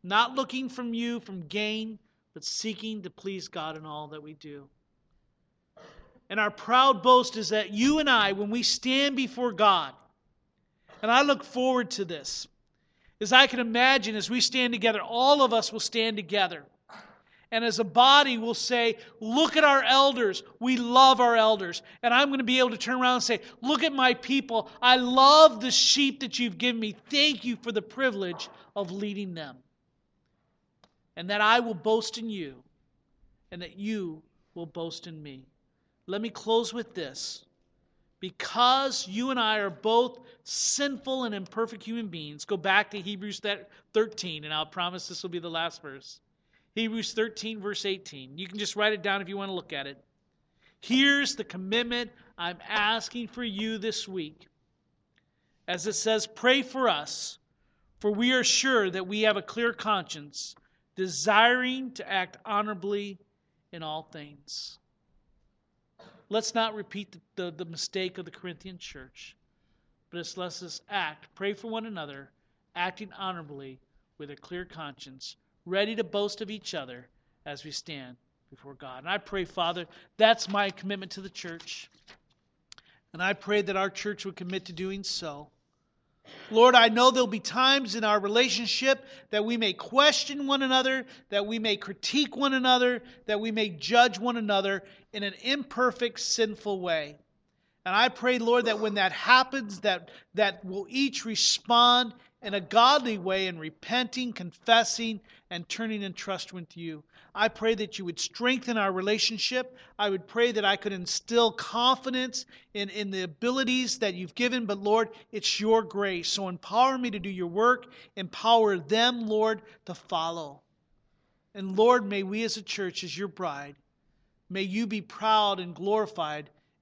not 0.02 0.34
looking 0.34 0.68
from 0.68 0.92
you 0.92 1.20
from 1.20 1.46
gain, 1.46 1.98
but 2.38 2.44
seeking 2.44 3.02
to 3.02 3.10
please 3.10 3.48
God 3.48 3.76
in 3.76 3.84
all 3.84 4.06
that 4.06 4.22
we 4.22 4.32
do. 4.34 4.68
And 6.30 6.38
our 6.38 6.52
proud 6.52 7.02
boast 7.02 7.36
is 7.36 7.48
that 7.48 7.72
you 7.72 7.98
and 7.98 8.08
I, 8.08 8.30
when 8.30 8.48
we 8.48 8.62
stand 8.62 9.16
before 9.16 9.50
God, 9.50 9.92
and 11.02 11.10
I 11.10 11.22
look 11.22 11.42
forward 11.42 11.90
to 11.92 12.04
this, 12.04 12.46
as 13.20 13.32
I 13.32 13.48
can 13.48 13.58
imagine, 13.58 14.14
as 14.14 14.30
we 14.30 14.40
stand 14.40 14.72
together, 14.72 15.00
all 15.00 15.42
of 15.42 15.52
us 15.52 15.72
will 15.72 15.80
stand 15.80 16.16
together. 16.16 16.62
And 17.50 17.64
as 17.64 17.80
a 17.80 17.84
body, 17.84 18.38
we'll 18.38 18.54
say, 18.54 18.98
Look 19.18 19.56
at 19.56 19.64
our 19.64 19.82
elders. 19.82 20.44
We 20.60 20.76
love 20.76 21.20
our 21.20 21.34
elders. 21.34 21.82
And 22.04 22.14
I'm 22.14 22.28
going 22.28 22.38
to 22.38 22.44
be 22.44 22.60
able 22.60 22.70
to 22.70 22.78
turn 22.78 23.00
around 23.00 23.14
and 23.14 23.24
say, 23.24 23.40
Look 23.62 23.82
at 23.82 23.92
my 23.92 24.14
people. 24.14 24.70
I 24.80 24.94
love 24.94 25.60
the 25.60 25.72
sheep 25.72 26.20
that 26.20 26.38
you've 26.38 26.56
given 26.56 26.80
me. 26.80 26.94
Thank 27.10 27.44
you 27.44 27.56
for 27.56 27.72
the 27.72 27.82
privilege 27.82 28.48
of 28.76 28.92
leading 28.92 29.34
them 29.34 29.56
and 31.18 31.28
that 31.30 31.40
I 31.40 31.58
will 31.58 31.74
boast 31.74 32.16
in 32.16 32.30
you, 32.30 32.62
and 33.50 33.60
that 33.60 33.76
you 33.76 34.22
will 34.54 34.66
boast 34.66 35.08
in 35.08 35.20
me. 35.20 35.42
Let 36.06 36.22
me 36.22 36.30
close 36.30 36.72
with 36.72 36.94
this. 36.94 37.44
Because 38.20 39.06
you 39.08 39.30
and 39.30 39.38
I 39.38 39.58
are 39.58 39.68
both 39.68 40.20
sinful 40.44 41.24
and 41.24 41.34
imperfect 41.34 41.82
human 41.82 42.06
beings, 42.06 42.44
go 42.44 42.56
back 42.56 42.92
to 42.92 43.00
Hebrews 43.00 43.40
13, 43.94 44.44
and 44.44 44.54
I'll 44.54 44.64
promise 44.64 45.08
this 45.08 45.24
will 45.24 45.30
be 45.30 45.40
the 45.40 45.50
last 45.50 45.82
verse. 45.82 46.20
Hebrews 46.76 47.12
13, 47.14 47.60
verse 47.60 47.84
18. 47.84 48.38
You 48.38 48.46
can 48.46 48.58
just 48.58 48.76
write 48.76 48.92
it 48.92 49.02
down 49.02 49.20
if 49.20 49.28
you 49.28 49.36
want 49.36 49.48
to 49.48 49.54
look 49.54 49.72
at 49.72 49.88
it. 49.88 50.02
Here's 50.80 51.34
the 51.34 51.42
commitment 51.42 52.12
I'm 52.38 52.58
asking 52.68 53.26
for 53.26 53.42
you 53.42 53.78
this 53.78 54.06
week. 54.06 54.46
As 55.66 55.88
it 55.88 55.94
says, 55.94 56.28
pray 56.28 56.62
for 56.62 56.88
us, 56.88 57.38
for 57.98 58.12
we 58.12 58.32
are 58.32 58.44
sure 58.44 58.88
that 58.88 59.08
we 59.08 59.22
have 59.22 59.36
a 59.36 59.42
clear 59.42 59.72
conscience 59.72 60.54
desiring 60.98 61.92
to 61.92 62.10
act 62.10 62.38
honorably 62.44 63.16
in 63.70 63.84
all 63.84 64.02
things. 64.02 64.80
Let's 66.28 66.56
not 66.56 66.74
repeat 66.74 67.12
the, 67.12 67.20
the, 67.36 67.50
the 67.52 67.64
mistake 67.64 68.18
of 68.18 68.24
the 68.24 68.32
Corinthian 68.32 68.78
church, 68.78 69.36
but 70.10 70.34
let 70.36 70.60
us 70.60 70.80
act, 70.90 71.32
pray 71.36 71.52
for 71.52 71.68
one 71.68 71.86
another, 71.86 72.28
acting 72.74 73.12
honorably 73.16 73.78
with 74.18 74.32
a 74.32 74.36
clear 74.36 74.64
conscience, 74.64 75.36
ready 75.66 75.94
to 75.94 76.02
boast 76.02 76.40
of 76.40 76.50
each 76.50 76.74
other 76.74 77.06
as 77.46 77.64
we 77.64 77.70
stand 77.70 78.16
before 78.50 78.74
God. 78.74 78.98
And 78.98 79.08
I 79.08 79.18
pray, 79.18 79.44
Father, 79.44 79.86
that's 80.16 80.48
my 80.48 80.68
commitment 80.68 81.12
to 81.12 81.20
the 81.20 81.30
church. 81.30 81.88
And 83.12 83.22
I 83.22 83.34
pray 83.34 83.62
that 83.62 83.76
our 83.76 83.88
church 83.88 84.24
would 84.24 84.34
commit 84.34 84.64
to 84.64 84.72
doing 84.72 85.04
so. 85.04 85.48
Lord, 86.50 86.74
I 86.74 86.88
know 86.88 87.10
there'll 87.10 87.26
be 87.26 87.40
times 87.40 87.94
in 87.94 88.04
our 88.04 88.18
relationship 88.18 89.04
that 89.30 89.44
we 89.44 89.56
may 89.56 89.72
question 89.72 90.46
one 90.46 90.62
another, 90.62 91.06
that 91.30 91.46
we 91.46 91.58
may 91.58 91.76
critique 91.76 92.36
one 92.36 92.54
another, 92.54 93.02
that 93.26 93.40
we 93.40 93.50
may 93.50 93.68
judge 93.68 94.18
one 94.18 94.36
another 94.36 94.82
in 95.12 95.22
an 95.22 95.34
imperfect, 95.42 96.20
sinful 96.20 96.80
way. 96.80 97.16
And 97.88 97.96
I 97.96 98.10
pray, 98.10 98.38
Lord, 98.38 98.66
that 98.66 98.80
when 98.80 98.96
that 98.96 99.12
happens, 99.12 99.80
that, 99.80 100.10
that 100.34 100.62
we'll 100.62 100.84
each 100.90 101.24
respond 101.24 102.12
in 102.42 102.52
a 102.52 102.60
godly 102.60 103.16
way 103.16 103.46
in 103.46 103.58
repenting, 103.58 104.34
confessing, 104.34 105.20
and 105.48 105.66
turning 105.66 106.02
in 106.02 106.12
trust 106.12 106.52
with 106.52 106.76
you. 106.76 107.02
I 107.34 107.48
pray 107.48 107.74
that 107.76 107.98
you 107.98 108.04
would 108.04 108.20
strengthen 108.20 108.76
our 108.76 108.92
relationship. 108.92 109.74
I 109.98 110.10
would 110.10 110.26
pray 110.26 110.52
that 110.52 110.66
I 110.66 110.76
could 110.76 110.92
instill 110.92 111.50
confidence 111.50 112.44
in, 112.74 112.90
in 112.90 113.10
the 113.10 113.22
abilities 113.22 114.00
that 114.00 114.12
you've 114.12 114.34
given, 114.34 114.66
but 114.66 114.76
Lord, 114.76 115.08
it's 115.32 115.58
your 115.58 115.82
grace. 115.82 116.28
So 116.28 116.50
empower 116.50 116.98
me 116.98 117.12
to 117.12 117.18
do 117.18 117.30
your 117.30 117.46
work, 117.46 117.86
empower 118.16 118.76
them, 118.76 119.26
Lord, 119.26 119.62
to 119.86 119.94
follow. 119.94 120.60
And 121.54 121.74
Lord, 121.74 122.04
may 122.04 122.22
we 122.22 122.44
as 122.44 122.58
a 122.58 122.62
church, 122.62 123.02
as 123.02 123.16
your 123.16 123.28
bride, 123.28 123.76
may 124.50 124.64
you 124.64 124.86
be 124.86 125.00
proud 125.00 125.58
and 125.58 125.74
glorified 125.74 126.50